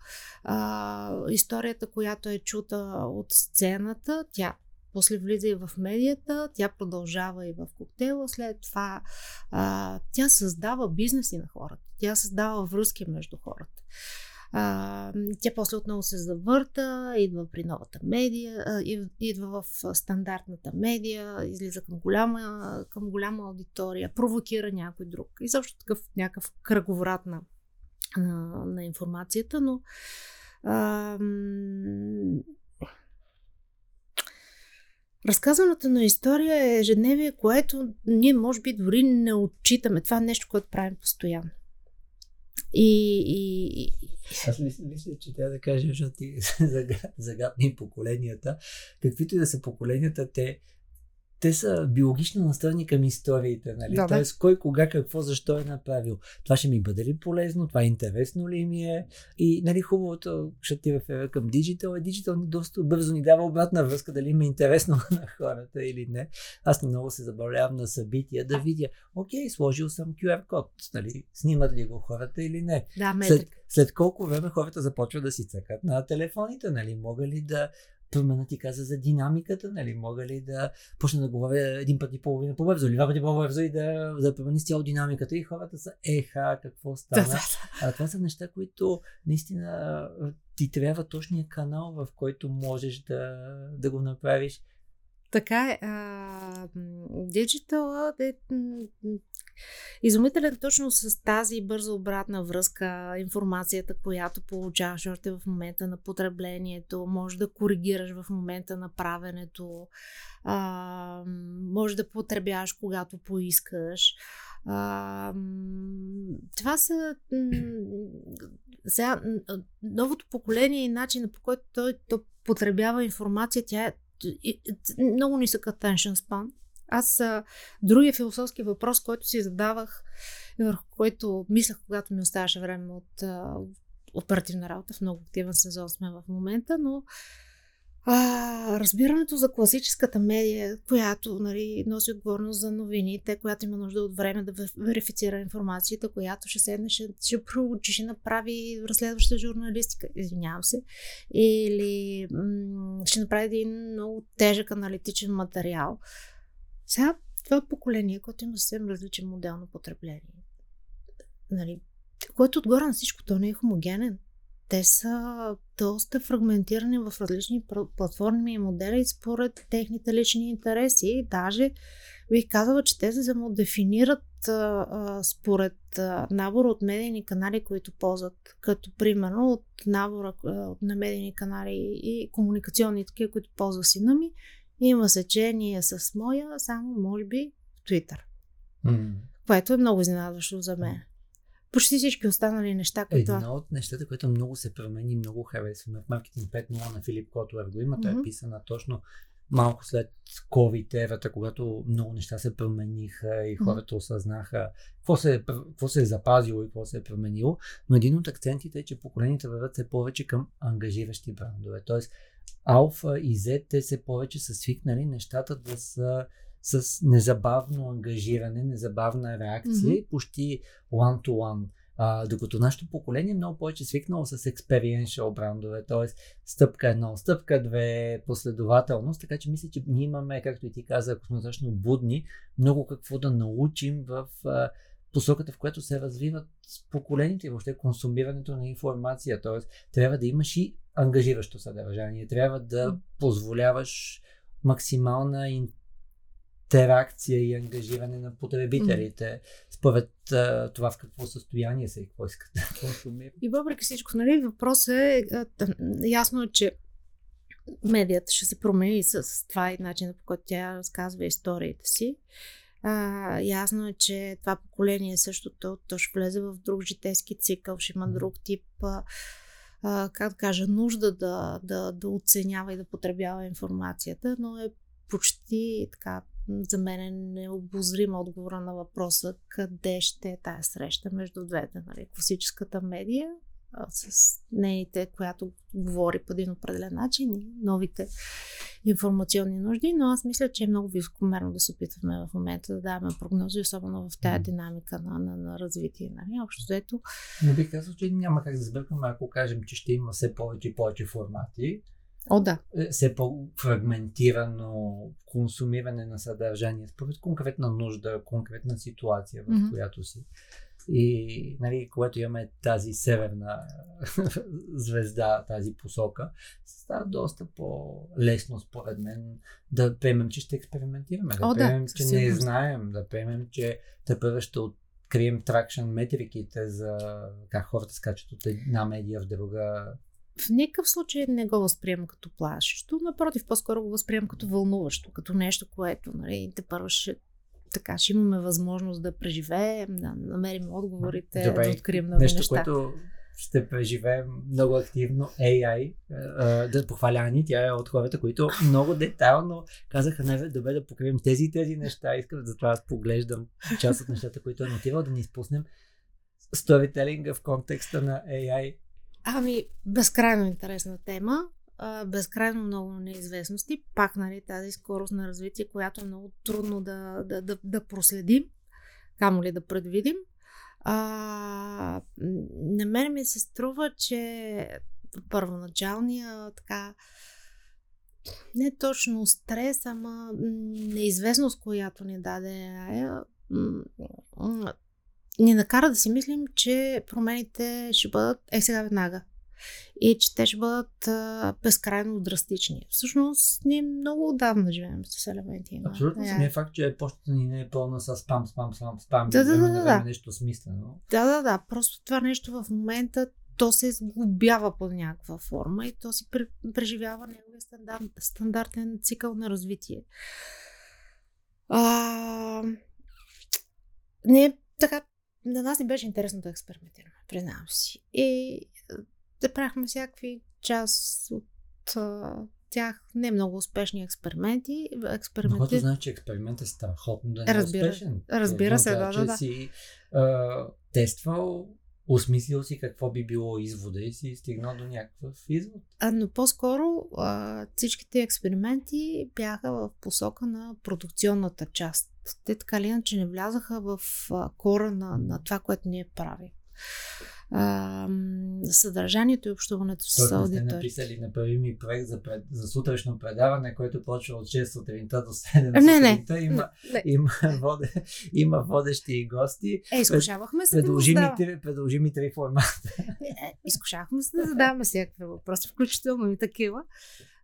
А, 0.44 1.12
историята, 1.30 1.86
която 1.86 2.28
е 2.28 2.38
чута 2.38 2.76
от 3.06 3.32
сцената, 3.32 4.24
тя 4.32 4.56
после 4.92 5.18
влиза 5.18 5.48
и 5.48 5.54
в 5.54 5.70
медията, 5.78 6.48
тя 6.54 6.68
продължава 6.78 7.46
и 7.48 7.52
в 7.52 7.66
коктейла, 7.78 8.28
след 8.28 8.60
това 8.60 9.02
а, 9.50 10.00
тя 10.12 10.28
създава 10.28 10.90
бизнеси 10.90 11.38
на 11.38 11.48
хората, 11.48 11.82
тя 12.00 12.16
създава 12.16 12.64
връзки 12.66 13.04
между 13.10 13.36
хората. 13.36 13.82
А, 14.52 15.12
тя 15.40 15.50
после 15.54 15.76
отново 15.76 16.02
се 16.02 16.18
завърта, 16.18 17.14
идва 17.18 17.46
при 17.52 17.64
новата 17.64 17.98
медия, 18.02 18.64
а, 18.66 18.82
идва 19.20 19.62
в 19.62 19.94
стандартната 19.94 20.70
медия, 20.74 21.46
излиза 21.46 21.82
към 21.82 21.98
голяма, 21.98 22.84
към 22.90 23.10
голяма 23.10 23.48
аудитория, 23.48 24.14
провокира 24.14 24.72
някой 24.72 25.06
друг. 25.06 25.28
И 25.40 25.48
също 25.48 25.78
такъв 25.78 25.98
някакъв 26.16 26.52
кръговорат 26.62 27.26
на, 27.26 27.40
на, 28.16 28.64
на 28.64 28.84
информацията, 28.84 29.60
но 29.60 29.82
а, 30.64 31.18
Разказването 35.28 35.88
на 35.88 36.04
история 36.04 36.64
е 36.64 36.78
ежедневие, 36.78 37.32
което 37.32 37.94
ние 38.06 38.32
може 38.32 38.60
би 38.60 38.72
дори 38.72 39.02
не 39.02 39.34
отчитаме. 39.34 40.00
Това 40.00 40.16
е 40.16 40.20
нещо, 40.20 40.46
което 40.50 40.68
правим 40.70 40.96
постоянно. 40.96 41.50
И, 42.74 43.24
и, 43.26 43.92
аз 44.48 44.58
мисля, 44.58 44.84
мисля, 44.84 45.12
че 45.20 45.34
трябва 45.34 45.52
да 45.52 45.60
кажа, 45.60 45.88
защото 45.88 46.16
ти 46.16 46.36
загадни 47.18 47.74
поколенията. 47.76 48.58
Каквито 49.02 49.34
и 49.34 49.38
да 49.38 49.46
са 49.46 49.60
поколенията, 49.60 50.32
те 50.32 50.60
те 51.40 51.52
са 51.52 51.86
биологично 51.90 52.44
настроени 52.44 52.86
към 52.86 53.04
историите, 53.04 53.74
нали? 53.78 53.94
Да, 53.94 54.06
Тоест, 54.06 54.38
кой, 54.38 54.58
кога, 54.58 54.88
какво, 54.88 55.20
защо 55.20 55.58
е 55.58 55.64
направил. 55.64 56.18
Това 56.44 56.56
ще 56.56 56.68
ми 56.68 56.80
бъде 56.80 57.04
ли 57.04 57.16
полезно, 57.16 57.68
това 57.68 57.82
е 57.82 57.86
интересно 57.86 58.48
ли 58.48 58.64
ми 58.64 58.84
е. 58.84 59.06
И, 59.38 59.62
нали, 59.64 59.80
хубавото, 59.80 60.52
ще 60.60 60.76
ти 60.76 60.92
рефера 60.92 61.30
към 61.30 61.46
диджитал, 61.46 61.94
е 61.94 62.00
диджитал 62.00 62.36
ни 62.36 62.46
доста 62.46 62.82
бързо 62.82 63.12
ни 63.12 63.22
дава 63.22 63.44
обратна 63.44 63.84
връзка, 63.84 64.12
дали 64.12 64.34
ми 64.34 64.44
е 64.44 64.48
интересно 64.48 64.96
на 65.10 65.26
хората 65.36 65.84
или 65.84 66.06
не. 66.10 66.28
Аз 66.64 66.82
много 66.82 67.10
се 67.10 67.22
забавлявам 67.22 67.76
на 67.76 67.86
събития 67.86 68.46
да 68.46 68.58
видя, 68.58 68.86
окей, 69.14 69.50
сложил 69.50 69.88
съм 69.88 70.14
QR 70.14 70.46
код, 70.46 70.70
нали, 70.94 71.24
снимат 71.34 71.72
ли 71.72 71.84
го 71.84 71.98
хората 71.98 72.42
или 72.42 72.62
не. 72.62 72.86
Да, 72.98 73.14
след, 73.22 73.48
след 73.68 73.92
колко 73.92 74.26
време 74.26 74.48
хората 74.48 74.82
започват 74.82 75.24
да 75.24 75.32
си 75.32 75.48
цъкат 75.48 75.84
на 75.84 76.06
телефоните, 76.06 76.70
нали, 76.70 76.94
мога 76.94 77.26
ли 77.26 77.40
да 77.40 77.70
Пърмена 78.12 78.46
ти 78.46 78.58
каза 78.58 78.84
за 78.84 78.98
динамиката, 78.98 79.72
нали? 79.72 79.94
Мога 79.94 80.26
ли 80.26 80.40
да 80.40 80.70
почна 80.98 81.20
да 81.20 81.28
говоря 81.28 81.80
един 81.80 81.98
път 81.98 82.12
и 82.12 82.22
половина 82.22 82.56
по-бързо 82.56 82.86
или 82.86 82.94
два 82.94 83.06
пъти 83.06 83.20
по-бързо 83.20 83.60
и 83.60 83.70
да, 83.70 84.14
да 84.20 84.34
промени 84.34 84.60
цяло 84.60 84.82
динамиката 84.82 85.36
и 85.36 85.42
хората 85.42 85.78
са 85.78 85.92
еха, 86.04 86.58
какво 86.62 86.96
стана. 86.96 87.22
Да, 87.22 87.28
да, 87.28 87.34
да. 87.34 87.86
А 87.86 87.92
това 87.92 88.06
са 88.06 88.18
неща, 88.18 88.48
които 88.48 89.00
наистина 89.26 90.08
ти 90.56 90.70
трябва 90.70 91.04
точния 91.04 91.48
канал, 91.48 91.92
в 91.92 92.08
който 92.16 92.48
можеш 92.48 93.02
да, 93.02 93.36
да 93.78 93.90
го 93.90 94.00
направиш. 94.00 94.60
Така 95.30 95.70
е. 95.70 95.78
Диджитала 97.10 98.14
е 98.20 98.32
изумителен 100.02 100.56
точно 100.56 100.90
с 100.90 101.22
тази 101.22 101.62
бърза 101.62 101.92
обратна 101.92 102.44
връзка, 102.44 103.14
информацията, 103.18 103.94
която 103.94 104.40
получаваш 104.40 105.06
още 105.06 105.30
в 105.30 105.40
момента 105.46 105.86
на 105.86 105.96
потреблението, 105.96 107.06
може 107.06 107.38
да 107.38 107.52
коригираш 107.52 108.10
в 108.10 108.30
момента 108.30 108.76
на 108.76 108.88
правенето, 108.88 109.88
а, 110.44 111.24
може 111.72 111.96
да 111.96 112.10
потребяваш 112.10 112.72
когато 112.72 113.18
поискаш. 113.18 114.14
А, 114.66 115.34
това 116.56 116.78
са 116.78 117.16
сега, 118.86 119.22
новото 119.82 120.26
поколение 120.30 120.84
и 120.84 120.88
начина 120.88 121.28
по 121.28 121.40
който 121.40 121.62
той 121.72 121.94
то 122.08 122.22
потребява 122.44 123.04
информация, 123.04 123.64
тя 123.66 123.84
е 123.84 123.94
много 124.98 125.38
нисък 125.38 125.64
attention 125.64 126.14
span. 126.14 126.50
Аз 126.88 127.20
а, 127.20 127.44
другия 127.82 128.12
философски 128.12 128.62
въпрос, 128.62 129.00
който 129.00 129.26
си 129.26 129.42
задавах 129.42 130.04
върху 130.58 130.84
който 130.90 131.46
мислях, 131.48 131.78
когато 131.86 132.14
ми 132.14 132.20
оставаше 132.20 132.60
време 132.60 132.92
от 132.92 133.22
а, 133.22 133.54
оперативна 134.14 134.68
работа, 134.68 134.94
в 134.94 135.00
много 135.00 135.22
активен 135.26 135.54
сезон 135.54 135.88
сме 135.88 136.10
в 136.10 136.22
момента, 136.28 136.78
но 136.78 137.02
А, 138.04 138.80
разбирането 138.80 139.36
за 139.36 139.52
класическата 139.52 140.18
медия, 140.18 140.78
която 140.88 141.38
нали, 141.38 141.84
носи 141.86 142.12
отговорност 142.12 142.60
за 142.60 142.72
новините, 142.72 143.36
която 143.36 143.64
има 143.64 143.76
нужда 143.76 144.02
от 144.02 144.16
време 144.16 144.42
да 144.42 144.66
верифицира 144.76 145.40
информацията, 145.40 146.08
която 146.08 146.48
ще 146.48 146.58
седне, 146.58 146.88
ще, 146.88 147.08
ще 147.20 147.44
проучи, 147.44 147.92
ще 147.92 148.04
направи 148.04 148.82
разследваща 148.88 149.38
журналистика, 149.38 150.08
извинявам 150.16 150.64
се, 150.64 150.82
или 151.34 152.26
м- 152.30 153.02
ще 153.06 153.20
направи 153.20 153.44
един 153.44 153.92
много 153.92 154.24
тежък 154.36 154.70
аналитичен 154.70 155.34
материал. 155.34 155.98
Сега 156.86 157.16
това 157.44 157.62
поколение, 157.68 158.20
което 158.20 158.44
има 158.44 158.58
съвсем 158.58 158.88
различен 158.88 159.28
модел 159.28 159.56
на 159.56 159.66
потребление, 159.66 160.22
нали, 161.50 161.80
който 162.34 162.58
отгоре 162.58 162.84
на 162.84 162.92
всичко, 162.92 163.24
то 163.24 163.38
не 163.38 163.48
е 163.48 163.52
хомогенен 163.52 164.18
те 164.70 164.84
са 164.84 165.56
доста 165.78 166.20
фрагментирани 166.20 166.98
в 166.98 167.12
различни 167.20 167.62
платформи 167.96 168.52
и 168.52 168.58
модели 168.58 169.04
според 169.04 169.66
техните 169.70 170.14
лични 170.14 170.50
интереси. 170.50 171.26
Даже 171.30 171.70
бих 172.32 172.48
казала, 172.48 172.82
че 172.82 172.98
те 172.98 173.12
се 173.12 173.22
самодефинират 173.22 174.24
според 175.22 175.98
а, 175.98 176.26
набора 176.30 176.68
от 176.68 176.82
медийни 176.82 177.24
канали, 177.24 177.64
които 177.64 177.92
ползват, 177.92 178.56
като 178.60 178.90
примерно 178.98 179.52
от 179.52 179.64
набора 179.86 180.34
от 180.44 180.82
на 180.82 180.96
медийни 180.96 181.34
канали 181.34 182.00
и 182.02 182.28
комуникационни 182.32 183.06
такива, 183.06 183.30
които 183.30 183.50
ползва 183.56 183.84
сина 183.84 184.14
ми, 184.14 184.32
има 184.80 185.08
сечение 185.08 185.82
с 185.82 186.14
моя, 186.14 186.48
само 186.58 187.00
може 187.00 187.24
би 187.24 187.52
в 187.74 187.88
Twitter. 187.88 188.18
Mm. 188.86 189.12
Което 189.46 189.72
е 189.72 189.76
много 189.76 190.00
изненадващо 190.00 190.60
за 190.60 190.76
мен 190.76 191.00
почти 191.72 191.98
всички 191.98 192.26
останали 192.26 192.74
неща, 192.74 193.04
които... 193.04 193.32
Едно 193.32 193.54
от 193.54 193.72
нещата, 193.72 194.06
което 194.06 194.28
много 194.28 194.56
се 194.56 194.74
промени, 194.74 195.16
много 195.16 195.42
харесваме 195.42 196.00
в 196.00 196.08
маркетинг 196.08 196.52
5.0 196.52 196.94
на 196.94 197.02
Филип 197.02 197.30
Котовер 197.30 197.64
го 197.64 197.80
има, 197.80 197.98
mm-hmm. 197.98 198.20
е 198.20 198.22
писана 198.22 198.62
точно 198.66 199.02
малко 199.50 199.84
след 199.84 200.12
COVID 200.50 201.04
ерата, 201.04 201.32
когато 201.32 201.84
много 201.88 202.12
неща 202.12 202.38
се 202.38 202.56
промениха 202.56 203.46
и 203.46 203.56
хората 203.56 203.96
осъзнаха 203.96 204.70
какво 204.96 205.16
се, 205.16 205.34
е, 205.34 205.44
какво 205.44 205.88
се 205.88 206.02
е 206.02 206.06
запазило 206.06 206.62
и 206.62 206.66
какво 206.66 206.84
се 206.84 206.96
е 206.96 207.02
променило. 207.02 207.58
Но 207.88 207.96
един 207.96 208.16
от 208.16 208.28
акцентите 208.28 208.78
е, 208.78 208.84
че 208.84 209.00
поколенията 209.00 209.48
върват 209.48 209.74
се 209.74 209.88
повече 209.88 210.26
към 210.26 210.48
ангажиращи 210.60 211.32
брандове. 211.32 211.82
Тоест, 211.86 212.12
Алфа 212.64 213.18
и 213.20 213.36
Z, 213.36 213.64
те 213.68 213.82
се 213.82 214.02
повече 214.02 214.38
са 214.38 214.54
свикнали 214.54 215.04
нещата 215.04 215.56
да 215.56 215.76
са 215.76 216.26
с 216.62 217.02
незабавно 217.02 217.88
ангажиране, 217.88 218.62
незабавна 218.62 219.38
реакция, 219.38 219.74
mm-hmm. 219.74 220.06
почти 220.08 220.60
one-to-one. 220.92 221.64
А, 221.96 222.26
докато 222.26 222.58
нашето 222.58 222.90
поколение 222.90 223.30
е 223.30 223.34
много 223.34 223.58
повече 223.58 223.84
свикнало 223.84 224.26
с 224.26 224.38
experiential 224.38 225.34
брандове, 225.34 225.84
т.е. 225.84 226.06
стъпка 226.44 226.88
едно, 226.88 227.16
стъпка 227.16 227.62
две, 227.62 228.22
последователност, 228.26 229.20
така 229.20 229.38
че 229.38 229.50
мисля, 229.50 229.68
че 229.70 229.84
ние 229.86 230.04
имаме, 230.04 230.42
както 230.42 230.66
и 230.66 230.72
ти 230.72 230.84
каза, 230.84 231.12
ако 231.12 231.26
сме 231.26 231.36
достатъчно 231.36 231.70
будни, 231.70 232.24
много 232.58 232.86
какво 232.86 233.18
да 233.18 233.30
научим 233.30 234.04
в 234.04 234.28
а, 234.44 234.70
посоката, 235.12 235.52
в 235.52 235.58
която 235.58 235.80
се 235.80 236.00
развиват 236.00 236.48
поколените 236.90 237.46
и 237.46 237.50
въобще 237.50 237.76
консумирането 237.76 238.56
на 238.56 238.68
информация. 238.68 239.40
Т.е. 239.40 239.66
трябва 239.92 240.18
да 240.18 240.26
имаш 240.26 240.56
и 240.56 240.76
ангажиращо 240.94 241.58
съдържание, 241.58 242.26
трябва 242.26 242.60
да 242.60 242.98
позволяваш 243.18 244.22
максимална 244.64 245.50
интеракция 246.74 247.48
и 247.48 247.54
ангажиране 247.54 248.18
на 248.18 248.36
потребителите, 248.36 249.40
според 249.70 250.10
а, 250.32 250.72
това 250.72 250.90
в 250.90 250.98
какво 250.98 251.26
състояние 251.26 251.88
са 251.88 252.00
и 252.00 252.06
какво 252.06 252.26
искат 252.26 252.50
да 252.54 252.80
консумират. 252.80 253.34
И 253.42 253.48
въпреки 253.48 253.84
всичко, 253.84 254.16
нали, 254.16 254.40
въпросът 254.44 254.94
е, 254.94 255.24
ясно 256.04 256.42
е, 256.42 256.46
че 256.52 256.72
медията 257.84 258.32
ще 258.32 258.44
се 258.44 258.60
промени 258.60 259.02
с 259.02 259.22
това 259.48 259.72
и 259.72 259.76
начинът 259.80 260.16
по 260.16 260.24
който 260.24 260.42
тя 260.46 260.76
разказва 260.76 261.24
историята 261.24 261.88
си. 261.88 262.16
А, 262.82 263.40
ясно 263.40 263.88
е, 263.88 263.92
че 263.92 264.36
това 264.40 264.56
поколение 264.56 265.16
също 265.16 265.50
то, 265.50 265.78
то 265.88 265.98
ще 265.98 266.18
влезе 266.18 266.40
в 266.40 266.56
друг 266.64 266.82
житейски 266.82 267.38
цикъл, 267.38 267.78
ще 267.78 267.92
има 267.96 268.08
друг 268.08 268.34
тип 268.44 268.64
а, 268.82 269.02
а, 269.82 270.10
как 270.12 270.32
да 270.32 270.36
кажа, 270.36 270.66
нужда 270.68 271.12
да, 271.12 271.60
да, 271.62 271.92
да 271.92 272.08
оценява 272.08 272.72
и 272.72 272.76
да 272.76 272.84
потребява 272.84 273.46
информацията, 273.46 274.36
но 274.38 274.58
е 274.58 274.70
почти 275.08 275.88
така 275.92 276.22
за 276.48 276.78
мен 276.78 277.00
е 277.00 277.10
необозрим 277.10 278.14
отговора 278.14 278.60
на 278.60 278.74
въпроса 278.74 279.34
къде 279.48 280.00
ще 280.00 280.28
е 280.28 280.38
тая 280.42 280.64
среща 280.64 281.10
между 281.12 281.46
двете. 281.46 281.82
Нали? 281.86 282.06
Класическата 282.14 282.80
медия 282.80 283.28
с 283.88 284.38
нейните, 284.52 285.10
която 285.16 285.52
говори 285.74 286.22
по 286.26 286.32
един 286.32 286.50
определен 286.50 286.94
начин 286.94 287.34
и 287.34 287.52
новите 287.62 288.08
информационни 288.84 289.58
нужди, 289.58 289.92
но 289.92 290.06
аз 290.06 290.24
мисля, 290.24 290.52
че 290.52 290.64
е 290.64 290.66
много 290.66 290.88
високомерно 290.88 291.52
да 291.52 291.60
се 291.60 291.72
опитваме 291.72 292.26
в 292.26 292.34
момента 292.34 292.74
да 292.74 292.80
даваме 292.80 293.14
прогнози, 293.18 293.60
особено 293.60 294.08
в 294.10 294.18
тази 294.20 294.42
динамика 294.42 294.98
на, 294.98 295.18
на, 295.18 295.36
на 295.36 295.58
развитие. 295.58 296.12
Нали? 296.14 296.40
Общо 296.44 296.62
взето. 296.62 297.00
Не 297.42 297.54
бих 297.54 297.70
казал, 297.70 297.94
че 297.94 298.10
няма 298.10 298.42
как 298.42 298.54
да 298.54 298.62
сбъркаме, 298.62 299.08
ако 299.08 299.30
кажем, 299.30 299.62
че 299.66 299.76
ще 299.76 299.92
има 299.92 300.12
все 300.12 300.34
повече 300.34 300.68
и 300.68 300.74
повече 300.74 301.06
формати 301.06 301.82
О, 302.30 302.40
да. 302.40 302.58
Е, 302.76 302.88
все 302.88 303.14
по-фрагментирано 303.14 305.00
консумиране 305.26 306.06
на 306.06 306.18
съдържание 306.18 306.88
според 306.88 307.20
конкретна 307.20 307.70
нужда, 307.70 308.22
конкретна 308.24 308.78
ситуация, 308.78 309.42
в 309.42 309.46
mm-hmm. 309.46 309.70
която 309.70 310.04
си. 310.04 310.24
И 310.88 311.56
нали, 311.60 311.88
когато 311.90 312.20
имаме 312.20 312.50
тази 312.62 312.92
северна 312.92 313.60
звезда, 314.74 315.44
тази 315.48 315.74
посока, 315.74 316.30
става 316.66 317.04
доста 317.06 317.46
по-лесно, 317.56 318.60
според 318.60 318.98
мен, 318.98 319.38
да 319.72 319.98
приемем, 319.98 320.28
че 320.28 320.40
ще 320.40 320.56
експериментираме, 320.56 321.34
да 321.34 321.46
О, 321.46 321.54
приемем, 321.54 321.84
да, 321.84 321.92
че 321.92 322.04
не 322.04 322.34
знаем, 322.34 322.90
да 322.90 323.08
приемем, 323.08 323.46
че 323.50 323.80
те 324.04 324.20
първо 324.20 324.40
ще 324.40 324.58
открием 324.58 325.42
тракшн 325.42 325.84
метриките 325.84 326.68
за 326.68 326.98
как 327.48 327.66
хората 327.66 327.94
скачат 327.94 328.32
от 328.32 328.46
една 328.46 328.84
медия 328.84 329.20
в 329.20 329.26
друга, 329.26 329.92
в 330.40 330.50
никакъв 330.50 330.90
случай 330.90 331.26
не 331.28 331.46
го 331.46 331.60
възприемам 331.60 332.06
като 332.06 332.30
плашещо, 332.30 332.98
напротив, 333.02 333.46
по-скоро 333.46 333.82
го 333.82 333.90
възприемам 333.90 334.28
като 334.28 334.48
вълнуващо, 334.48 335.12
като 335.12 335.34
нещо, 335.34 335.66
което 335.76 336.10
нали, 336.14 336.52
те 336.56 336.62
първо 336.62 336.88
ще 336.88 337.16
така 337.72 337.98
ще 337.98 338.12
имаме 338.12 338.40
възможност 338.40 339.02
да 339.02 339.12
преживеем, 339.12 339.96
да 339.96 340.14
намерим 340.16 340.72
отговорите, 340.74 341.44
Добре, 341.48 341.64
да 341.64 341.70
открием 341.70 342.08
нови 342.08 342.22
нещо, 342.22 342.38
неща. 342.38 342.54
което 342.54 342.92
ще 343.36 343.68
преживеем 343.68 344.26
много 344.50 344.76
активно 344.76 345.24
AI, 345.40 345.94
да 346.72 346.86
похваля 346.86 347.30
ни, 347.30 347.44
тя 347.44 347.66
е 347.66 347.72
от 347.72 347.88
хората, 347.88 348.20
които 348.20 348.48
много 348.64 348.94
детайлно 348.94 349.64
казаха, 349.88 350.22
не, 350.22 350.48
добре 350.48 350.72
да 350.72 350.86
покрием 350.86 351.16
тези 351.24 351.44
и 351.44 351.50
тези 351.50 351.76
неща, 351.76 352.16
искам 352.16 352.46
затова 352.46 352.70
аз 352.70 352.86
поглеждам 352.86 353.46
част 353.80 354.00
от 354.00 354.08
нещата, 354.08 354.42
които 354.42 354.64
е 354.64 354.68
нотирал, 354.68 355.02
да 355.02 355.10
ни 355.10 355.20
изпуснем 355.20 355.64
сторителинга 356.54 357.34
в 357.34 357.42
контекста 357.42 358.02
на 358.02 358.22
AI 358.30 358.76
Ами, 359.24 359.66
безкрайно 359.86 360.44
интересна 360.44 360.98
тема. 361.04 361.38
безкрайно 362.06 362.64
много 362.64 362.92
неизвестности. 362.92 363.84
Пак, 363.94 364.16
нали, 364.16 364.42
тази 364.46 364.72
скорост 364.72 365.12
на 365.12 365.28
развитие, 365.28 365.68
която 365.72 366.00
е 366.00 366.06
много 366.06 366.32
трудно 366.44 366.80
да, 366.80 367.24
да, 367.24 367.42
да, 367.42 367.58
да 367.64 367.84
проследим, 367.84 368.44
камо 369.18 369.42
ли 369.42 369.52
да 369.52 369.66
предвидим. 369.66 370.16
А, 370.80 372.02
на 372.52 372.86
мен 372.86 373.12
ми 373.12 373.24
се 373.24 373.38
струва, 373.38 373.90
че 373.96 374.68
първоначалния 375.30 376.50
така 376.56 376.94
не 378.54 378.76
точно 378.76 379.26
стрес, 379.26 379.86
ама 379.86 380.30
неизвестност, 380.72 381.60
която 381.60 382.04
ни 382.04 382.20
даде 382.20 382.72
ни 385.38 385.54
накара 385.54 385.88
да 385.88 385.96
си 385.96 386.10
мислим, 386.10 386.44
че 386.54 387.04
промените 387.10 387.90
ще 387.92 388.08
бъдат 388.08 388.40
е 388.52 388.60
сега 388.60 388.82
веднага 388.82 389.22
и 390.00 390.18
че 390.18 390.34
те 390.34 390.46
ще 390.46 390.56
бъдат 390.56 391.08
а, 391.08 391.54
безкрайно 391.62 392.20
драстични. 392.20 392.86
Всъщност, 392.90 393.64
ние 393.64 393.82
много 393.82 394.28
отдавна 394.28 394.72
живеем 394.72 395.04
с 395.04 395.26
елементи. 395.26 395.80
Абсолютно. 395.86 396.22
Yeah. 396.22 396.32
Самия 396.32 396.50
факт, 396.50 396.74
че 396.74 396.96
почтата 396.98 397.32
ни 397.32 397.46
не 397.46 397.60
е 397.60 397.70
пълна 397.70 398.00
с 398.00 398.16
спам, 398.16 398.46
спам, 398.46 398.74
спам, 398.74 399.00
спам. 399.00 399.30
Да, 399.30 399.44
да, 399.44 399.58
да, 399.58 399.72
да, 399.72 399.82
да. 399.82 400.04
нещо 400.04 400.32
смислено. 400.32 401.00
Да, 401.10 401.24
да, 401.24 401.42
да. 401.42 401.58
Просто 401.68 402.04
това 402.04 402.20
нещо 402.20 402.52
в 402.52 402.70
момента 402.70 403.30
то 403.56 403.72
се 403.72 403.92
сглобява 403.92 404.76
под 404.76 404.92
някаква 404.92 405.38
форма 405.38 405.86
и 405.86 405.92
то 405.92 406.12
си 406.12 406.28
преживява 406.74 407.26
неговия 407.26 407.60
стандарт, 407.60 408.02
стандартен 408.20 408.98
цикъл 409.02 409.34
на 409.34 409.50
развитие. 409.50 410.04
А, 411.68 412.62
не 414.24 414.56
така 414.78 415.00
на 415.44 415.62
нас 415.62 415.78
ни 415.78 415.86
беше 415.86 416.06
интересно 416.06 416.40
да 416.40 416.48
експериментираме, 416.48 417.14
признавам 417.28 417.68
си. 417.68 417.98
И 418.12 418.60
да 419.40 419.52
правихме 419.52 419.86
всякакви 419.86 420.40
част 420.60 421.30
от 421.30 421.96
а, 421.96 422.36
тях 422.70 423.04
не 423.14 423.30
много 423.30 423.56
успешни 423.56 424.02
експерименти. 424.02 424.88
експерименти... 425.10 425.52
Но 425.52 425.58
когато 425.58 425.78
знаеш, 425.78 425.98
че 425.98 426.10
експеримент 426.10 426.60
е 426.60 426.66
страхотно 426.66 427.30
да 427.30 427.44
не 427.44 427.50
е 427.50 427.54
разбира, 427.54 427.88
успешен. 427.88 428.22
Разбира 428.30 428.78
се, 428.78 428.90
да, 428.90 429.12
да, 429.12 429.24
да. 429.24 429.36
си 429.36 429.70
а, 430.12 430.66
тествал 430.92 431.68
осмислил 432.08 432.62
си 432.62 432.78
какво 432.78 433.10
би 433.10 433.26
било 433.26 433.58
извода 433.58 434.00
и 434.02 434.12
си 434.12 434.36
стигнал 434.36 434.76
до 434.76 434.84
някакъв 434.84 435.44
извод. 435.48 435.82
А, 435.98 436.12
но 436.12 436.28
по-скоро 436.28 437.08
а, 437.16 437.66
всичките 437.76 438.20
експерименти 438.20 439.30
бяха 439.34 439.72
в 439.72 439.90
посока 440.00 440.46
на 440.46 440.76
продукционната 440.82 441.66
част. 441.66 442.09
Те 442.44 442.54
така 442.54 442.80
ли 442.80 442.86
иначе 442.86 443.16
не 443.16 443.26
влязаха 443.26 443.80
в 443.80 444.00
кора 444.56 444.90
на, 444.90 445.18
на 445.18 445.42
това, 445.44 445.58
което 445.58 445.88
ние 445.88 446.08
правим 446.14 446.50
а, 447.52 448.08
съдържанието 448.64 449.48
и 449.48 449.52
общуването 449.52 450.04
с 450.04 450.28
Тоест 450.28 450.52
не 450.52 450.56
сте 450.58 450.74
написали, 450.74 451.18
направи 451.20 451.58
ми 451.58 451.78
проект 451.78 452.08
за, 452.08 452.22
пред, 452.22 452.44
за 452.52 452.68
сутрешно 452.68 453.18
предаване, 453.18 453.74
което 453.74 454.04
почва 454.04 454.36
от 454.36 454.46
6 454.46 454.72
сутринта 454.72 455.24
до 455.24 455.30
7 455.30 455.80
Не, 455.80 456.00
не. 456.00 456.10
сутринта. 456.10 456.40
Има, 456.40 456.68
Не. 456.92 457.02
има, 457.06 457.30
воде, 457.60 457.92
има 458.32 458.58
водещи 458.60 459.12
и 459.12 459.28
гости. 459.28 459.82
Е, 459.92 460.00
изкушавахме 460.00 460.66
се 460.66 460.76
да 460.76 460.82
го 460.82 460.86
Предложи 460.86 461.10
ми, 461.10 461.14
задаваме. 461.14 461.60
три, 462.12 462.32
формата. 462.34 462.82
Е, 463.20 463.58
изкушавахме 463.64 464.22
се 464.22 464.36
да 464.36 464.46
задаваме 464.46 464.84
всякакви 464.84 465.24
въпроси, 465.24 465.68
включително 465.72 466.30
и 466.30 466.36
такива. 466.36 466.82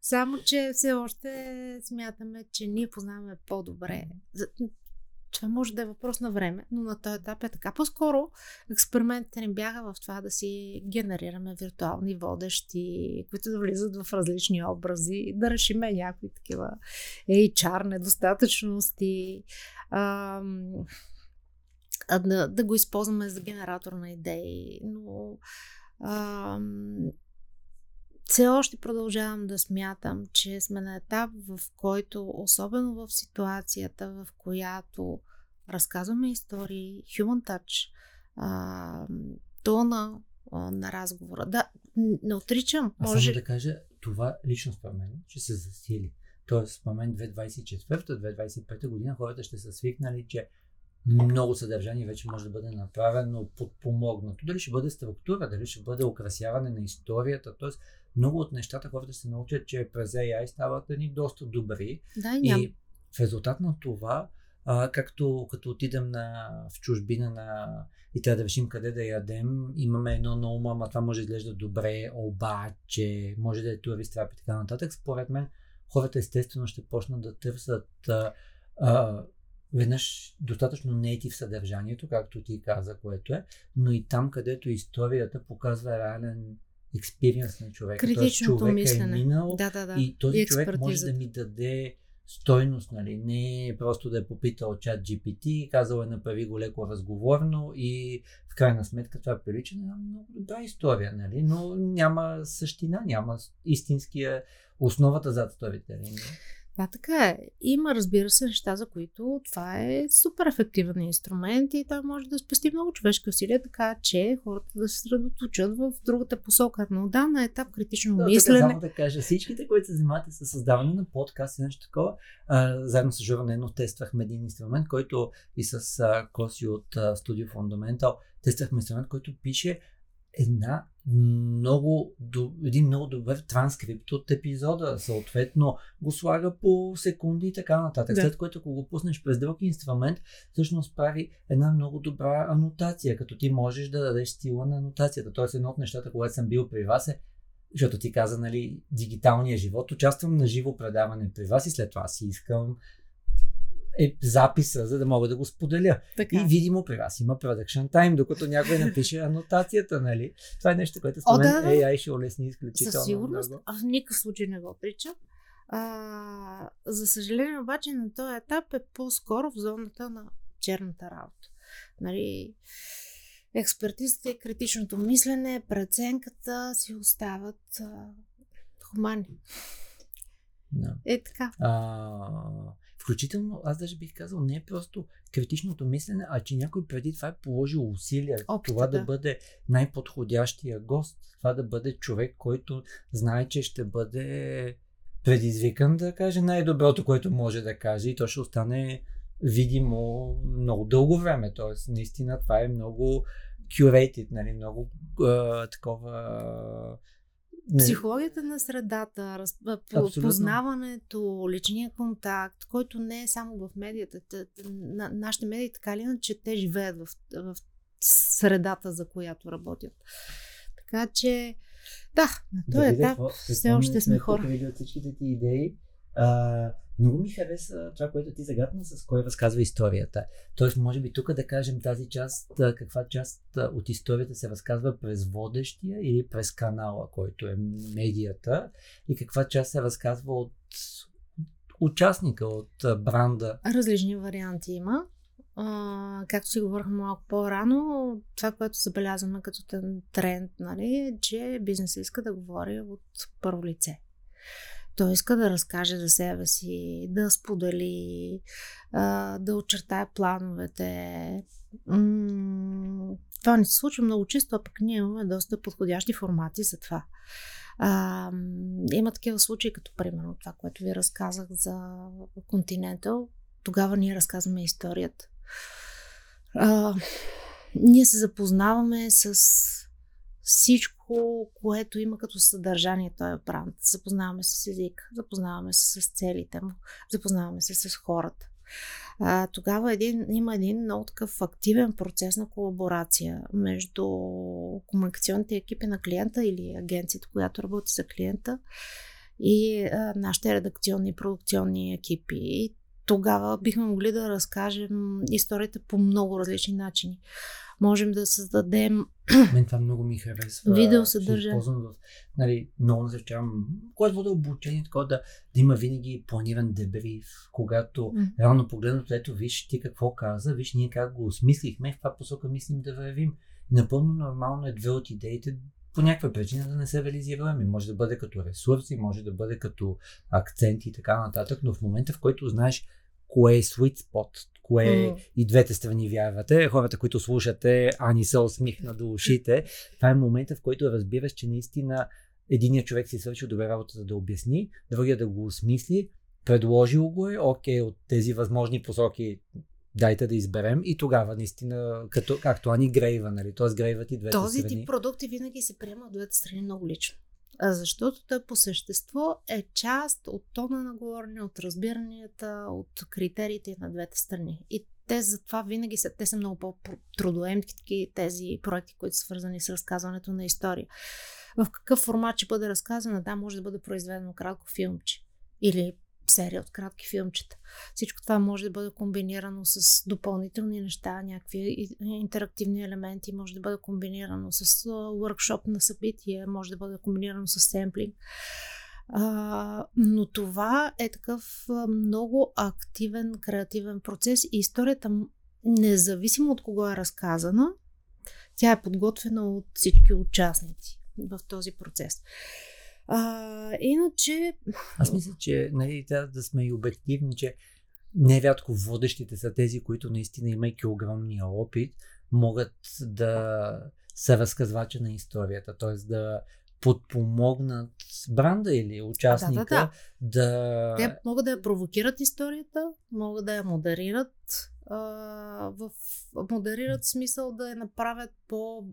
Само, 0.08 0.38
че 0.44 0.70
все 0.74 0.92
още 0.92 1.80
смятаме, 1.84 2.44
че 2.52 2.66
ние 2.66 2.90
познаваме 2.90 3.36
по-добре. 3.46 4.04
Това 5.30 5.48
може 5.48 5.74
да 5.74 5.82
е 5.82 5.86
въпрос 5.86 6.20
на 6.20 6.30
време, 6.30 6.66
но 6.70 6.82
на 6.82 7.00
този 7.00 7.14
етап 7.14 7.44
е 7.44 7.48
така. 7.48 7.72
По-скоро 7.72 8.30
експериментите 8.70 9.40
ни 9.40 9.54
бяха 9.54 9.82
в 9.82 10.00
това 10.00 10.20
да 10.20 10.30
си 10.30 10.82
генерираме 10.86 11.54
виртуални 11.54 12.14
водещи, 12.14 13.24
които 13.30 13.50
да 13.50 13.58
влизат 13.58 13.96
в 13.96 14.12
различни 14.12 14.64
образи, 14.64 15.32
да 15.34 15.50
решиме 15.50 15.92
някакви 15.92 16.30
такива 16.34 16.70
HR 17.30 17.84
недостатъчности, 17.84 19.44
ам, 19.90 20.72
да, 22.20 22.48
да 22.48 22.64
го 22.64 22.74
използваме 22.74 23.28
за 23.28 23.40
генератор 23.40 23.92
на 23.92 24.10
идеи, 24.10 24.80
но 24.84 25.38
ам, 26.04 27.12
все 28.28 28.48
още 28.48 28.76
продължавам 28.76 29.46
да 29.46 29.58
смятам, 29.58 30.24
че 30.32 30.60
сме 30.60 30.80
на 30.80 30.96
етап, 30.96 31.30
в 31.48 31.58
който, 31.76 32.32
особено 32.34 32.94
в 32.94 33.08
ситуацията, 33.08 34.12
в 34.12 34.28
която 34.38 35.20
разказваме 35.68 36.30
истории, 36.30 37.02
human 37.06 37.44
touch, 37.46 37.88
а, 38.36 39.06
тона 39.62 40.20
а, 40.52 40.70
на 40.70 40.92
разговора. 40.92 41.46
Да, 41.46 41.70
не 42.22 42.34
отричам. 42.34 42.94
Аз 42.98 43.14
Може... 43.14 43.32
само 43.32 43.34
да 43.34 43.44
кажа, 43.44 43.80
това 44.00 44.36
лично 44.46 44.72
според 44.72 44.96
мен 44.96 45.10
ще 45.28 45.40
се 45.40 45.54
засили. 45.54 46.12
Тоест, 46.46 46.74
според 46.74 46.96
мен 46.96 47.16
2024-2025 47.16 48.88
година 48.88 49.14
хората 49.14 49.42
ще 49.42 49.58
са 49.58 49.72
свикнали, 49.72 50.26
че 50.28 50.48
много 51.06 51.54
съдържание 51.54 52.06
вече 52.06 52.28
може 52.30 52.44
да 52.44 52.50
бъде 52.50 52.70
направено, 52.70 53.48
подпомогнато. 53.56 54.46
Дали 54.46 54.58
ще 54.58 54.70
бъде 54.70 54.90
структура, 54.90 55.48
дали 55.48 55.66
ще 55.66 55.82
бъде 55.82 56.04
украсяване 56.04 56.70
на 56.70 56.80
историята. 56.80 57.56
Тоест, 57.58 57.80
много 58.16 58.40
от 58.40 58.52
нещата 58.52 58.88
хората 58.88 59.12
ще 59.12 59.22
се 59.22 59.28
научат, 59.28 59.66
че 59.66 59.88
през 59.92 60.12
AI 60.12 60.46
стават 60.46 60.88
ни 60.88 61.08
доста 61.08 61.46
добри. 61.46 62.00
Да. 62.16 62.40
И 62.42 62.74
в 63.16 63.20
резултат 63.20 63.60
на 63.60 63.74
това, 63.80 64.28
а, 64.64 64.90
както 64.92 65.46
като 65.50 65.70
отидем 65.70 66.10
на, 66.10 66.50
в 66.74 66.80
чужбина 66.80 67.30
на, 67.30 67.82
и 68.14 68.22
трябва 68.22 68.36
да 68.36 68.44
решим 68.44 68.68
къде 68.68 68.92
да 68.92 69.04
ядем, 69.04 69.68
имаме 69.76 70.14
едно 70.14 70.36
на 70.36 70.52
ума, 70.52 70.70
ама 70.70 70.88
това 70.88 71.00
може 71.00 71.20
да 71.20 71.22
изглежда 71.22 71.54
добре, 71.54 72.10
обаче 72.14 73.34
може 73.38 73.62
да 73.62 73.72
е 73.72 73.80
турист 73.80 74.12
трап 74.12 74.32
и 74.32 74.36
така 74.36 74.56
нататък. 74.56 74.92
Според 74.92 75.30
мен 75.30 75.48
хората 75.92 76.18
естествено 76.18 76.66
ще 76.66 76.84
почнат 76.84 77.20
да 77.20 77.34
търсят 77.34 77.88
а, 78.08 78.32
а, 78.80 79.22
веднъж 79.74 80.34
достатъчно 80.40 80.92
нейтив 80.92 81.36
съдържанието, 81.36 82.08
както 82.08 82.42
ти 82.42 82.60
каза, 82.60 82.96
което 82.96 83.34
е, 83.34 83.44
но 83.76 83.92
и 83.92 84.04
там, 84.04 84.30
където 84.30 84.70
историята 84.70 85.42
показва 85.44 85.98
реален 85.98 86.56
експириенс 86.96 87.60
на 87.60 87.70
човека. 87.70 88.06
Критичното 88.06 88.58
човек 88.58 88.74
мислене. 88.74 89.20
е 89.20 89.24
минал 89.24 89.54
Да, 89.58 89.70
да, 89.70 89.86
да. 89.86 89.94
и 89.98 90.16
този 90.18 90.38
И 90.38 90.46
човек 90.46 90.78
може 90.78 91.00
да 91.00 91.12
ми 91.12 91.28
даде 91.28 91.96
стойност, 92.26 92.92
нали? 92.92 93.16
Не 93.16 93.76
просто 93.78 94.10
да 94.10 94.18
е 94.18 94.26
попитал 94.26 94.78
чат 94.78 95.00
GPT, 95.00 95.70
казал 95.70 96.02
е 96.02 96.06
направи 96.06 96.46
го 96.46 96.60
леко 96.60 96.88
разговорно 96.88 97.72
и 97.74 98.22
в 98.48 98.54
крайна 98.54 98.84
сметка 98.84 99.20
това 99.20 99.38
прилича 99.44 99.74
на 99.76 99.96
много 99.96 100.26
добра 100.30 100.62
история, 100.62 101.12
нали? 101.12 101.42
Но 101.42 101.76
няма 101.76 102.40
същина, 102.44 103.02
няма 103.06 103.38
истинския 103.64 104.42
основата 104.80 105.32
зад 105.32 105.52
сторителинга. 105.52 106.22
Да, 106.76 106.86
така 106.86 107.28
е. 107.28 107.38
Има, 107.60 107.94
разбира 107.94 108.30
се, 108.30 108.44
неща, 108.44 108.76
за 108.76 108.86
които 108.86 109.40
това 109.50 109.80
е 109.80 110.06
супер 110.10 110.46
ефективен 110.46 111.00
инструмент 111.00 111.74
и 111.74 111.84
той 111.88 112.00
може 112.02 112.28
да 112.28 112.38
спести 112.38 112.70
много 112.70 112.92
човешки 112.92 113.28
усилия, 113.28 113.62
така 113.62 113.96
че 114.02 114.38
хората 114.44 114.72
да 114.76 114.88
се 114.88 115.00
средоточат 115.00 115.78
в 115.78 115.92
другата 116.06 116.42
посока. 116.42 116.86
Но 116.90 117.08
да, 117.08 117.26
на 117.26 117.44
етап 117.44 117.70
критично 117.70 118.16
Но 118.16 118.18
тук 118.18 118.26
мислене. 118.26 118.58
само 118.60 118.80
да 118.80 118.92
кажа, 118.92 119.20
всичките, 119.20 119.68
които 119.68 119.86
се 119.86 119.92
занимавате 119.92 120.30
с 120.30 120.46
създаване 120.46 120.94
на 120.94 121.04
подкаст 121.04 121.58
и 121.58 121.62
нещо 121.62 121.86
такова, 121.86 122.14
а, 122.48 122.86
заедно 122.86 123.12
с 123.12 123.22
Жора 123.22 123.44
Нено 123.44 123.68
тествахме 123.68 124.24
един 124.24 124.42
инструмент, 124.42 124.88
който 124.88 125.30
и 125.56 125.64
с 125.64 126.00
а, 126.00 126.28
Коси 126.32 126.68
от 126.68 126.96
а, 126.96 127.16
Studio 127.16 127.52
Fundamental 127.54 128.16
тествахме 128.42 128.78
инструмент, 128.78 129.08
който 129.08 129.34
пише 129.42 129.80
една 130.36 130.86
много, 131.06 132.12
един 132.64 132.86
много 132.86 133.06
добър 133.06 133.44
транскрипт 133.48 134.12
от 134.12 134.30
епизода. 134.30 134.98
Съответно, 134.98 135.76
го 136.02 136.12
слага 136.12 136.56
по 136.56 136.92
секунди 136.96 137.46
и 137.46 137.52
така 137.52 137.82
нататък. 137.82 138.16
Да. 138.16 138.22
След 138.22 138.36
което, 138.36 138.58
ако 138.58 138.72
го 138.72 138.88
пуснеш 138.88 139.22
през 139.22 139.38
друг 139.38 139.58
инструмент, 139.60 140.18
всъщност 140.52 140.96
прави 140.96 141.30
една 141.48 141.72
много 141.72 141.98
добра 141.98 142.46
анотация, 142.48 143.16
като 143.16 143.38
ти 143.38 143.52
можеш 143.52 143.88
да 143.88 144.00
дадеш 144.00 144.28
стила 144.28 144.66
на 144.66 144.76
анотацията. 144.76 145.32
Тоест, 145.32 145.54
едно 145.54 145.70
от 145.70 145.78
нещата, 145.78 146.12
когато 146.12 146.34
съм 146.34 146.48
бил 146.48 146.68
при 146.68 146.84
вас 146.84 147.08
е, 147.08 147.20
защото 147.74 147.98
ти 147.98 148.12
каза, 148.12 148.38
нали, 148.38 148.80
дигиталния 148.92 149.58
живот, 149.58 149.92
участвам 149.92 150.36
на 150.36 150.46
живо 150.46 150.76
предаване 150.76 151.30
при 151.34 151.46
вас 151.46 151.66
и 151.66 151.70
след 151.70 151.90
това 151.90 152.08
си 152.08 152.26
искам 152.26 152.76
е, 153.98 154.16
записа, 154.22 154.86
за 154.86 154.98
да 154.98 155.06
мога 155.06 155.28
да 155.28 155.36
го 155.36 155.44
споделя. 155.44 156.00
Така. 156.16 156.36
И 156.36 156.44
видимо 156.48 156.84
при 156.84 156.96
вас 156.96 157.20
има 157.20 157.38
production 157.38 157.90
time, 157.90 158.14
докато 158.14 158.46
някой 158.46 158.78
напише 158.78 159.18
анотацията, 159.18 160.00
нали? 160.00 160.32
Това 160.58 160.72
е 160.72 160.74
нещо, 160.74 161.00
което 161.00 161.20
според 161.20 161.52
мен 161.52 161.62
да. 161.62 161.68
AI 161.68 161.96
ще 161.96 162.12
улесни 162.12 162.46
изключително 162.46 162.92
Със 162.92 163.04
сигурност. 163.04 163.50
много. 163.50 163.62
В 163.66 163.82
никакъв 163.84 164.16
случай 164.16 164.46
не 164.46 164.60
го 164.60 164.70
отричам. 164.70 165.14
А, 165.68 166.70
за 166.86 167.06
съжаление, 167.06 167.58
обаче, 167.58 167.92
на 167.92 168.12
този 168.14 168.36
етап 168.36 168.74
е 168.74 168.80
по-скоро 168.94 169.50
в 169.50 169.58
зоната 169.60 170.10
на 170.10 170.24
черната 170.60 171.10
работа. 171.10 171.48
Нали, 172.00 172.54
експертизата 173.54 174.30
и 174.30 174.38
критичното 174.38 174.98
мислене, 174.98 175.62
преценката 175.68 176.74
си 176.74 176.94
остават 176.94 177.80
а, 177.80 178.06
хумани. 178.84 179.38
Да. 180.72 180.94
Е 181.04 181.22
така. 181.22 181.52
А, 181.60 181.70
включително, 183.06 183.60
аз 183.64 183.78
даже 183.78 183.96
бих 183.96 184.14
казал, 184.14 184.40
не 184.40 184.56
е 184.56 184.64
просто 184.66 185.06
критичното 185.32 185.84
мислене, 185.84 186.26
а 186.30 186.40
че 186.40 186.56
някой 186.56 186.86
преди 186.86 187.14
това 187.14 187.28
е 187.28 187.36
положил 187.42 187.90
усилия 187.90 188.38
Опита, 188.48 188.72
това 188.72 188.86
да 188.86 188.98
да. 188.98 189.04
бъде 189.04 189.38
най-подходящия 189.68 190.80
гост, 190.80 191.18
това 191.38 191.54
да 191.54 191.62
бъде 191.62 191.96
човек, 191.96 192.34
който 192.38 192.82
знае, 193.12 193.48
че 193.48 193.62
ще 193.62 193.84
бъде 193.84 194.76
предизвикан 195.24 195.96
да 195.96 196.14
каже 196.14 196.42
най-доброто, 196.42 197.04
което 197.04 197.30
може 197.30 197.60
да 197.60 197.78
каже 197.78 198.10
и 198.10 198.16
то 198.16 198.26
ще 198.26 198.40
остане 198.40 199.02
видимо 199.42 200.32
много 200.44 200.84
дълго 200.84 201.18
време. 201.18 201.52
Тоест, 201.54 201.88
наистина 201.88 202.40
това 202.40 202.60
е 202.60 202.68
много 202.68 203.24
curated, 203.68 204.26
нали, 204.30 204.52
много 204.52 204.90
а, 205.20 205.66
такова... 205.66 206.98
Психологията 207.78 208.42
на 208.42 208.60
средата, 208.60 209.38
раз, 209.38 209.58
познаването, 210.22 211.48
личния 211.50 211.90
контакт, 211.90 212.64
който 212.64 212.98
не 212.98 213.22
е 213.22 213.28
само 213.28 213.56
в 213.58 213.70
медията. 213.76 214.20
На, 214.70 215.10
нашите 215.12 215.46
медии 215.46 215.72
така 215.72 215.94
или 215.94 216.00
иначе 216.00 216.40
те 216.42 216.56
живеят 216.56 216.96
в, 216.98 217.06
в 217.34 217.54
средата, 218.00 218.92
за 218.92 219.08
която 219.08 219.52
работят. 219.52 219.92
Така 220.76 221.06
че, 221.12 221.54
да, 222.14 222.22
на 222.52 222.62
Да 222.68 222.78
този 222.78 222.90
видя 222.90 222.96
етап 222.96 223.08
какво- 223.08 223.28
все 223.28 223.68
какво 223.68 223.78
още 223.78 224.00
сме 224.00 224.18
хора. 224.18 224.42
от 224.68 224.74
всичките 224.74 225.14
ти 225.18 225.24
идеи. 225.24 225.76
А, 226.16 226.26
много 226.98 227.18
ми 227.18 227.30
хареса 227.30 227.92
това, 227.96 228.10
което 228.10 228.34
ти 228.34 228.44
загадна 228.44 228.84
с 228.84 229.06
кой 229.06 229.24
разказва 229.24 229.62
историята. 229.62 230.24
Тоест, 230.56 230.76
може 230.76 231.00
би 231.00 231.12
тук 231.12 231.32
да 231.32 231.46
кажем 231.46 231.80
тази 231.80 232.08
част, 232.08 232.52
каква 232.76 233.08
част 233.08 233.42
от 233.56 233.88
историята 233.88 234.34
се 234.34 234.50
разказва 234.50 234.98
през 234.98 235.24
водещия 235.24 235.98
или 236.02 236.28
през 236.28 236.52
канала, 236.52 237.10
който 237.10 237.46
е 237.46 237.56
медията, 237.94 238.70
и 239.08 239.16
каква 239.16 239.48
част 239.48 239.70
се 239.70 239.82
разказва 239.82 240.34
от 240.34 240.52
участника, 241.80 242.46
от 242.46 242.72
бранда. 242.98 243.58
Различни 243.74 244.16
варианти 244.16 244.72
има. 244.72 245.06
А, 245.58 246.24
както 246.28 246.48
си 246.48 246.60
говорихме 246.60 246.92
малко 246.92 247.22
по-рано, 247.28 248.20
това, 248.36 248.52
което 248.52 248.78
забелязваме 248.78 249.40
като 249.42 249.62
тренд, 250.12 250.50
нали, 250.60 250.94
е, 250.94 251.18
че 251.20 251.58
бизнесът 251.62 252.00
иска 252.00 252.22
да 252.22 252.34
говори 252.34 252.80
от 252.80 253.02
първо 253.40 253.64
лице. 253.64 254.00
Той 254.96 255.12
иска 255.12 255.36
да 255.36 255.50
разкаже 255.50 255.96
за 255.96 256.08
себе 256.08 256.46
си, 256.46 257.06
да 257.10 257.30
сподели, 257.30 258.40
да 259.40 259.56
очертае 259.56 260.06
плановете. 260.14 261.44
Това 263.40 263.56
не 263.56 263.64
се 263.64 263.74
случва 263.74 264.04
много 264.04 264.26
често, 264.26 264.56
а 264.56 264.62
пък 264.62 264.72
ние 264.80 264.96
имаме 264.96 265.24
доста 265.24 265.62
подходящи 265.62 266.12
формати 266.12 266.62
за 266.62 266.80
това. 266.80 267.04
А, 267.78 268.30
има 268.92 269.12
такива 269.12 269.38
случаи, 269.38 269.72
като 269.72 269.92
примерно 269.96 270.36
това, 270.40 270.52
което 270.58 270.84
ви 270.84 270.94
разказах 270.94 271.46
за 271.50 271.72
Continental. 272.52 273.28
Тогава 273.62 273.96
ние 273.96 274.16
разказваме 274.16 274.64
историята. 274.64 275.24
А, 276.54 276.94
ние 277.74 278.04
се 278.04 278.18
запознаваме 278.18 279.10
с 279.10 279.34
всичко, 280.46 281.50
което 281.54 281.98
има 281.98 282.18
като 282.18 282.38
съдържание 282.38 283.12
този 283.18 283.42
бранд. 283.46 283.74
Запознаваме 283.80 284.42
се 284.42 284.62
с 284.62 284.66
език, 284.66 285.10
запознаваме 285.16 285.72
се 285.72 286.00
с 286.00 286.08
целите 286.08 286.60
му, 286.60 286.70
запознаваме 287.12 287.60
се 287.60 287.74
с 287.74 287.96
хората. 287.96 288.46
А, 289.20 289.46
тогава 289.46 289.92
един, 289.92 290.26
има 290.28 290.54
един 290.54 290.82
много 290.82 291.04
такъв 291.04 291.42
активен 291.42 291.92
процес 291.92 292.36
на 292.36 292.48
колаборация 292.48 293.42
между 293.52 294.06
комуникационните 294.86 295.56
екипи 295.56 295.86
на 295.86 296.00
клиента 296.00 296.44
или 296.44 296.74
агенцията, 296.78 297.28
която 297.32 297.62
работи 297.62 297.92
за 297.92 298.04
клиента 298.06 298.58
и 299.40 299.84
а, 299.84 300.12
нашите 300.16 300.54
редакционни 300.54 301.08
и 301.10 301.16
продукционни 301.16 301.94
екипи. 301.94 302.36
И 302.38 302.74
тогава 303.06 303.58
бихме 303.58 303.84
могли 303.84 304.12
да 304.12 304.28
разкажем 304.28 305.20
историята 305.30 305.80
по 305.88 305.98
много 305.98 306.40
различни 306.40 306.74
начини 306.74 307.20
можем 307.80 308.12
да 308.12 308.26
създадем 308.26 309.06
Мен 309.54 309.66
това 309.66 309.78
много 309.78 310.04
ми 310.04 310.18
харесва. 310.18 310.74
Видеосъдържание. 310.74 311.60
В, 311.60 311.94
нали, 312.38 312.70
много 312.80 313.02
насърчавам, 313.02 313.68
когато 313.94 314.14
вода 314.14 314.30
обучение, 314.30 314.84
такова 314.84 315.06
да, 315.06 315.22
да 315.54 315.60
има 315.60 315.74
винаги 315.74 316.24
планиран 316.26 316.72
дебриф, 316.72 317.26
когато 317.52 318.00
mm. 318.00 318.38
реално 318.40 318.68
погледнато, 318.68 319.14
ето 319.14 319.34
виж 319.34 319.68
ти 319.68 319.80
какво 319.80 320.14
каза, 320.14 320.54
виж 320.54 320.74
ние 320.74 320.90
как 320.90 321.14
го 321.14 321.26
осмислихме, 321.26 321.92
в 321.92 321.94
каква 321.94 322.16
посока 322.16 322.48
мислим 322.48 322.82
да 322.82 322.94
вървим. 322.94 323.34
Напълно 323.70 324.14
нормално 324.14 324.66
е 324.66 324.72
две 324.72 324.90
от 324.90 325.10
идеите 325.10 325.58
по 325.94 326.02
някаква 326.02 326.32
причина 326.32 326.68
да 326.68 326.76
не 326.76 326.86
се 326.86 327.04
реализираме. 327.04 327.64
Може 327.64 327.86
да 327.86 327.94
бъде 327.94 328.18
като 328.18 328.44
ресурси, 328.44 328.96
може 328.96 329.22
да 329.22 329.32
бъде 329.32 329.58
като 329.58 329.96
акценти 330.30 330.88
и 330.88 330.92
така 330.92 331.20
нататък, 331.20 331.60
но 331.62 331.74
в 331.74 331.82
момента, 331.82 332.12
в 332.12 332.20
който 332.20 332.48
знаеш 332.48 332.86
кое 333.28 333.56
е 333.56 333.62
sweet 333.62 333.96
spot, 333.96 334.28
кое 334.66 334.86
mm. 334.86 335.16
и 335.36 335.46
двете 335.46 335.74
страни 335.74 336.08
вярвате. 336.08 336.68
Хората, 336.68 336.98
които 336.98 337.20
слушате, 337.20 337.90
Ани 337.98 338.24
се 338.24 338.38
усмихна 338.38 338.94
до 338.94 339.10
ушите. 339.10 339.64
Това 339.96 340.10
е 340.10 340.14
момента, 340.14 340.54
в 340.56 340.62
който 340.62 340.92
разбираш, 340.92 341.32
че 341.32 341.48
наистина 341.48 342.08
единият 342.50 342.86
човек 342.86 343.08
си 343.08 343.18
свършил 343.18 343.48
добре 343.48 343.68
работата 343.68 344.04
да 344.04 344.16
обясни, 344.16 344.70
другия 344.90 345.16
да 345.16 345.26
го 345.26 345.46
осмисли, 345.46 346.10
предложил 346.44 347.08
го 347.08 347.28
е, 347.28 347.38
окей, 347.38 347.80
от 347.80 347.96
тези 348.08 348.32
възможни 348.32 348.82
посоки 348.82 349.40
дайте 349.94 350.26
да 350.26 350.34
изберем 350.34 350.80
и 350.84 350.96
тогава 350.96 351.36
наистина, 351.36 352.02
като, 352.10 352.38
както 352.42 352.70
Ани 352.70 352.90
грейва, 352.90 353.30
нали? 353.30 353.52
т.е. 353.56 353.74
грейват 353.74 354.10
и 354.10 354.18
двете 354.18 354.32
Този 354.32 354.58
страни. 354.58 354.76
тип 354.76 354.86
продукти 354.86 355.28
винаги 355.28 355.62
се 355.62 355.78
приема 355.78 356.06
от 356.06 356.12
двете 356.12 356.36
страни 356.36 356.62
много 356.62 356.88
лично. 356.88 357.18
Защото 357.62 358.26
той 358.26 358.44
по 358.44 358.56
същество 358.56 359.36
е 359.48 359.62
част 359.74 360.26
от 360.26 360.44
тона 360.52 360.82
на 360.82 360.94
говорене, 360.94 361.42
от 361.42 361.58
разбиранията, 361.58 362.66
от 362.68 363.04
критериите 363.10 363.76
на 363.80 363.90
двете 363.90 364.18
страни. 364.18 364.66
И 364.70 364.86
те 365.06 365.22
затова 365.22 365.62
винаги 365.62 365.96
са, 365.96 366.10
те 366.18 366.26
са 366.26 366.36
много 366.36 366.58
по-трудоемки 366.58 368.12
тези 368.14 368.60
проекти, 368.62 368.94
които 368.98 369.16
са 369.16 369.24
свързани 369.24 369.60
с 369.60 369.68
разказването 369.68 370.32
на 370.32 370.44
история. 370.44 370.86
В 371.56 371.70
какъв 371.70 371.98
формат 371.98 372.36
ще 372.36 372.46
бъде 372.46 372.68
разказана? 372.68 373.22
Да, 373.22 373.36
може 373.36 373.56
да 373.56 373.62
бъде 373.62 373.78
произведено 373.78 374.32
кратко 374.32 374.66
филмче. 374.74 375.22
Или 375.60 375.96
серия 376.30 376.60
от 376.60 376.70
кратки 376.70 377.08
филмчета. 377.08 377.56
Всичко 377.94 378.22
това 378.22 378.38
може 378.38 378.64
да 378.64 378.70
бъде 378.70 378.90
комбинирано 378.90 379.64
с 379.64 380.02
допълнителни 380.08 380.80
неща, 380.80 381.22
някакви 381.22 381.88
интерактивни 382.00 382.84
елементи, 382.84 383.32
може 383.32 383.54
да 383.54 383.60
бъде 383.60 383.76
комбинирано 383.82 384.52
с 384.52 384.64
workshop 384.90 385.60
на 385.66 385.80
събитие, 385.80 386.46
може 386.46 386.70
да 386.70 386.76
бъде 386.76 386.98
комбинирано 386.98 387.46
с 387.46 387.60
семплинг. 387.60 388.14
А, 389.08 389.86
но 389.96 390.26
това 390.26 390.92
е 390.98 391.08
такъв 391.08 391.66
много 391.88 392.52
активен, 392.56 393.32
креативен 393.40 394.00
процес 394.00 394.44
и 394.44 394.48
историята, 394.52 395.10
независимо 395.64 396.52
от 396.52 396.62
кого 396.62 396.88
е 396.90 396.96
разказана, 396.96 397.68
тя 398.56 398.72
е 398.72 398.82
подготвена 398.82 399.50
от 399.56 399.66
всички 399.74 400.14
участници 400.14 401.00
в 401.18 401.38
този 401.48 401.72
процес. 401.72 402.22
А, 403.08 403.72
иначе. 403.80 404.56
Аз 404.98 405.12
мисля, 405.12 405.32
че 405.38 405.70
нали, 405.72 406.04
трябва 406.08 406.26
да 406.26 406.42
сме 406.42 406.64
и 406.64 406.72
обективни, 406.72 407.36
че 407.36 407.56
нерядко 408.14 408.74
водещите 408.74 409.36
са 409.36 409.54
тези, 409.54 409.82
които 409.82 410.10
наистина, 410.10 410.50
имайки 410.50 410.86
огромния 410.86 411.46
опит, 411.46 411.94
могат 412.32 412.72
да 413.00 413.80
са 414.14 414.38
разказвача 414.38 415.00
на 415.00 415.12
историята, 415.12 415.76
т.е. 415.78 416.06
да 416.06 416.40
подпомогнат 416.80 417.90
бранда 418.30 418.74
или 418.74 419.02
участника 419.02 419.64
да, 419.64 419.90
да, 420.20 420.50
да. 420.50 420.88
да... 420.88 420.94
Те 420.96 421.18
могат 421.24 421.44
да 421.44 421.50
я 421.50 421.62
провокират 421.62 422.20
историята, 422.20 422.92
могат 423.12 423.46
да 423.46 423.54
я 423.54 423.64
модерират, 423.64 424.32
а, 424.86 424.96
в 425.78 425.90
модерират 426.50 427.04
смисъл 427.04 427.52
да 427.52 427.68
я 427.68 427.76
направят 427.76 428.30
по-лесна 428.48 428.90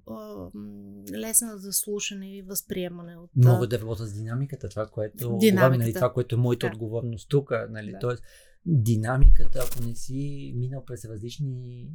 за 1.58 1.74
слушане 1.74 2.38
и 2.38 2.42
възприемане. 2.42 3.18
От, 3.18 3.30
Могат 3.36 3.70
да 3.70 3.80
работят 3.80 4.10
с 4.10 4.14
динамиката, 4.14 4.70
това, 4.70 4.88
което, 4.88 5.30
говорим, 5.30 5.80
нали, 5.80 5.94
това, 5.94 6.14
което 6.14 6.36
е 6.36 6.38
моята 6.38 6.68
да. 6.68 6.74
отговорност 6.74 7.30
тук. 7.30 7.52
Нали, 7.70 7.92
да. 7.92 8.00
Тоест, 8.00 8.24
динамиката, 8.66 9.68
ако 9.68 9.84
не 9.88 9.96
си 9.96 10.54
минал 10.56 10.86
през 10.86 11.06
различни 11.06 11.90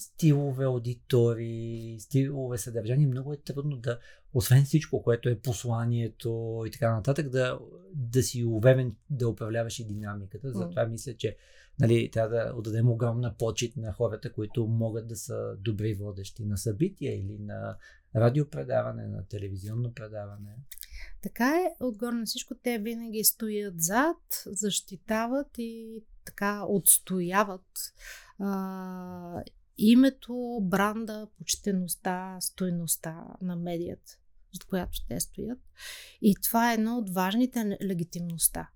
стилове, 0.00 0.64
аудитори, 0.64 1.96
стилове, 2.00 2.58
съдържание, 2.58 3.06
много 3.06 3.32
е 3.32 3.36
трудно 3.36 3.76
да, 3.76 3.98
освен 4.34 4.64
всичко, 4.64 5.02
което 5.02 5.28
е 5.28 5.38
посланието 5.38 6.62
и 6.66 6.70
така 6.70 6.94
нататък, 6.94 7.28
да, 7.28 7.58
да 7.94 8.22
си 8.22 8.44
уверен 8.44 8.96
да 9.10 9.28
управляваш 9.28 9.78
и 9.78 9.84
динамиката. 9.84 10.52
Затова 10.52 10.86
мисля, 10.86 11.14
че 11.14 11.36
нали, 11.80 12.10
трябва 12.10 12.36
да 12.36 12.52
отдадем 12.56 12.90
огромна 12.90 13.34
почет 13.38 13.76
на 13.76 13.92
хората, 13.92 14.32
които 14.32 14.66
могат 14.66 15.08
да 15.08 15.16
са 15.16 15.56
добри 15.58 15.94
водещи 15.94 16.44
на 16.44 16.58
събития 16.58 17.18
или 17.18 17.38
на 17.38 17.76
радиопредаване, 18.16 19.06
на 19.06 19.26
телевизионно 19.26 19.94
предаване. 19.94 20.56
Така 21.22 21.48
е, 21.48 21.84
отгоре 21.84 22.14
на 22.14 22.26
всичко, 22.26 22.54
те 22.62 22.78
винаги 22.78 23.24
стоят 23.24 23.80
зад, 23.80 24.16
защитават 24.46 25.48
и 25.58 26.02
така 26.24 26.64
отстояват 26.68 27.94
а, 28.38 29.42
името, 29.78 30.58
бранда, 30.62 31.28
почтеността, 31.38 32.36
стойността 32.40 33.24
на 33.42 33.56
медията, 33.56 34.12
за 34.52 34.66
която 34.68 35.06
те 35.08 35.20
стоят. 35.20 35.58
И 36.22 36.34
това 36.42 36.70
е 36.70 36.74
едно 36.74 36.98
от 36.98 37.10
важните 37.10 37.78
легитимността. 37.82 38.70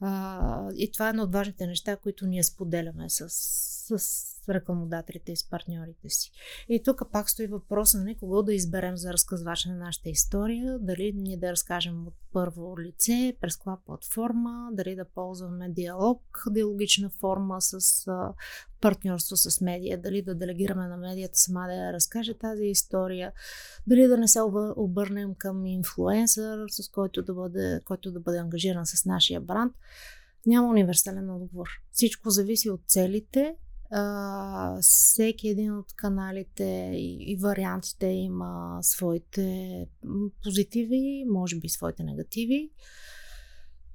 А, 0.00 0.72
и 0.76 0.92
това 0.92 1.06
е 1.06 1.10
едно 1.10 1.22
от 1.22 1.32
важните 1.32 1.66
неща, 1.66 1.96
които 1.96 2.26
ние 2.26 2.44
споделяме 2.44 3.10
с, 3.10 3.28
с 3.98 4.29
рекламодателите 4.48 5.32
и 5.32 5.36
с 5.36 5.48
партньорите 5.50 6.08
си. 6.08 6.30
И 6.68 6.82
тук 6.82 7.02
пак 7.12 7.30
стои 7.30 7.46
въпроса 7.46 7.98
на 7.98 8.04
нали, 8.04 8.16
кого 8.16 8.42
да 8.42 8.54
изберем 8.54 8.96
за 8.96 9.12
разказвач 9.12 9.64
на 9.64 9.74
нашата 9.74 10.08
история, 10.08 10.78
дали 10.78 11.12
ние 11.16 11.36
да 11.36 11.50
разкажем 11.52 12.06
от 12.06 12.14
първо 12.32 12.80
лице, 12.80 13.36
през 13.40 13.56
каква 13.56 13.78
платформа, 13.86 14.68
дали 14.72 14.96
да 14.96 15.04
ползваме 15.04 15.68
диалог, 15.68 16.44
диалогична 16.50 17.10
форма 17.10 17.56
с 17.60 18.06
партньорство 18.80 19.36
с 19.36 19.60
медия, 19.60 20.00
дали 20.00 20.22
да 20.22 20.34
делегираме 20.34 20.88
на 20.88 20.96
медията 20.96 21.38
сама 21.38 21.66
да 21.66 21.74
я 21.74 21.92
разкаже 21.92 22.34
тази 22.34 22.64
история, 22.64 23.32
дали 23.86 24.06
да 24.06 24.18
не 24.18 24.28
се 24.28 24.40
обърнем 24.76 25.34
към 25.38 25.66
инфлуенсър, 25.66 26.68
с 26.68 26.88
който 26.88 27.22
да 27.22 27.34
бъде, 27.34 27.80
който 27.84 28.12
да 28.12 28.20
бъде 28.20 28.38
ангажиран 28.38 28.86
с 28.86 29.04
нашия 29.04 29.40
бранд. 29.40 29.72
Няма 30.46 30.68
универсален 30.68 31.30
отговор. 31.30 31.68
Всичко 31.92 32.30
зависи 32.30 32.70
от 32.70 32.80
целите, 32.86 33.54
а, 33.90 34.78
всеки 34.80 35.48
един 35.48 35.78
от 35.78 35.92
каналите 35.96 36.92
и, 36.94 37.32
и 37.32 37.36
вариантите 37.36 38.06
има 38.06 38.78
своите 38.82 39.86
позитиви, 40.42 41.24
може 41.28 41.56
би 41.56 41.68
своите 41.68 42.02
негативи. 42.02 42.70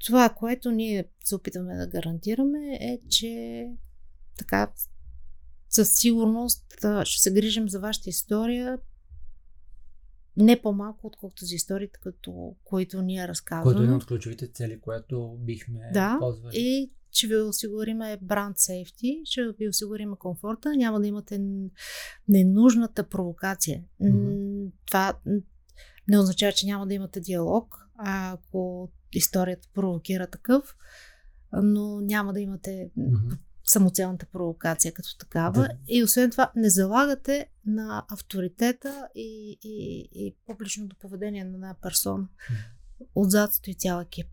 Това, 0.05 0.29
което 0.29 0.71
ние 0.71 1.05
се 1.23 1.35
опитваме 1.35 1.75
да 1.75 1.87
гарантираме 1.87 2.77
е, 2.81 2.99
че 3.09 3.65
така 4.37 4.71
със 5.69 5.93
сигурност 5.93 6.65
ще 7.03 7.21
се 7.21 7.33
грижим 7.33 7.69
за 7.69 7.79
вашата 7.79 8.09
история 8.09 8.79
не 10.37 10.61
по-малко, 10.61 11.07
отколкото 11.07 11.45
за 11.45 11.55
историите, 11.55 11.99
като, 12.03 12.55
които 12.63 13.01
ние 13.01 13.27
разказваме. 13.27 13.63
Което 13.63 13.81
е 13.81 13.83
една 13.83 13.95
от 13.95 14.05
ключовите 14.05 14.47
цели, 14.47 14.79
която 14.79 15.37
бихме 15.39 15.89
да, 15.93 16.17
ползвали. 16.19 16.53
И 16.57 16.91
ще 17.15 17.27
ви 17.27 17.35
осигурим 17.35 17.99
бранд 18.21 18.59
сейфти, 18.59 19.21
ще 19.25 19.41
ви 19.59 19.69
осигурим 19.69 20.15
комфорта, 20.19 20.75
няма 20.75 20.99
да 20.99 21.07
имате 21.07 21.41
ненужната 22.27 23.09
провокация. 23.09 23.83
Mm-hmm. 24.01 24.71
Това 24.85 25.19
не 26.07 26.19
означава, 26.19 26.51
че 26.51 26.65
няма 26.65 26.87
да 26.87 26.93
имате 26.93 27.19
диалог, 27.19 27.89
а 27.97 28.31
ако 28.31 28.91
историята 29.13 29.67
провокира 29.73 30.27
такъв, 30.27 30.75
но 31.53 32.01
няма 32.01 32.33
да 32.33 32.39
имате 32.39 32.89
mm-hmm. 32.97 33.37
самоцелната 33.63 34.25
провокация 34.25 34.93
като 34.93 35.17
такава. 35.17 35.61
Да. 35.61 35.69
И 35.87 36.03
освен 36.03 36.31
това, 36.31 36.51
не 36.55 36.69
залагате 36.69 37.47
на 37.65 38.05
авторитета 38.11 39.07
и, 39.15 39.59
и, 39.63 40.09
и 40.13 40.35
публичното 40.45 40.95
поведение 40.95 41.43
на 41.43 41.53
една 41.53 41.75
персона. 41.81 42.27
Отзад 43.15 43.53
стои 43.53 43.75
цял 43.75 44.01
екип. 44.01 44.27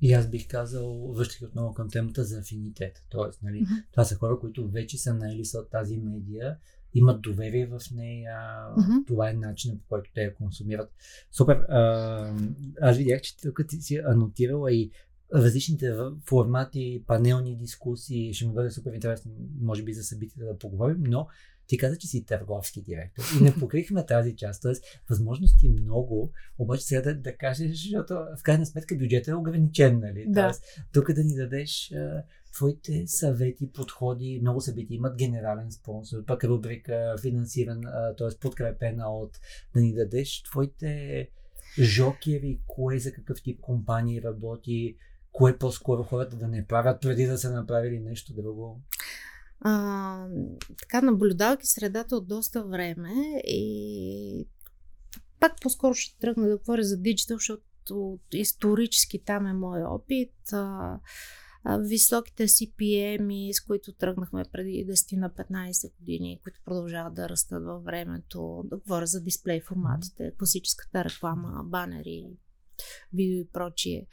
И 0.00 0.12
аз 0.12 0.30
бих 0.30 0.48
казал, 0.48 1.12
връщайки 1.12 1.44
отново 1.44 1.74
към 1.74 1.90
темата 1.90 2.24
за 2.24 2.38
афинитет. 2.38 3.04
Тоест, 3.10 3.42
нали, 3.42 3.60
Мгм. 3.60 3.74
това 3.90 4.04
са 4.04 4.14
хора, 4.14 4.38
които 4.40 4.68
вече 4.68 4.98
са 4.98 5.14
наели 5.14 5.44
с 5.44 5.64
тази 5.70 5.96
медия, 5.96 6.56
имат 6.94 7.22
доверие 7.22 7.66
в 7.66 7.80
нея, 7.94 8.38
Мгм. 8.76 8.92
това 9.06 9.30
е 9.30 9.34
начинът 9.34 9.80
по 9.80 9.88
който 9.88 10.10
те 10.14 10.22
я 10.22 10.34
консумират. 10.34 10.90
Супер. 11.32 11.56
А, 11.56 12.34
аз 12.80 12.96
видях, 12.96 13.20
че 13.20 13.36
тук 13.36 13.60
ти 13.68 13.76
си 13.76 13.96
анотирала 13.96 14.72
и 14.72 14.90
различните 15.34 15.94
формати, 16.28 17.04
панелни 17.06 17.56
дискусии. 17.56 18.34
Ще 18.34 18.46
ми 18.46 18.52
бъде 18.54 18.70
супер 18.70 18.92
интересно, 18.92 19.32
може 19.60 19.82
би 19.82 19.92
за 19.92 20.02
събитията 20.02 20.52
да 20.52 20.58
поговорим, 20.58 21.02
но 21.06 21.26
ти 21.66 21.78
каза, 21.78 21.98
че 21.98 22.06
си 22.06 22.24
търговски 22.24 22.82
директор 22.82 23.24
и 23.40 23.44
не 23.44 23.54
покрихме 23.54 24.06
тази 24.06 24.36
част. 24.36 24.62
Тоест, 24.62 24.84
възможности 25.10 25.68
много, 25.68 26.32
обаче 26.58 26.84
сега 26.84 27.00
да, 27.00 27.14
да 27.14 27.36
кажеш, 27.36 27.70
защото 27.70 28.14
в 28.14 28.42
крайна 28.42 28.66
сметка 28.66 28.96
бюджетът 28.96 29.28
е 29.28 29.34
ограничен, 29.34 30.00
нали? 30.00 30.24
Да. 30.28 30.42
Тоест, 30.42 30.64
тук 30.92 31.12
да 31.12 31.24
ни 31.24 31.34
дадеш 31.34 31.92
а, 31.92 32.22
твоите 32.54 33.06
съвети, 33.06 33.72
подходи. 33.72 34.38
Много 34.42 34.60
събития 34.60 34.96
имат 34.96 35.16
генерален 35.16 35.72
спонсор, 35.72 36.24
пък 36.24 36.44
рубрика 36.44 37.16
финансиран, 37.22 37.80
т.е. 38.18 38.38
подкрепена 38.40 39.08
от 39.08 39.38
да 39.74 39.80
ни 39.80 39.94
дадеш 39.94 40.42
твоите 40.42 41.28
жокери, 41.80 42.60
кое 42.66 42.98
за 42.98 43.12
какъв 43.12 43.42
тип 43.42 43.60
компании 43.60 44.22
работи, 44.22 44.96
кое 45.32 45.58
по-скоро 45.58 46.02
хората 46.02 46.36
да 46.36 46.48
не 46.48 46.66
правят 46.66 47.00
преди 47.00 47.26
да 47.26 47.38
са 47.38 47.50
направили 47.50 47.98
нещо 48.00 48.34
друго. 48.34 48.80
А, 49.60 50.26
така, 50.78 51.00
наблюдавайки 51.00 51.66
средата 51.66 52.16
от 52.16 52.28
доста 52.28 52.64
време 52.64 53.12
и 53.46 54.46
пак 55.40 55.60
по-скоро 55.62 55.94
ще 55.94 56.18
тръгна 56.18 56.48
да 56.48 56.58
говоря 56.58 56.82
за 56.82 56.96
диджитал, 56.96 57.36
защото 57.36 58.18
исторически 58.32 59.24
там 59.24 59.46
е 59.46 59.52
мой 59.52 59.82
опит. 59.82 60.34
А, 60.52 60.98
а, 61.64 61.78
високите 61.78 62.48
CPM, 62.48 63.52
с 63.52 63.60
които 63.60 63.92
тръгнахме 63.92 64.44
преди 64.52 64.86
10 64.88 65.16
на 65.16 65.30
15 65.30 65.98
години, 65.98 66.40
които 66.42 66.60
продължават 66.64 67.14
да 67.14 67.28
растат 67.28 67.64
във 67.64 67.84
времето. 67.84 68.62
Да 68.64 68.76
говоря 68.76 69.06
за 69.06 69.20
дисплей 69.20 69.60
форматите, 69.60 70.32
класическата 70.38 71.04
реклама, 71.04 71.64
банери, 71.64 72.26
видео 73.12 73.40
и 73.40 73.48
прочие. 73.52 74.06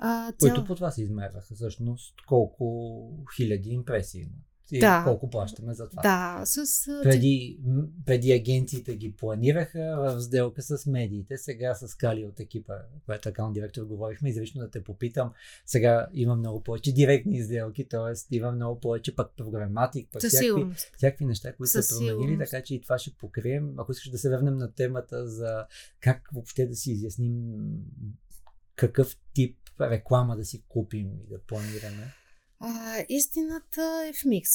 А, 0.00 0.32
Които 0.40 0.64
по 0.64 0.74
това 0.74 0.90
се 0.90 1.02
измерваха 1.02 1.54
всъщност 1.54 2.14
колко 2.26 3.24
хиляди 3.36 3.70
импресии 3.70 4.20
има. 4.20 4.36
И 4.72 4.78
Да. 4.80 5.02
колко 5.04 5.30
плащаме 5.30 5.74
за 5.74 5.88
това. 5.88 6.02
Да, 6.02 6.42
с... 6.44 6.84
Преди, 7.02 7.58
преди 8.06 8.32
агенциите 8.32 8.96
ги 8.96 9.12
планираха 9.12 9.96
в 9.98 10.20
сделка 10.20 10.62
с 10.62 10.86
медиите. 10.86 11.38
Сега 11.38 11.74
с 11.74 11.94
Кали 11.94 12.24
от 12.24 12.40
екипа, 12.40 12.74
която 13.06 13.28
акаунт 13.28 13.54
директор 13.54 13.82
говорихме, 13.82 14.28
изрично 14.28 14.60
да 14.60 14.70
те 14.70 14.84
попитам. 14.84 15.32
Сега 15.66 16.08
има 16.14 16.36
много 16.36 16.62
повече 16.62 16.92
директни 16.92 17.42
сделки, 17.42 17.88
т.е. 17.88 18.36
има 18.36 18.52
много 18.52 18.80
повече 18.80 19.16
пък 19.16 19.30
програматик, 19.36 20.08
пък 20.12 20.22
всякакви, 20.22 20.66
всякакви 20.96 21.24
неща, 21.24 21.52
които 21.52 21.70
са 21.70 21.98
променили, 21.98 22.38
така 22.38 22.62
че 22.62 22.74
и 22.74 22.80
това 22.80 22.98
ще 22.98 23.10
покрием. 23.10 23.74
Ако 23.78 23.92
искаш 23.92 24.10
да 24.10 24.18
се 24.18 24.30
върнем 24.30 24.56
на 24.56 24.72
темата 24.72 25.28
за 25.28 25.66
как 26.00 26.28
въобще 26.32 26.66
да 26.66 26.74
си 26.76 26.92
изясним 26.92 27.58
какъв 28.76 29.16
тип 29.34 29.56
реклама 29.80 30.36
да 30.36 30.44
си 30.44 30.62
купим 30.68 31.12
и 31.24 31.26
да 31.30 31.38
планираме. 31.38 32.14
А, 32.60 33.04
истината 33.08 34.06
е 34.10 34.12
в 34.12 34.24
микс. 34.24 34.50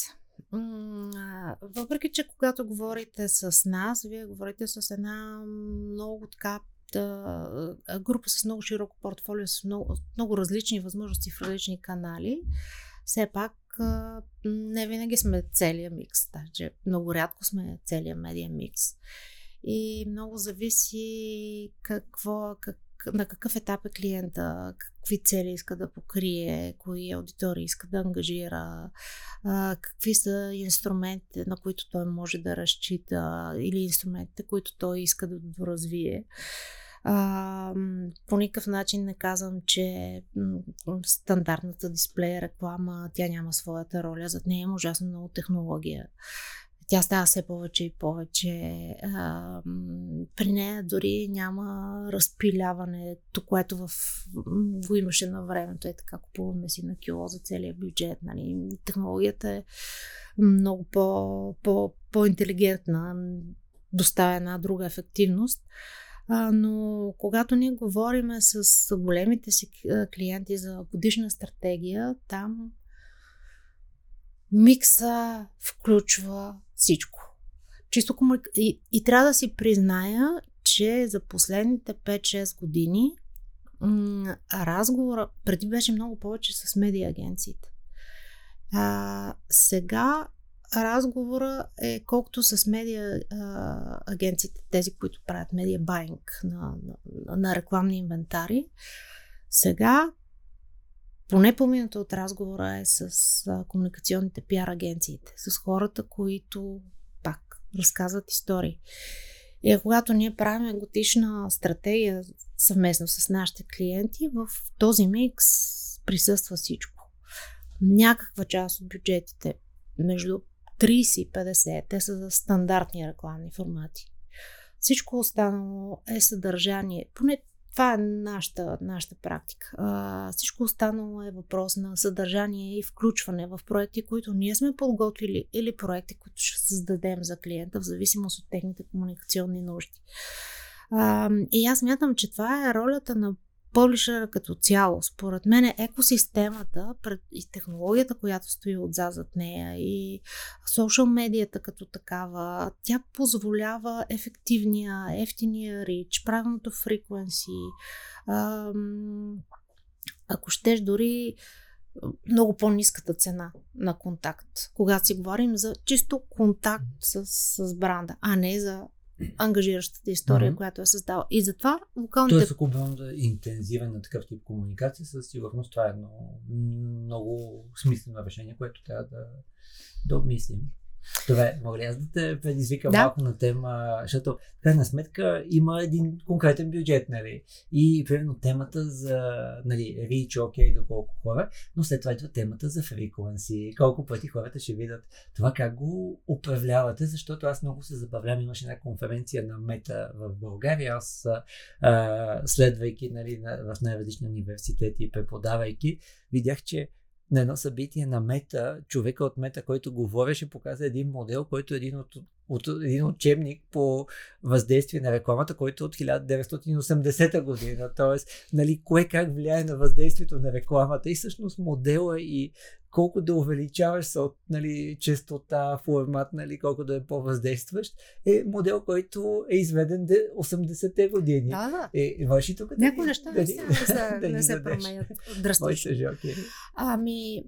М, 0.51 1.11
а, 1.15 1.57
Въпреки, 1.61 2.11
че 2.11 2.27
когато 2.27 2.67
говорите 2.67 3.29
с 3.29 3.69
нас, 3.69 4.03
вие 4.03 4.25
говорите 4.25 4.67
с 4.67 4.91
една 4.91 5.43
много 5.45 6.27
така 6.27 6.59
група 7.99 8.29
с 8.29 8.45
много 8.45 8.61
широко 8.61 8.97
портфолио, 9.01 9.47
с 9.47 9.63
много, 9.63 9.95
много 10.17 10.37
различни 10.37 10.79
възможности 10.79 11.31
в 11.31 11.41
различни 11.41 11.81
канали, 11.81 12.41
все 13.05 13.29
пак 13.33 13.53
не 14.45 14.87
винаги 14.87 15.17
сме 15.17 15.43
целия 15.53 15.91
микс. 15.91 16.19
Даже 16.31 16.71
много 16.85 17.15
рядко 17.15 17.45
сме 17.45 17.79
целия 17.85 18.15
медиен 18.15 18.55
микс. 18.55 18.81
И 19.63 20.05
много 20.09 20.37
зависи 20.37 21.73
какво, 21.81 22.55
как, 22.61 22.79
на 23.13 23.25
какъв 23.25 23.55
етап 23.55 23.85
е 23.85 23.89
клиента, 23.89 24.73
какви 24.77 25.23
цели 25.23 25.49
иска 25.49 25.75
да 25.75 25.91
покрие, 25.91 26.75
кои 26.77 27.11
аудитории 27.11 27.63
иска 27.63 27.87
да 27.87 27.97
ангажира, 27.97 28.89
какви 29.81 30.15
са 30.15 30.51
инструментите, 30.53 31.43
на 31.47 31.57
които 31.57 31.89
той 31.89 32.05
може 32.05 32.37
да 32.37 32.57
разчита? 32.57 33.53
Или 33.59 33.77
инструментите, 33.77 34.43
които 34.43 34.77
той 34.77 34.99
иска 35.01 35.27
да 35.27 35.39
доразвие. 35.39 36.25
По 38.27 38.37
никакъв 38.37 38.67
начин 38.67 39.05
не 39.05 39.13
казвам, 39.13 39.61
че 39.65 40.21
стандартната 41.05 41.89
дисплей 41.89 42.41
реклама, 42.41 43.09
тя 43.13 43.27
няма 43.27 43.53
своята 43.53 44.03
роля, 44.03 44.29
зад 44.29 44.45
нея 44.45 44.61
има 44.61 44.73
ужасно 44.73 45.07
много 45.07 45.27
технология. 45.27 46.07
Тя 46.87 47.01
става 47.01 47.25
все 47.25 47.41
повече 47.41 47.83
и 47.83 47.93
повече. 47.99 48.49
А, 49.03 49.61
при 50.35 50.51
нея 50.51 50.83
дори 50.83 51.27
няма 51.31 51.99
разпиляването, 52.11 53.45
което 53.45 53.77
в, 53.77 53.89
го 54.87 54.95
имаше 54.95 55.27
на 55.27 55.45
времето. 55.45 55.87
Е 55.87 55.93
така, 55.93 56.17
купуваме 56.17 56.69
си 56.69 56.85
на 56.85 56.95
кило 56.95 57.27
за 57.27 57.39
целия 57.39 57.73
бюджет. 57.73 58.17
Нали. 58.23 58.69
Технологията 58.85 59.49
е 59.49 59.63
много 60.37 60.83
по, 60.83 61.55
по, 61.63 61.93
по-интелигентна, 62.11 63.15
доставя 63.93 64.35
една 64.35 64.57
друга 64.57 64.85
ефективност. 64.85 65.63
А, 66.27 66.51
но 66.51 67.13
когато 67.17 67.55
ние 67.55 67.71
говорим 67.71 68.31
с 68.39 68.97
големите 68.97 69.51
си 69.51 69.69
клиенти 70.15 70.57
за 70.57 70.85
годишна 70.91 71.31
стратегия, 71.31 72.15
там 72.27 72.71
микса 74.53 75.47
включва 75.59 76.55
всичко. 76.83 77.35
Чисто 77.89 78.15
комуник... 78.15 78.49
и, 78.55 78.81
и 78.91 79.03
трябва 79.03 79.27
да 79.27 79.33
си 79.33 79.55
призная, 79.55 80.41
че 80.63 81.07
за 81.07 81.19
последните 81.19 81.93
5-6 81.93 82.59
години 82.59 83.11
м- 83.79 84.37
разговора 84.53 85.29
преди 85.45 85.67
беше 85.67 85.91
много 85.91 86.19
повече 86.19 86.53
с 86.53 86.75
медиа 86.75 87.09
агенциите. 87.09 87.69
А, 88.73 89.35
сега 89.49 90.27
разговора 90.75 91.67
е 91.81 92.03
колкото 92.05 92.43
с 92.43 92.67
медиа 92.67 93.19
а, 93.31 93.99
агенциите, 94.05 94.61
тези, 94.71 94.93
които 94.93 95.21
правят 95.27 95.53
медиа 95.53 95.79
байнг 95.79 96.41
на, 96.43 96.75
на, 96.83 97.35
на 97.35 97.55
рекламни 97.55 97.97
инвентари. 97.97 98.69
Сега 99.49 100.11
поне 101.29 101.55
половината 101.55 101.99
от 101.99 102.13
разговора 102.13 102.77
е 102.77 102.85
с 102.85 103.07
а, 103.47 103.65
комуникационните 103.67 104.41
пиар 104.41 104.67
агенциите, 104.67 105.33
с 105.37 105.57
хората, 105.57 106.03
които 106.03 106.81
пак 107.23 107.61
разказват 107.79 108.31
истории. 108.31 108.79
И 109.63 109.79
когато 109.81 110.13
ние 110.13 110.35
правим 110.35 110.79
годишна 110.79 111.51
стратегия 111.51 112.23
съвместно 112.57 113.07
с 113.07 113.29
нашите 113.29 113.63
клиенти, 113.77 114.29
в 114.33 114.47
този 114.77 115.07
микс 115.07 115.45
присъства 116.05 116.55
всичко. 116.55 117.11
Някаква 117.81 118.45
част 118.45 118.81
от 118.81 118.87
бюджетите, 118.87 119.53
между 119.99 120.39
30 120.79 121.19
и 121.19 121.31
50, 121.31 121.83
те 121.89 122.01
са 122.01 122.17
за 122.17 122.31
стандартни 122.31 123.07
рекламни 123.07 123.51
формати. 123.51 124.05
Всичко 124.79 125.19
останало 125.19 126.01
е 126.07 126.21
съдържание, 126.21 127.05
поне 127.15 127.41
това 127.73 127.93
е 127.93 127.97
нашата, 127.97 128.77
нашата 128.81 129.15
практика. 129.21 129.71
А, 129.77 130.31
всичко 130.31 130.63
останало 130.63 131.21
е 131.21 131.31
въпрос 131.31 131.77
на 131.77 131.97
съдържание 131.97 132.79
и 132.79 132.83
включване 132.83 133.47
в 133.47 133.59
проекти, 133.67 134.05
които 134.05 134.33
ние 134.33 134.55
сме 134.55 134.75
подготвили 134.75 135.45
или 135.53 135.75
проекти, 135.75 136.17
които 136.19 136.35
ще 136.37 136.67
създадем 136.67 137.23
за 137.23 137.37
клиента, 137.37 137.79
в 137.79 137.83
зависимост 137.83 138.39
от 138.39 138.45
техните 138.49 138.83
комуникационни 138.91 139.61
нужди. 139.61 140.01
А, 140.91 141.29
и 141.51 141.65
аз 141.65 141.81
мятам, 141.81 142.15
че 142.15 142.31
това 142.31 142.69
е 142.69 142.73
ролята 142.73 143.15
на 143.15 143.35
публишера 143.73 144.29
като 144.29 144.55
цяло. 144.55 145.03
Според 145.03 145.45
мен 145.45 145.73
екосистемата 145.77 146.93
и 147.31 147.49
технологията, 147.51 148.15
която 148.15 148.51
стои 148.51 148.77
отзад 148.77 149.13
зад 149.13 149.35
нея 149.35 149.75
и 149.77 150.21
социал 150.75 151.05
медията 151.05 151.59
като 151.59 151.85
такава, 151.85 152.71
тя 152.83 153.03
позволява 153.13 154.05
ефективния, 154.09 155.05
ефтиния 155.17 155.85
рич, 155.85 156.23
правилното 156.25 156.71
фриквенси, 156.71 157.59
ако 160.27 160.49
щеш 160.49 160.81
дори 160.81 161.35
много 162.31 162.57
по-низката 162.57 163.13
цена 163.13 163.51
на 163.75 163.97
контакт, 163.97 164.47
когато 164.73 165.05
си 165.05 165.15
говорим 165.15 165.57
за 165.57 165.75
чисто 165.85 166.21
контакт 166.29 166.85
с, 166.99 167.25
с 167.25 167.75
бранда, 167.75 168.15
а 168.21 168.35
не 168.35 168.59
за 168.59 168.87
ангажиращата 169.37 170.11
история, 170.11 170.51
Мгм. 170.51 170.57
която 170.57 170.81
е 170.81 170.85
създала. 170.85 171.25
И 171.31 171.41
затова 171.41 171.79
локалните 171.97 172.35
Тоест, 172.35 172.51
ако 172.51 172.67
бъдем 172.67 172.95
да 172.95 173.11
е 173.11 173.15
интензивен 173.15 173.93
на 173.93 174.01
такъв 174.01 174.25
тип 174.25 174.43
комуникация, 174.43 175.05
със 175.05 175.27
сигурност 175.27 175.71
това 175.71 175.85
е 175.87 175.89
едно 175.89 176.09
много 177.03 177.63
смислено 177.81 178.25
решение, 178.25 178.55
което 178.57 178.83
трябва 178.83 179.03
да, 179.03 179.27
да 180.05 180.17
обмислим. 180.17 180.59
Добре, 181.27 181.59
мога 181.63 181.77
ли 181.77 181.83
аз 181.83 181.97
да 181.97 182.11
те 182.13 182.41
предизвикам 182.41 182.91
Да. 182.91 182.97
малко 182.97 183.21
на 183.21 183.37
тема, 183.37 183.99
защото 184.01 184.37
в 184.59 184.61
крайна 184.63 184.85
сметка 184.85 185.45
има 185.49 185.83
един 185.83 186.17
конкретен 186.27 186.71
бюджет, 186.71 187.09
нали? 187.09 187.43
И 187.71 188.05
примерно 188.07 188.39
темата 188.39 188.85
за 188.85 189.19
нали, 189.65 190.07
reach, 190.11 190.47
окей, 190.47 190.73
до 190.73 190.85
колко 190.85 191.15
хора, 191.23 191.49
но 191.75 191.83
след 191.83 192.01
това 192.01 192.13
идва 192.13 192.31
темата 192.31 192.69
за 192.69 192.81
frequency, 192.81 193.77
колко 193.77 194.05
пъти 194.05 194.27
хората 194.27 194.59
ще 194.59 194.73
видят 194.73 195.03
това 195.35 195.53
как 195.53 195.75
го 195.75 196.21
управлявате, 196.27 197.05
защото 197.05 197.45
аз 197.45 197.63
много 197.63 197.83
се 197.83 197.95
забавлявам, 197.95 198.41
имаше 198.41 198.65
една 198.65 198.79
конференция 198.79 199.47
на 199.47 199.57
Мета 199.57 200.11
в 200.15 200.35
България, 200.35 200.95
аз 200.95 201.27
а, 201.81 202.41
следвайки 202.45 203.09
нали, 203.09 203.37
на, 203.37 203.75
в 203.75 203.81
най-различни 203.81 204.27
университети 204.27 205.03
и 205.03 205.11
преподавайки, 205.11 205.99
видях, 206.31 206.63
че 206.63 206.89
на 207.33 207.41
едно 207.41 207.57
събитие 207.57 208.05
на 208.05 208.19
Мета, 208.19 208.79
човека 208.87 209.25
от 209.25 209.37
Мета, 209.37 209.61
който 209.61 209.93
говореше, 209.93 210.49
показа 210.49 210.85
един 210.85 211.11
модел, 211.11 211.45
който 211.45 211.73
е 211.73 211.77
един 211.77 211.99
от, 211.99 212.17
от 212.49 212.67
един 212.67 213.05
учебник 213.05 213.63
по 213.71 214.07
въздействие 214.43 215.01
на 215.01 215.11
рекламата, 215.11 215.53
който 215.53 215.83
е 215.83 215.87
от 215.87 215.95
1980 215.95 217.41
година. 217.41 217.89
Тоест, 217.95 218.29
нали, 218.53 218.81
кое 218.83 219.07
как 219.07 219.35
влияе 219.35 219.63
на 219.63 219.77
въздействието 219.77 220.39
на 220.39 220.53
рекламата 220.53 221.09
и 221.09 221.15
всъщност 221.15 221.59
модела 221.59 222.21
и 222.21 222.51
колко 222.93 223.21
да 223.21 223.35
увеличаваш 223.35 224.15
от 224.15 224.37
нали, 224.49 224.97
честота, 224.99 225.79
формат, 225.85 226.33
нали, 226.33 226.59
колко 226.59 226.83
да 226.83 226.95
е 226.95 227.03
по-въздействащ, 227.03 227.95
е 228.25 228.43
модел, 228.45 228.81
който 228.81 229.45
е 229.49 229.55
изведен 229.55 230.05
де 230.05 230.27
80-те 230.37 231.07
години. 231.07 231.49
Да, 231.49 231.69
да. 231.69 231.89
Е, 231.93 232.25
върши 232.25 232.55
тук. 232.55 232.77
Някои 232.77 233.05
неща 233.05 233.31
да 233.31 233.39
не 233.39 233.47
се, 233.47 234.19
да 234.21 234.29
не 234.29 234.43
се 234.43 234.63
променят 234.63 235.07
драстично. 235.41 235.91
Ами, 236.75 237.43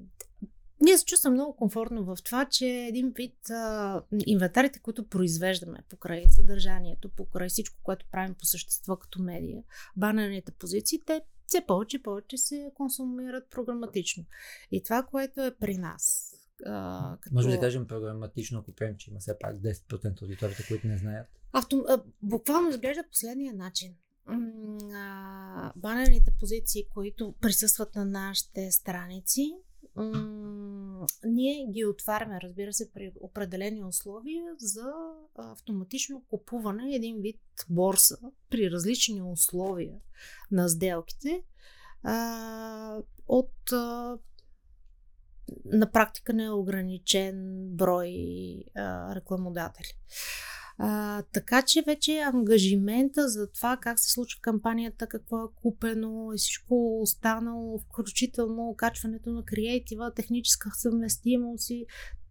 ние 0.81 0.97
се 0.97 1.05
чувствам 1.05 1.33
много 1.33 1.55
комфортно 1.55 2.03
в 2.03 2.17
това, 2.23 2.45
че 2.45 2.67
един 2.67 3.13
вид 3.15 3.49
а, 3.49 4.03
инвентарите, 4.25 4.79
които 4.79 5.07
произвеждаме 5.07 5.79
покрай 5.89 6.23
съдържанието, 6.29 7.09
покрай 7.09 7.49
всичко, 7.49 7.77
което 7.83 8.05
правим 8.11 8.35
по 8.35 8.45
същество 8.45 8.95
като 8.95 9.21
медия, 9.21 9.63
банерните 9.97 10.51
позиции, 10.51 11.01
те 11.05 11.21
все 11.47 11.65
повече 11.67 11.97
и 11.97 12.01
повече 12.03 12.37
се 12.37 12.71
консумират 12.73 13.49
програматично. 13.49 14.25
И 14.71 14.83
това, 14.83 15.03
което 15.03 15.41
е 15.41 15.55
при 15.55 15.77
нас, 15.77 16.33
а, 16.65 17.17
като... 17.21 17.35
Може 17.35 17.49
да 17.49 17.59
кажем 17.59 17.87
програматично, 17.87 18.59
ако 18.59 18.71
приемем, 18.71 18.97
че 18.97 19.09
има 19.09 19.19
все 19.19 19.39
пак 19.39 19.55
10% 19.55 20.11
от 20.11 20.21
аудиторията, 20.21 20.63
които 20.67 20.87
не 20.87 20.97
знаят. 20.97 21.27
Авто, 21.51 21.85
а, 21.89 22.03
буквално 22.21 22.69
изглежда 22.69 23.03
последния 23.11 23.53
начин. 23.53 23.95
Банерните 25.75 26.31
позиции, 26.39 26.87
които 26.93 27.35
присъстват 27.41 27.95
на 27.95 28.05
нашите 28.05 28.71
страници, 28.71 29.53
ние 31.25 31.67
ги 31.71 31.85
отваряме, 31.85 32.39
разбира 32.43 32.73
се, 32.73 32.91
при 32.91 33.11
определени 33.19 33.83
условия 33.83 34.43
за 34.57 34.93
автоматично 35.35 36.23
купуване, 36.29 36.95
един 36.95 37.21
вид 37.21 37.41
борса 37.69 38.17
при 38.49 38.71
различни 38.71 39.21
условия 39.21 39.95
на 40.51 40.69
сделките 40.69 41.43
а, 42.03 43.01
от 43.27 43.71
а, 43.71 44.17
на 45.65 45.91
практика 45.91 46.33
неограничен 46.33 47.67
брой 47.69 48.13
а, 48.75 49.15
рекламодатели. 49.15 49.93
А, 50.77 51.21
така 51.21 51.61
че 51.61 51.83
вече 51.85 52.19
ангажимента 52.19 53.29
за 53.29 53.51
това 53.51 53.77
как 53.77 53.99
се 53.99 54.11
случва 54.11 54.39
кампанията, 54.41 55.07
какво 55.07 55.37
е 55.37 55.47
купено 55.55 56.33
и 56.33 56.37
всичко 56.37 57.01
останало, 57.01 57.79
включително 57.79 58.75
качването 58.77 59.29
на 59.29 59.43
креатива, 59.45 60.13
техническа 60.13 60.69
съвместимост 60.73 61.69
и 61.69 61.85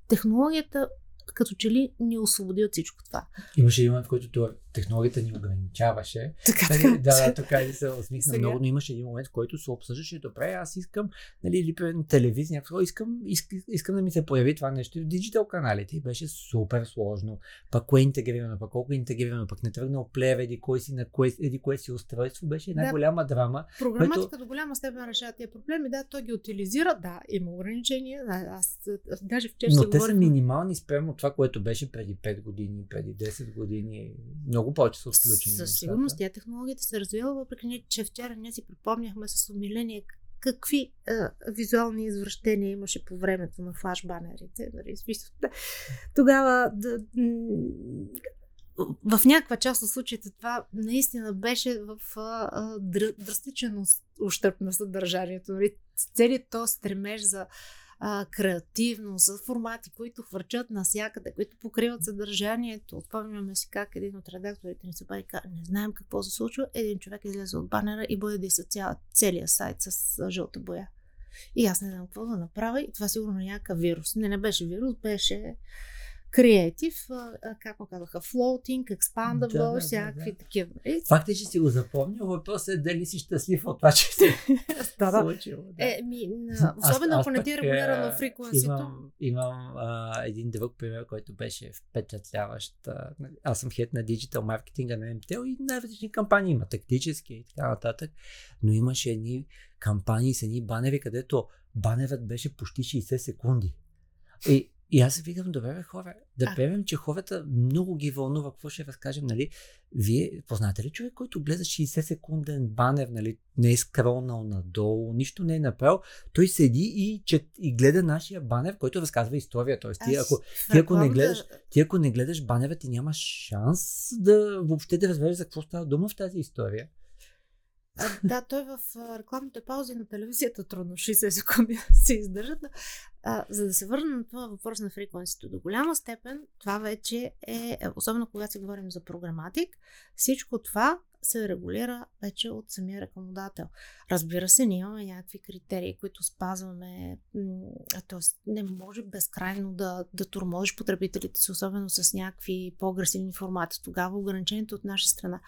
технологията 0.09 0.89
като 1.35 1.55
че 1.55 1.71
ли 1.71 1.93
ни 2.01 2.19
освободи 2.19 2.65
от 2.65 2.73
всичко 2.73 3.05
това. 3.05 3.27
Имаше 3.57 3.81
един 3.81 3.93
момент, 3.93 4.07
в 4.07 4.09
който 4.09 4.31
това- 4.31 4.51
технологията 4.75 5.23
ни 5.23 5.33
ограничаваше. 5.37 6.35
Така, 6.47 6.67
Нали, 6.71 6.99
да, 6.99 7.27
да, 7.27 7.35
така 7.35 7.63
и 7.63 7.73
се 7.73 7.89
усмихна 7.89 8.33
Сега? 8.33 8.39
много, 8.39 8.59
но 8.59 8.67
имаше 8.67 8.93
един 8.93 9.07
момент, 9.07 9.29
в 9.29 9.33
който 9.33 9.59
се 9.59 9.71
обсъждаше, 9.71 10.19
добре, 10.19 10.53
аз 10.53 10.77
искам, 10.77 11.11
нали, 11.45 11.75
примерно 11.75 12.05
телевизия, 12.05 12.57
някакво, 12.57 12.81
искам, 12.81 13.21
искам, 13.25 13.59
искам 13.69 13.95
да 13.95 14.03
ми 14.03 14.11
се 14.11 14.27
появи 14.27 14.55
това 14.55 14.71
нещо 14.71 14.99
в 14.99 15.05
диджитал 15.05 15.49
каналите 15.49 15.97
и 15.97 16.01
беше 16.01 16.29
супер 16.29 16.85
сложно. 16.85 17.39
Пък 17.71 17.87
кое 17.87 18.01
е 18.01 18.05
интегрирано, 18.05 18.59
пък 18.59 18.71
колко 18.71 18.93
е 18.93 18.97
интегрирано, 18.97 19.47
пък 19.47 19.63
не 19.63 19.73
тръгнал 19.73 20.11
плеер, 20.13 20.39
еди 20.39 20.61
кой 20.61 20.81
си, 20.81 20.95
на 20.95 21.05
кое, 21.05 21.33
еди 21.43 21.59
кое 21.59 21.79
си 21.79 21.93
устройство, 21.93 22.47
беше 22.47 22.71
една 22.71 22.85
Да. 22.85 22.91
голяма 22.91 23.27
драма. 23.27 23.65
Програматика 23.79 24.39
до 24.39 24.47
голяма 24.47 24.77
степен 24.77 25.09
решава 25.09 25.33
тия 25.33 25.51
проблеми. 25.51 25.91
Да, 25.91 26.05
той 26.11 26.23
ги 26.23 26.33
утилизира. 26.33 26.99
Да, 27.03 27.21
има 27.29 27.51
ограничения. 27.51 28.25
Да, 28.25 28.33
аз, 28.33 28.81
аз 29.13 29.25
даже 29.25 29.49
вчера 29.49 29.71
Но 29.75 29.91
те 29.91 29.99
са 29.99 29.99
говорих 29.99 30.17
минимални 30.17 30.75
спрямо 30.75 31.15
това, 31.15 31.35
което 31.35 31.63
беше 31.63 31.93
преди 31.93 32.17
5 32.17 32.43
години, 32.43 32.87
преди 32.91 33.15
10 33.17 33.55
години. 33.55 34.13
Много 34.47 34.64
повече 34.73 35.01
са 35.01 35.09
отключени. 35.09 35.57
Със 35.57 35.79
сигурност 35.79 36.19
тя 36.19 36.29
технологията 36.29 36.83
се 36.83 37.01
развива, 37.01 37.35
въпреки 37.35 37.85
че 37.89 38.05
вчера 38.05 38.37
ние 38.37 38.53
си 38.53 38.67
припомняхме 38.67 39.29
с 39.29 39.51
умиление 39.51 40.05
какви 40.41 40.93
а, 41.09 41.31
визуални 41.49 42.07
извращения 42.07 42.71
имаше 42.71 43.05
по 43.05 43.19
времето 43.19 43.63
на 43.63 43.73
флаш 43.73 44.07
банерите. 44.07 44.71
Нали. 44.75 44.97
Тогава 46.15 46.71
да, 46.75 46.99
в 49.05 49.25
някаква 49.25 49.57
част 49.57 49.83
от 49.83 49.89
случаите 49.89 50.31
това 50.31 50.67
наистина 50.73 51.33
беше 51.33 51.81
в 51.83 51.99
а, 52.17 52.49
а, 52.53 52.79
др, 52.81 53.13
драстичен 53.19 53.85
ущърп 54.21 54.61
на 54.61 54.73
съдържанието. 54.73 55.53
Нали? 55.53 55.75
Целият 56.15 56.47
то 56.51 56.67
стремеж 56.67 57.23
за 57.23 57.47
а, 58.07 58.27
креативност, 58.31 59.25
за 59.25 59.39
формати, 59.47 59.91
които 59.91 60.23
хвърчат 60.23 60.71
навсякъде, 60.71 61.33
които 61.33 61.57
покриват 61.57 62.05
съдържанието. 62.05 63.01
Спомняме 63.01 63.55
си 63.55 63.69
как 63.71 63.97
един 63.97 64.17
от 64.17 64.29
редакторите 64.29 64.87
ни 64.87 64.93
се 64.93 65.05
обади, 65.05 65.25
не 65.33 65.65
знаем 65.65 65.93
какво 65.93 66.23
се 66.23 66.31
случва. 66.31 66.67
Един 66.75 66.99
човек 66.99 67.25
излезе 67.25 67.57
от 67.57 67.69
банера 67.69 68.07
и 68.09 68.19
бояди 68.19 68.51
се 68.51 68.65
цял, 68.65 68.97
целият 69.15 69.51
сайт 69.51 69.77
с 69.81 70.31
жълта 70.31 70.61
боя. 70.61 70.89
И 71.57 71.67
аз 71.67 71.81
не 71.81 71.91
знам 71.91 72.07
какво 72.07 72.27
да 72.27 72.37
направя. 72.37 72.81
И 72.81 72.93
това 72.93 73.09
сигурно 73.09 73.41
е 73.41 73.45
някакъв 73.45 73.79
вирус. 73.79 74.17
Не, 74.17 74.29
не 74.29 74.39
беше 74.39 74.67
вирус, 74.67 74.95
беше 75.03 75.57
креатив, 76.35 76.95
как 77.61 77.81
му 77.81 77.87
казаха, 77.87 78.21
floating, 78.21 78.97
expandable, 78.97 79.53
Да, 79.53 79.65
да, 79.65 79.73
да, 79.73 79.81
всякакви 79.81 80.33
да. 80.33 80.39
такива. 80.39 80.71
И, 80.85 81.03
Факт 81.09 81.29
е, 81.29 81.35
че 81.35 81.45
си 81.45 81.59
го 81.59 81.69
запомнил, 81.69 82.27
въпросът 82.27 82.75
е 82.75 82.79
дали 82.79 83.07
си 83.07 83.19
щастлив 83.19 83.67
от 83.67 83.79
това, 83.79 83.93
че 83.93 84.05
се 84.07 84.25
да, 84.99 85.11
да. 85.11 85.21
случило. 85.21 85.63
Да. 85.63 85.85
Е, 85.85 86.01
ми, 86.05 86.29
на- 86.29 86.75
особено 86.79 87.21
ако 87.21 87.31
не 87.31 87.43
ти 87.43 87.53
е 87.53 87.57
регулирано 87.57 88.17
фриквенсито. 88.17 88.65
Имам, 88.65 89.11
имам 89.21 89.73
а, 89.77 90.23
един 90.25 90.51
друг 90.51 90.75
пример, 90.79 91.07
който 91.07 91.35
беше 91.35 91.71
впечатляващ. 91.73 92.75
А, 92.87 93.11
нали, 93.21 93.35
Аз 93.43 93.61
съм 93.61 93.71
хед 93.71 93.93
на 93.93 94.03
диджитал 94.03 94.43
маркетинга 94.43 94.97
на 94.97 95.07
MTL 95.07 95.47
и 95.47 95.57
най-различни 95.61 96.13
кампании 96.13 96.53
има, 96.53 96.67
тактически 96.67 97.35
и 97.35 97.45
така 97.45 97.69
нататък. 97.69 98.11
Но 98.63 98.73
имаше 98.73 99.11
едни 99.11 99.47
кампании 99.79 100.35
с 100.35 100.43
едни 100.43 100.63
банери, 100.63 101.01
където 101.01 101.47
банерът 101.75 102.27
беше 102.27 102.57
почти 102.57 102.83
60 102.83 103.17
секунди. 103.17 103.75
И, 104.49 104.71
и 104.91 105.01
аз 105.01 105.15
се 105.15 105.23
викам, 105.23 105.53
добре, 105.53 105.75
бе, 105.75 105.83
хора, 105.83 106.15
да 106.39 106.47
А. 106.49 106.55
приемем, 106.55 106.85
че 106.85 106.97
хората 106.97 107.45
много 107.49 107.97
ги 107.97 108.11
вълнува, 108.11 108.51
какво 108.51 108.69
ще 108.69 108.85
разкажем, 108.85 109.27
нали? 109.27 109.51
Вие 109.95 110.43
познате 110.49 110.85
ли 110.85 110.91
човек, 110.91 111.13
който 111.15 111.43
гледа 111.43 111.63
60 111.63 112.01
секунден 112.01 112.67
банер, 112.67 113.09
нали? 113.09 113.39
Не 113.57 113.73
е 113.73 113.77
скролнал 113.77 114.45
надолу, 114.45 115.13
нищо 115.13 115.45
не 115.45 115.57
е 115.57 115.61
направил. 115.61 116.01
Той 116.33 116.49
седи 116.49 116.93
и, 116.97 117.23
чет, 117.25 117.47
и 117.59 117.77
гледа 117.77 118.03
нашия 118.03 118.41
банер, 118.41 118.79
който 118.79 119.01
разказва 119.01 119.37
история. 119.37 119.81
Тоест, 119.81 120.01
ти, 120.09 120.15
ако, 120.15 120.41
ти 120.73 120.79
ако 120.79 120.97
не 120.97 121.09
гледаш, 121.09 121.45
ти 121.71 121.81
ако 121.81 121.99
не 121.99 122.11
гледаш 122.11 122.45
банера, 122.45 122.77
ти 122.77 122.89
нямаш 122.89 123.17
шанс 123.17 124.09
да 124.19 124.63
въобще 124.63 124.99
да 124.99 125.09
разбереш 125.09 125.37
за 125.37 125.45
какво 125.45 125.63
става 125.63 125.87
дума 125.87 126.09
в 126.09 126.17
тази 126.17 126.39
история. 126.39 126.89
А, 127.99 128.09
да, 128.25 128.43
той 128.43 128.65
в 128.65 128.79
рекламните 129.19 129.61
паузи 129.61 129.95
на 129.95 130.09
телевизията 130.09 130.65
трудно 130.65 130.95
60 130.95 131.29
секунди 131.29 131.79
се 131.93 132.15
издържат. 132.15 132.59
но, 132.63 132.69
А, 133.27 133.45
за 133.51 133.67
да 133.67 133.75
се 133.75 133.87
върна 133.87 134.17
на 134.17 134.25
това 134.25 134.47
въпрос 134.47 134.81
на 134.81 134.91
фриквенсито, 134.91 135.49
до 135.49 135.59
голяма 135.59 135.97
степен 135.97 136.41
това 136.59 136.79
вече 136.79 137.33
е, 137.47 137.79
особено 137.97 138.27
когато 138.27 138.53
си 138.53 138.59
говорим 138.59 138.91
за 138.91 139.05
програматик, 139.05 139.79
всичко 140.17 140.59
това 140.59 140.99
се 141.23 141.49
регулира 141.49 142.07
вече 142.23 142.51
от 142.51 142.71
самия 142.71 143.01
рекламодател. 143.01 143.67
Разбира 144.11 144.49
се, 144.49 144.67
ние 144.67 144.79
имаме 144.79 145.05
някакви 145.05 145.39
критерии, 145.39 145.97
които 146.01 146.23
спазваме, 146.23 147.19
т.е. 148.09 148.51
не 148.51 148.63
може 148.63 149.03
безкрайно 149.03 149.73
да, 149.73 150.05
да 150.15 150.25
турможиш 150.25 150.77
потребителите 150.77 151.41
си, 151.41 151.51
особено 151.51 151.91
с 151.91 152.15
някакви 152.15 152.75
по-агресивни 152.79 153.33
формати. 153.33 153.83
Тогава 153.83 154.19
ограничението 154.19 154.75
от 154.75 154.85
наша 154.85 155.09
страна. 155.09 155.41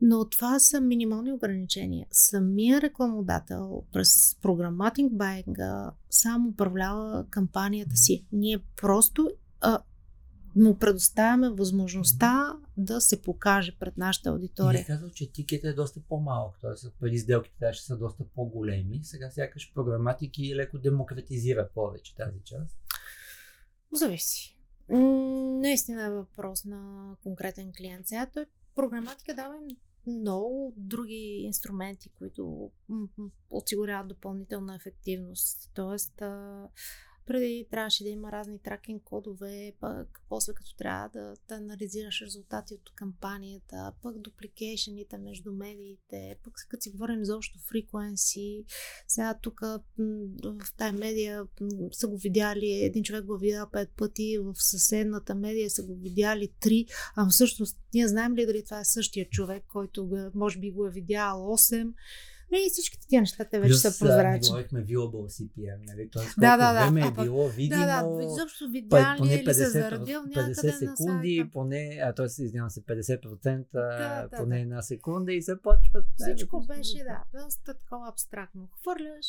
Но 0.00 0.28
това 0.28 0.58
са 0.58 0.80
минимални 0.80 1.32
ограничения. 1.32 2.06
Самия 2.10 2.80
рекламодател 2.80 3.82
през 3.92 4.36
програматинг 4.42 5.12
байнга 5.12 5.92
сам 6.10 6.46
управлява 6.46 7.26
кампанията 7.30 7.96
си. 7.96 8.26
Ние 8.32 8.58
просто 8.76 9.30
а, 9.60 9.78
му 10.56 10.78
предоставяме 10.78 11.50
възможността 11.50 12.56
да 12.76 13.00
се 13.00 13.22
покаже 13.22 13.76
пред 13.80 13.96
нашата 13.96 14.28
И 14.28 14.32
аудитория. 14.32 14.80
бих 14.80 14.86
казал, 14.86 15.10
че 15.10 15.32
тикет 15.32 15.64
е 15.64 15.72
доста 15.72 16.00
по-малък, 16.00 16.60
т.е. 16.60 16.90
преди 17.00 17.18
сделките 17.18 17.56
трябваше 17.58 17.82
са 17.82 17.98
доста 17.98 18.24
по-големи, 18.34 19.00
сега 19.02 19.30
сякаш 19.30 19.72
програматики 19.74 20.56
леко 20.56 20.78
демократизира 20.78 21.68
повече 21.74 22.16
тази 22.16 22.38
част. 22.44 22.76
Зависи. 23.92 24.58
Наистина 25.60 26.02
е 26.02 26.10
въпрос 26.10 26.64
на 26.64 27.10
конкретен 27.22 27.72
клиент. 27.76 28.06
Сега 28.06 28.26
той 28.34 28.46
програматика 28.74 29.34
дава 29.34 29.56
им 29.56 29.76
много 30.08 30.74
други 30.76 31.40
инструменти, 31.44 32.08
които 32.18 32.70
м, 32.88 33.08
м, 33.18 33.30
осигуряват 33.50 34.08
допълнителна 34.08 34.74
ефективност. 34.74 35.70
Тоест, 35.74 36.22
а, 36.22 36.68
преди 37.28 37.66
трябваше 37.70 38.04
да 38.04 38.10
има 38.10 38.32
разни 38.32 38.58
тракинг 38.58 39.02
кодове, 39.02 39.72
пък 39.80 40.20
после 40.28 40.52
като 40.54 40.76
трябва 40.76 41.08
да, 41.08 41.34
да 41.48 41.54
анализираш 41.54 42.22
резултати 42.22 42.74
от 42.74 42.90
кампанията, 42.94 43.92
пък 44.02 44.18
дупликейшените 44.18 45.18
между 45.18 45.52
медиите, 45.52 46.36
пък 46.44 46.54
като 46.68 46.82
си 46.82 46.90
говорим 46.90 47.24
за 47.24 47.36
общо 47.36 47.58
фриквенси, 47.58 48.64
сега 49.08 49.34
тук 49.42 49.60
в 50.44 50.74
тази 50.76 50.96
медия 50.96 51.46
са 51.92 52.08
го 52.08 52.18
видяли, 52.18 52.72
един 52.72 53.04
човек 53.04 53.24
го 53.24 53.34
е 53.34 53.38
видял 53.38 53.70
пет 53.70 53.90
пъти, 53.96 54.38
в 54.38 54.54
съседната 54.54 55.34
медия 55.34 55.70
са 55.70 55.82
го 55.82 55.94
видяли 55.94 56.52
три, 56.60 56.86
а 57.16 57.28
всъщност 57.28 57.78
ние 57.94 58.08
знаем 58.08 58.36
ли 58.36 58.46
дали 58.46 58.64
това 58.64 58.80
е 58.80 58.84
същия 58.84 59.28
човек, 59.28 59.64
който 59.72 60.06
го, 60.06 60.30
може 60.34 60.58
би 60.58 60.70
го 60.70 60.86
е 60.86 60.90
видял 60.90 61.36
8. 61.38 61.92
И 62.52 62.70
всичките 62.72 63.06
тия 63.06 63.20
неща 63.22 63.44
те 63.44 63.60
вече 63.60 63.70
Плюс, 63.70 63.82
са 63.82 63.98
прозрачни. 63.98 64.48
говорихме 64.48 64.84
viewable 64.84 65.26
CPM, 65.28 65.86
нали? 65.86 66.10
Тоест, 66.10 66.34
Да, 66.38 66.56
да, 66.56 66.72
да. 66.72 66.84
време 66.84 67.00
А 67.00 67.06
е 67.06 67.14
пък- 67.14 67.24
било 67.24 67.48
видимо, 67.48 67.80
Да, 67.80 68.02
да, 68.02 68.24
изобщо 68.24 68.68
видяли 68.68 69.18
поне 69.18 69.34
или 69.34 69.54
се 69.54 69.64
50, 69.64 69.68
зарадил 69.68 70.20
50 70.20 70.36
някъде 70.38 70.72
секунди, 70.72 71.38
на 71.38 71.50
поне, 71.50 72.00
а 72.02 72.14
т.е. 72.14 72.26
извинявам 72.26 72.70
се, 72.70 72.80
50%, 72.82 73.66
Да, 73.72 73.88
да, 74.22 74.36
поне 74.36 74.56
да. 74.56 74.62
една 74.62 74.82
секунда 74.82 75.32
и 75.32 75.42
започват. 75.42 76.04
Всичко 76.16 76.56
най-различни 76.58 76.98
беше, 76.98 77.04
да, 77.04 77.24
доста 77.36 77.74
такова 77.74 78.08
абстрактно. 78.08 78.68
Хвърляш 78.72 79.26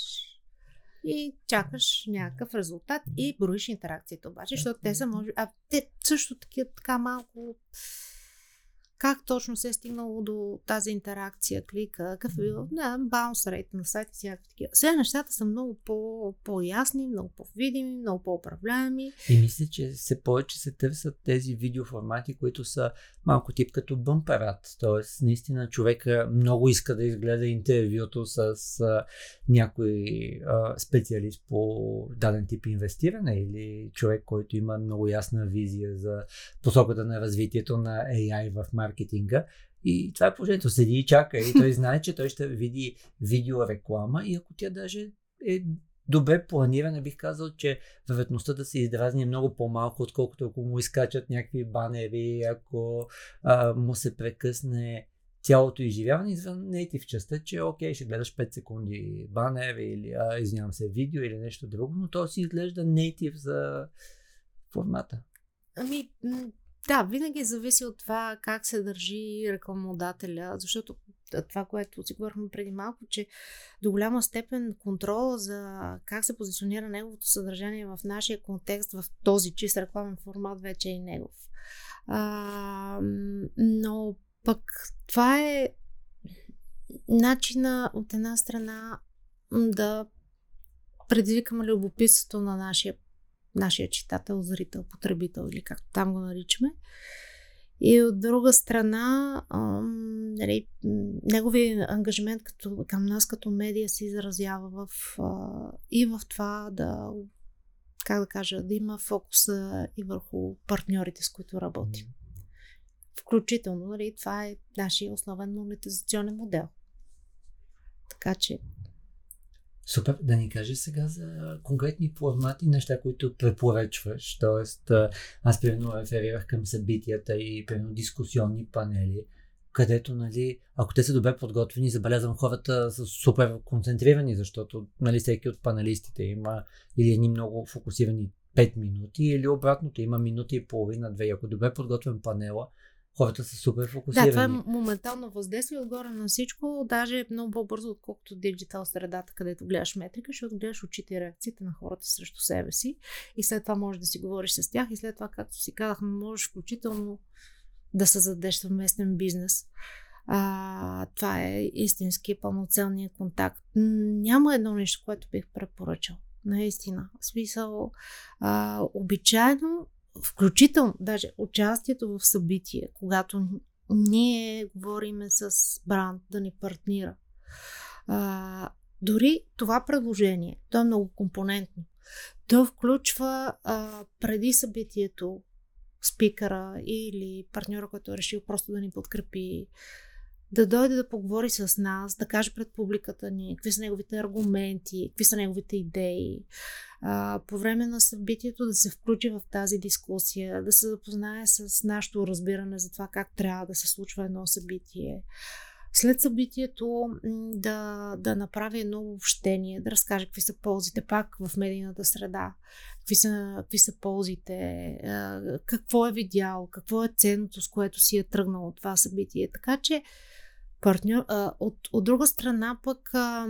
и 1.03 1.35
чакаш 1.47 2.03
някакъв 2.07 2.53
резултат 2.53 3.01
и 3.17 3.37
броиш 3.39 3.67
интеракциите 3.67 4.27
обаче, 4.27 4.55
защото 4.55 4.79
те 4.83 4.95
са, 4.95 5.07
може 5.07 5.29
а 5.35 5.49
те 5.69 5.89
също 6.03 6.35
таки, 6.37 6.63
така 6.75 6.97
малко 6.97 7.55
как 8.99 9.25
точно 9.25 9.55
се 9.55 9.69
е 9.69 9.73
стигнало 9.73 10.21
до 10.21 10.59
тази 10.65 10.91
интеракция, 10.91 11.65
клика, 11.65 12.17
какъв 12.19 12.37
е 12.37 12.41
бил, 12.41 12.67
да, 12.71 12.97
баунс 12.99 13.47
рейт 13.47 13.73
на 13.73 13.85
сайта, 13.85 14.11
всякакви 14.13 14.49
такива. 14.49 14.69
Сега 14.73 14.95
нещата 14.95 15.33
са 15.33 15.45
много 15.45 15.77
по, 15.85 16.33
по-ясни, 16.43 17.07
много 17.07 17.29
по-видими, 17.37 17.95
много 17.95 18.23
по-управляеми. 18.23 19.11
И 19.29 19.39
мисля, 19.39 19.65
че 19.71 19.89
все 19.89 20.21
повече 20.21 20.59
се 20.59 20.71
търсят 20.71 21.17
тези 21.23 21.55
видеоформати, 21.55 22.37
които 22.37 22.65
са 22.65 22.91
малко 23.25 23.53
тип 23.53 23.71
като 23.71 23.97
бъмперат. 23.97 24.75
Тоест, 24.79 25.21
наистина 25.21 25.69
човека 25.69 26.29
много 26.33 26.69
иска 26.69 26.95
да 26.95 27.03
изгледа 27.03 27.45
интервюто 27.45 28.25
с 28.25 28.39
а, 28.79 29.05
някой 29.49 30.05
а, 30.47 30.79
специалист 30.79 31.43
по 31.49 32.09
даден 32.15 32.47
тип 32.47 32.65
инвестиране 32.65 33.39
или 33.39 33.91
човек, 33.93 34.23
който 34.25 34.57
има 34.57 34.77
много 34.77 35.07
ясна 35.07 35.45
визия 35.45 35.97
за 35.97 36.23
посоката 36.63 37.05
на 37.05 37.21
развитието 37.21 37.77
на 37.77 38.03
AI 38.13 38.53
в 38.53 38.65
маркетинга. 38.73 38.88
И 39.83 40.13
това 40.13 40.27
е 40.27 40.35
положението. 40.35 40.69
Седи 40.69 40.93
и 40.93 41.05
чака 41.05 41.37
и 41.37 41.53
той 41.53 41.73
знае, 41.73 42.01
че 42.01 42.15
той 42.15 42.29
ще 42.29 42.47
види 42.47 42.95
видеореклама 43.21 44.23
и 44.25 44.35
ако 44.35 44.53
тя 44.57 44.69
даже 44.69 45.11
е 45.47 45.63
добре 46.09 46.47
планирана, 46.47 47.01
бих 47.01 47.17
казал, 47.17 47.49
че 47.55 47.79
вероятността 48.09 48.53
да 48.53 48.65
се 48.65 48.79
издразни 48.79 49.23
е 49.23 49.25
много 49.25 49.55
по-малко, 49.55 50.03
отколкото 50.03 50.45
ако 50.45 50.61
му 50.61 50.79
изкачат 50.79 51.29
някакви 51.29 51.65
банери, 51.65 52.41
ако 52.51 53.09
а, 53.43 53.73
му 53.73 53.95
се 53.95 54.17
прекъсне 54.17 55.07
цялото 55.41 55.83
изживяване 55.83 56.31
извън 56.31 56.57
native 56.57 57.05
частта, 57.05 57.39
че 57.43 57.61
окей, 57.61 57.93
ще 57.93 58.05
гледаш 58.05 58.35
5 58.35 58.53
секунди 58.53 59.27
банер 59.29 59.75
или, 59.75 60.11
а, 60.11 60.39
извинявам 60.39 60.73
се, 60.73 60.89
видео 60.89 61.23
или 61.23 61.37
нещо 61.37 61.67
друго, 61.67 61.93
но 61.97 62.07
то 62.07 62.27
си 62.27 62.41
изглежда 62.41 62.85
native 62.85 63.35
за 63.35 63.87
формата. 64.73 65.21
Ами, 65.75 66.09
да, 66.87 67.03
винаги 67.03 67.43
зависи 67.43 67.85
от 67.85 67.97
това 67.97 68.37
как 68.41 68.65
се 68.65 68.83
държи 68.83 69.43
рекламодателя, 69.47 70.55
защото 70.57 70.95
това, 71.49 71.65
което 71.65 72.03
си 72.03 72.13
говорихме 72.13 72.49
преди 72.49 72.71
малко, 72.71 73.05
че 73.09 73.27
до 73.81 73.91
голяма 73.91 74.23
степен 74.23 74.75
контрола 74.79 75.37
за 75.37 75.79
как 76.05 76.25
се 76.25 76.37
позиционира 76.37 76.89
неговото 76.89 77.27
съдържание 77.27 77.85
в 77.85 77.99
нашия 78.03 78.43
контекст, 78.43 78.91
в 78.91 79.03
този 79.23 79.51
чист 79.51 79.77
рекламен 79.77 80.17
формат, 80.23 80.61
вече 80.61 80.89
е 80.89 80.99
негов. 80.99 81.49
А, 82.07 82.99
но 83.57 84.15
пък 84.43 84.61
това 85.07 85.41
е 85.41 85.69
начина 87.07 87.91
от 87.93 88.13
една 88.13 88.37
страна 88.37 88.99
да 89.51 90.05
предизвикаме 91.07 91.65
любопитството 91.65 92.41
на 92.41 92.57
нашия 92.57 92.95
нашия 93.55 93.89
читател, 93.89 94.41
зрител, 94.41 94.83
потребител 94.83 95.49
или 95.53 95.63
както 95.63 95.87
там 95.93 96.13
го 96.13 96.19
наричаме. 96.19 96.69
И 97.81 98.01
от 98.01 98.19
друга 98.19 98.53
страна, 98.53 99.43
ам, 99.49 100.33
нали, 100.35 100.67
ангажимент 101.87 102.43
като, 102.43 102.85
към 102.87 103.05
нас 103.05 103.25
като 103.25 103.51
медия 103.51 103.89
се 103.89 104.05
изразява 104.05 104.69
в, 104.69 104.89
а, 105.19 105.71
и 105.91 106.05
в 106.05 106.21
това 106.29 106.69
да, 106.71 107.11
как 108.05 108.19
да 108.19 108.27
кажа, 108.27 108.63
да 108.63 108.73
има 108.73 108.97
фокуса 108.97 109.87
и 109.97 110.03
върху 110.03 110.55
партньорите, 110.67 111.23
с 111.23 111.29
които 111.29 111.61
работим. 111.61 112.07
Включително, 113.19 113.87
нали, 113.87 114.15
това 114.19 114.45
е 114.45 114.57
нашия 114.77 115.13
основен 115.13 115.53
монетизационен 115.53 116.35
модел. 116.35 116.67
Така 118.09 118.35
че, 118.35 118.59
Супер, 119.93 120.17
да 120.21 120.35
ни 120.35 120.49
кажеш 120.49 120.77
сега 120.77 121.07
за 121.07 121.59
конкретни 121.63 122.13
формати, 122.17 122.67
неща, 122.67 123.01
които 123.01 123.33
препоръчваш. 123.33 124.37
Тоест, 124.37 124.91
аз 125.43 125.61
примерно 125.61 125.93
реферирах 125.95 126.47
към 126.47 126.65
събитията 126.65 127.35
и 127.35 127.65
примерно 127.65 127.93
дискусионни 127.93 128.65
панели, 128.65 129.25
където, 129.71 130.15
нали, 130.15 130.59
ако 130.75 130.93
те 130.93 131.03
са 131.03 131.13
добре 131.13 131.37
подготвени, 131.37 131.89
забелязвам 131.89 132.35
хората 132.35 132.91
са 132.91 133.05
супер 133.05 133.59
концентрирани, 133.65 134.35
защото 134.35 134.87
нали, 135.01 135.19
всеки 135.19 135.49
от 135.49 135.61
панелистите 135.61 136.23
има 136.23 136.63
или 136.97 137.11
едни 137.11 137.29
много 137.29 137.65
фокусирани 137.65 138.31
5 138.55 138.77
минути, 138.77 139.23
или 139.23 139.47
обратното, 139.47 140.01
има 140.01 140.19
минута 140.19 140.55
и 140.55 140.65
половина, 140.65 141.13
две. 141.13 141.29
Ако 141.29 141.47
добре 141.47 141.73
подготвен 141.73 142.19
панела, 142.21 142.67
хората 143.19 143.43
са 143.43 143.55
супер 143.55 143.89
фокусирани. 143.89 144.27
Да, 144.27 144.31
това 144.31 144.43
е 144.43 144.71
моментално 144.71 145.29
въздействие 145.29 145.79
отгоре 145.79 146.09
на 146.09 146.27
всичко, 146.27 146.85
даже 146.89 147.25
много 147.31 147.51
по-бързо, 147.51 147.89
отколкото 147.89 148.35
диджитал 148.35 148.85
средата, 148.85 149.33
където 149.33 149.65
гледаш 149.65 149.95
метрика, 149.95 150.29
защото 150.29 150.57
гледаш 150.57 150.83
очите 150.83 151.13
и 151.13 151.19
реакциите 151.19 151.63
на 151.63 151.73
хората 151.73 152.05
срещу 152.05 152.39
себе 152.39 152.71
си 152.71 152.97
и 153.37 153.43
след 153.43 153.63
това 153.63 153.75
можеш 153.75 153.99
да 153.99 154.05
си 154.05 154.19
говориш 154.19 154.51
с 154.51 154.71
тях 154.71 154.87
и 154.91 154.97
след 154.97 155.15
това, 155.15 155.27
както 155.27 155.57
си 155.57 155.75
казахме, 155.75 156.07
можеш 156.07 156.49
включително 156.49 157.19
да 157.93 158.07
създадеш 158.07 158.55
съвместен 158.55 159.17
бизнес. 159.17 159.65
А, 160.27 161.05
това 161.05 161.43
е 161.43 161.63
истински 161.73 162.39
пълноценния 162.41 163.09
контакт. 163.17 163.63
Няма 163.75 164.55
едно 164.55 164.75
нещо, 164.75 165.01
което 165.05 165.27
бих 165.31 165.47
препоръчал. 165.53 166.15
Наистина. 166.45 167.09
В 167.21 167.25
смисъл, 167.25 167.91
а, 168.39 168.81
обичайно 168.93 169.87
включително 170.23 170.95
даже 170.99 171.31
участието 171.37 172.09
в 172.09 172.25
събитие, 172.25 172.89
когато 172.93 173.47
ние 173.89 174.65
говориме 174.75 175.25
с 175.29 175.51
бранд 175.87 176.21
да 176.29 176.41
ни 176.41 176.51
партнира. 176.51 177.15
А, 178.07 178.69
дори 179.01 179.41
това 179.55 179.85
предложение, 179.87 180.59
то 180.69 180.81
е 180.81 180.83
много 180.83 181.11
компонентно. 181.15 181.83
То 182.47 182.65
включва 182.65 183.53
а, 183.63 184.05
преди 184.19 184.53
събитието 184.53 185.41
спикъра 186.01 186.81
или 186.85 187.45
партньора, 187.53 187.87
който 187.87 188.13
е 188.13 188.17
решил 188.17 188.41
просто 188.41 188.71
да 188.71 188.81
ни 188.81 188.91
подкрепи, 188.91 189.67
да 190.51 190.67
дойде 190.67 190.95
да 190.95 191.09
поговори 191.09 191.49
с 191.49 191.81
нас, 191.81 192.15
да 192.15 192.25
каже 192.25 192.53
пред 192.53 192.71
публиката 192.71 193.31
ни 193.31 193.55
какви 193.57 193.71
са 193.71 193.81
неговите 193.81 194.17
аргументи, 194.17 195.09
какви 195.09 195.23
са 195.25 195.35
неговите 195.35 195.77
идеи. 195.77 196.43
А, 197.01 197.41
по 197.47 197.57
време 197.57 197.87
на 197.87 198.01
събитието 198.01 198.65
да 198.65 198.73
се 198.73 198.89
включи 198.89 199.29
в 199.29 199.41
тази 199.51 199.77
дискусия, 199.77 200.63
да 200.63 200.71
се 200.71 200.89
запознае 200.89 201.47
с 201.47 201.83
нашето 201.83 202.27
разбиране 202.27 202.79
за 202.79 202.91
това 202.91 203.07
как 203.11 203.35
трябва 203.35 203.65
да 203.65 203.75
се 203.75 203.87
случва 203.87 204.25
едно 204.25 204.47
събитие. 204.47 205.21
След 205.93 206.21
събитието 206.21 207.09
да, 207.53 208.15
да 208.19 208.35
направи 208.35 208.79
едно 208.79 208.99
общение, 208.99 209.81
да 209.81 209.91
разкаже 209.91 210.25
какви 210.25 210.41
са 210.41 210.53
ползите 210.53 211.01
пак 211.01 211.35
в 211.39 211.57
медийната 211.57 212.05
среда, 212.05 212.53
какви 212.99 213.15
са, 213.15 213.53
какви 213.57 213.77
са 213.77 213.93
ползите, 214.01 214.97
какво 215.65 216.07
е 216.07 216.11
видял, 216.11 216.67
какво 216.71 217.03
е 217.03 217.13
ценното, 217.17 217.61
с 217.61 217.67
което 217.67 217.99
си 217.99 218.17
е 218.17 218.23
тръгнал 218.23 218.67
от 218.67 218.77
това 218.77 218.95
събитие. 218.95 219.49
Така 219.53 219.77
че 219.77 220.03
партньор. 220.81 221.25
А, 221.27 221.51
от, 221.59 221.77
от 221.93 222.03
друга 222.03 222.27
страна 222.27 222.79
пък 222.83 223.09
а, 223.13 223.47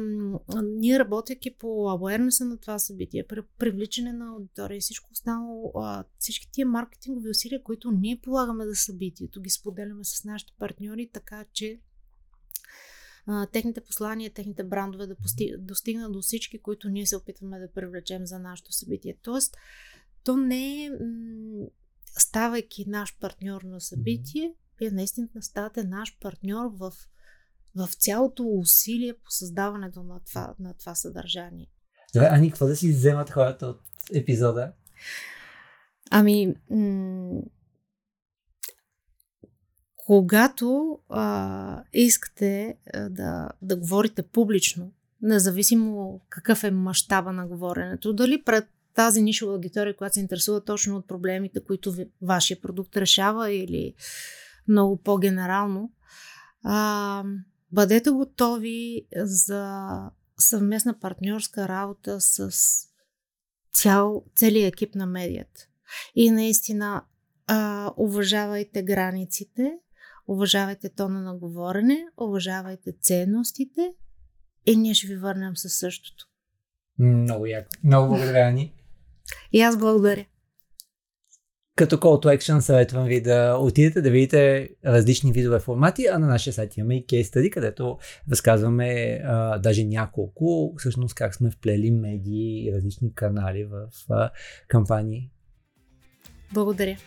ние 0.64 1.00
работейки 1.00 1.56
по 1.56 1.68
awareness 1.68 2.44
на 2.44 2.58
това 2.58 2.80
събитие, 2.80 3.28
при, 3.28 3.42
привличане 3.60 4.14
на 4.14 4.30
аудитория 4.30 4.78
и 4.78 4.82
всичко 4.82 5.10
останало, 5.12 5.72
а, 5.76 6.04
всички 6.20 6.52
тия 6.52 6.68
маркетингови 6.68 7.30
усилия, 7.30 7.64
които 7.64 7.92
ние 7.92 8.22
полагаме 8.24 8.66
за 8.66 8.76
събитието, 8.76 9.42
ги 9.42 9.50
споделяме 9.50 10.04
с 10.04 10.24
нашите 10.24 10.54
партньори, 10.60 11.10
така 11.14 11.46
че 11.54 11.80
а, 13.26 13.48
техните 13.48 13.82
послания, 13.82 14.34
техните 14.34 14.64
брандове 14.64 15.08
да 15.08 15.16
пости, 15.16 15.54
достигнат 15.60 16.14
до 16.14 16.22
всички, 16.22 16.62
които 16.62 16.90
ние 16.90 17.06
се 17.06 17.18
опитваме 17.18 17.60
да 17.60 17.72
привлечем 17.72 18.26
за 18.26 18.40
нашето 18.40 18.72
събитие. 18.72 19.18
Тоест, 19.22 19.58
то 20.24 20.38
не 20.38 20.86
е 20.86 20.90
м- 20.90 21.68
ставайки 22.06 22.86
наш 22.88 23.18
партньор 23.20 23.62
на 23.62 23.82
събитие, 23.82 24.54
вие 24.80 24.92
наистина 24.92 25.28
ставате 25.42 25.84
наш 25.84 26.18
партньор 26.22 26.66
в 26.80 26.94
в 27.76 27.90
цялото 28.00 28.44
усилие 28.44 29.14
по 29.14 29.32
създаването 29.32 30.04
на 30.04 30.20
това, 30.30 30.54
на 30.60 30.74
това 30.74 30.96
съдържание. 30.96 31.68
Добре, 32.14 32.28
Ани, 32.32 32.50
какво 32.50 32.68
да 32.68 32.76
си 32.76 32.92
вземат 32.92 33.30
хората 33.30 33.68
от 33.68 33.82
епизода? 34.14 34.72
Ами, 36.12 36.56
м- 36.70 37.42
когато 39.98 41.00
а, 41.10 41.84
искате 41.94 42.78
а, 42.94 43.10
да, 43.10 43.50
да 43.62 43.76
говорите 43.76 44.24
публично, 44.24 44.92
независимо 45.22 46.22
какъв 46.30 46.64
е 46.64 46.72
мащаба 46.72 47.32
на 47.32 47.48
говоренето, 47.48 48.14
дали 48.14 48.44
пред 48.44 48.68
тази 48.94 49.22
нишова 49.22 49.54
аудитория, 49.54 49.96
която 49.96 50.14
се 50.14 50.20
интересува 50.20 50.64
точно 50.64 50.96
от 50.96 51.08
проблемите, 51.08 51.64
които 51.64 51.92
ви, 51.92 52.10
вашия 52.22 52.62
продукт 52.62 52.98
решава 52.98 53.52
или 53.52 53.94
много 54.68 54.98
по-генерално, 54.98 55.92
а, 56.64 57.24
Бъдете 57.72 58.10
готови 58.10 59.08
за 59.16 59.90
съвместна 60.40 61.00
партньорска 61.00 61.68
работа 61.68 62.22
с 62.22 62.52
цял, 63.74 64.24
целият 64.36 64.74
екип 64.74 64.96
на 64.96 65.06
медията. 65.06 65.62
И 66.16 66.32
наистина 66.32 67.04
а, 67.48 67.92
уважавайте 67.98 68.84
границите, 68.84 69.80
уважавайте 70.28 70.90
тона 70.90 71.22
на 71.22 71.38
говорене, 71.38 72.06
уважавайте 72.18 72.92
ценностите 73.02 73.94
и 74.66 74.76
ние 74.76 74.94
ще 74.94 75.08
ви 75.08 75.16
върнем 75.16 75.58
със 75.58 75.74
същото. 75.74 76.26
Много 77.00 77.46
яко. 77.46 77.70
Много 77.84 78.08
благодаря 78.08 78.52
ни. 78.52 78.74
И 79.52 79.62
аз 79.62 79.78
благодаря. 79.78 80.26
Като 81.80 81.98
call 81.98 82.26
to 82.26 82.38
action 82.38 82.60
съветвам 82.60 83.06
ви 83.06 83.22
да 83.22 83.58
отидете 83.60 84.02
да 84.02 84.12
видите 84.12 84.70
различни 84.86 85.32
видове 85.32 85.60
формати, 85.60 86.06
а 86.14 86.20
на 86.20 86.28
нашия 86.28 86.54
сайт 86.54 86.78
имаме 86.78 86.96
и 86.96 87.06
кейс 87.06 87.30
study, 87.30 87.50
където 87.50 87.98
разказваме 88.32 89.22
а, 89.26 89.60
даже 89.60 89.84
няколко, 89.84 90.74
всъщност 90.78 91.16
как 91.16 91.36
сме 91.36 91.52
вплели 91.52 91.92
медии 91.92 92.68
и 92.68 92.74
различни 92.74 93.14
канали 93.14 93.64
в 93.64 93.88
а, 94.10 94.30
кампании. 94.68 95.30
Благодаря. 96.54 96.98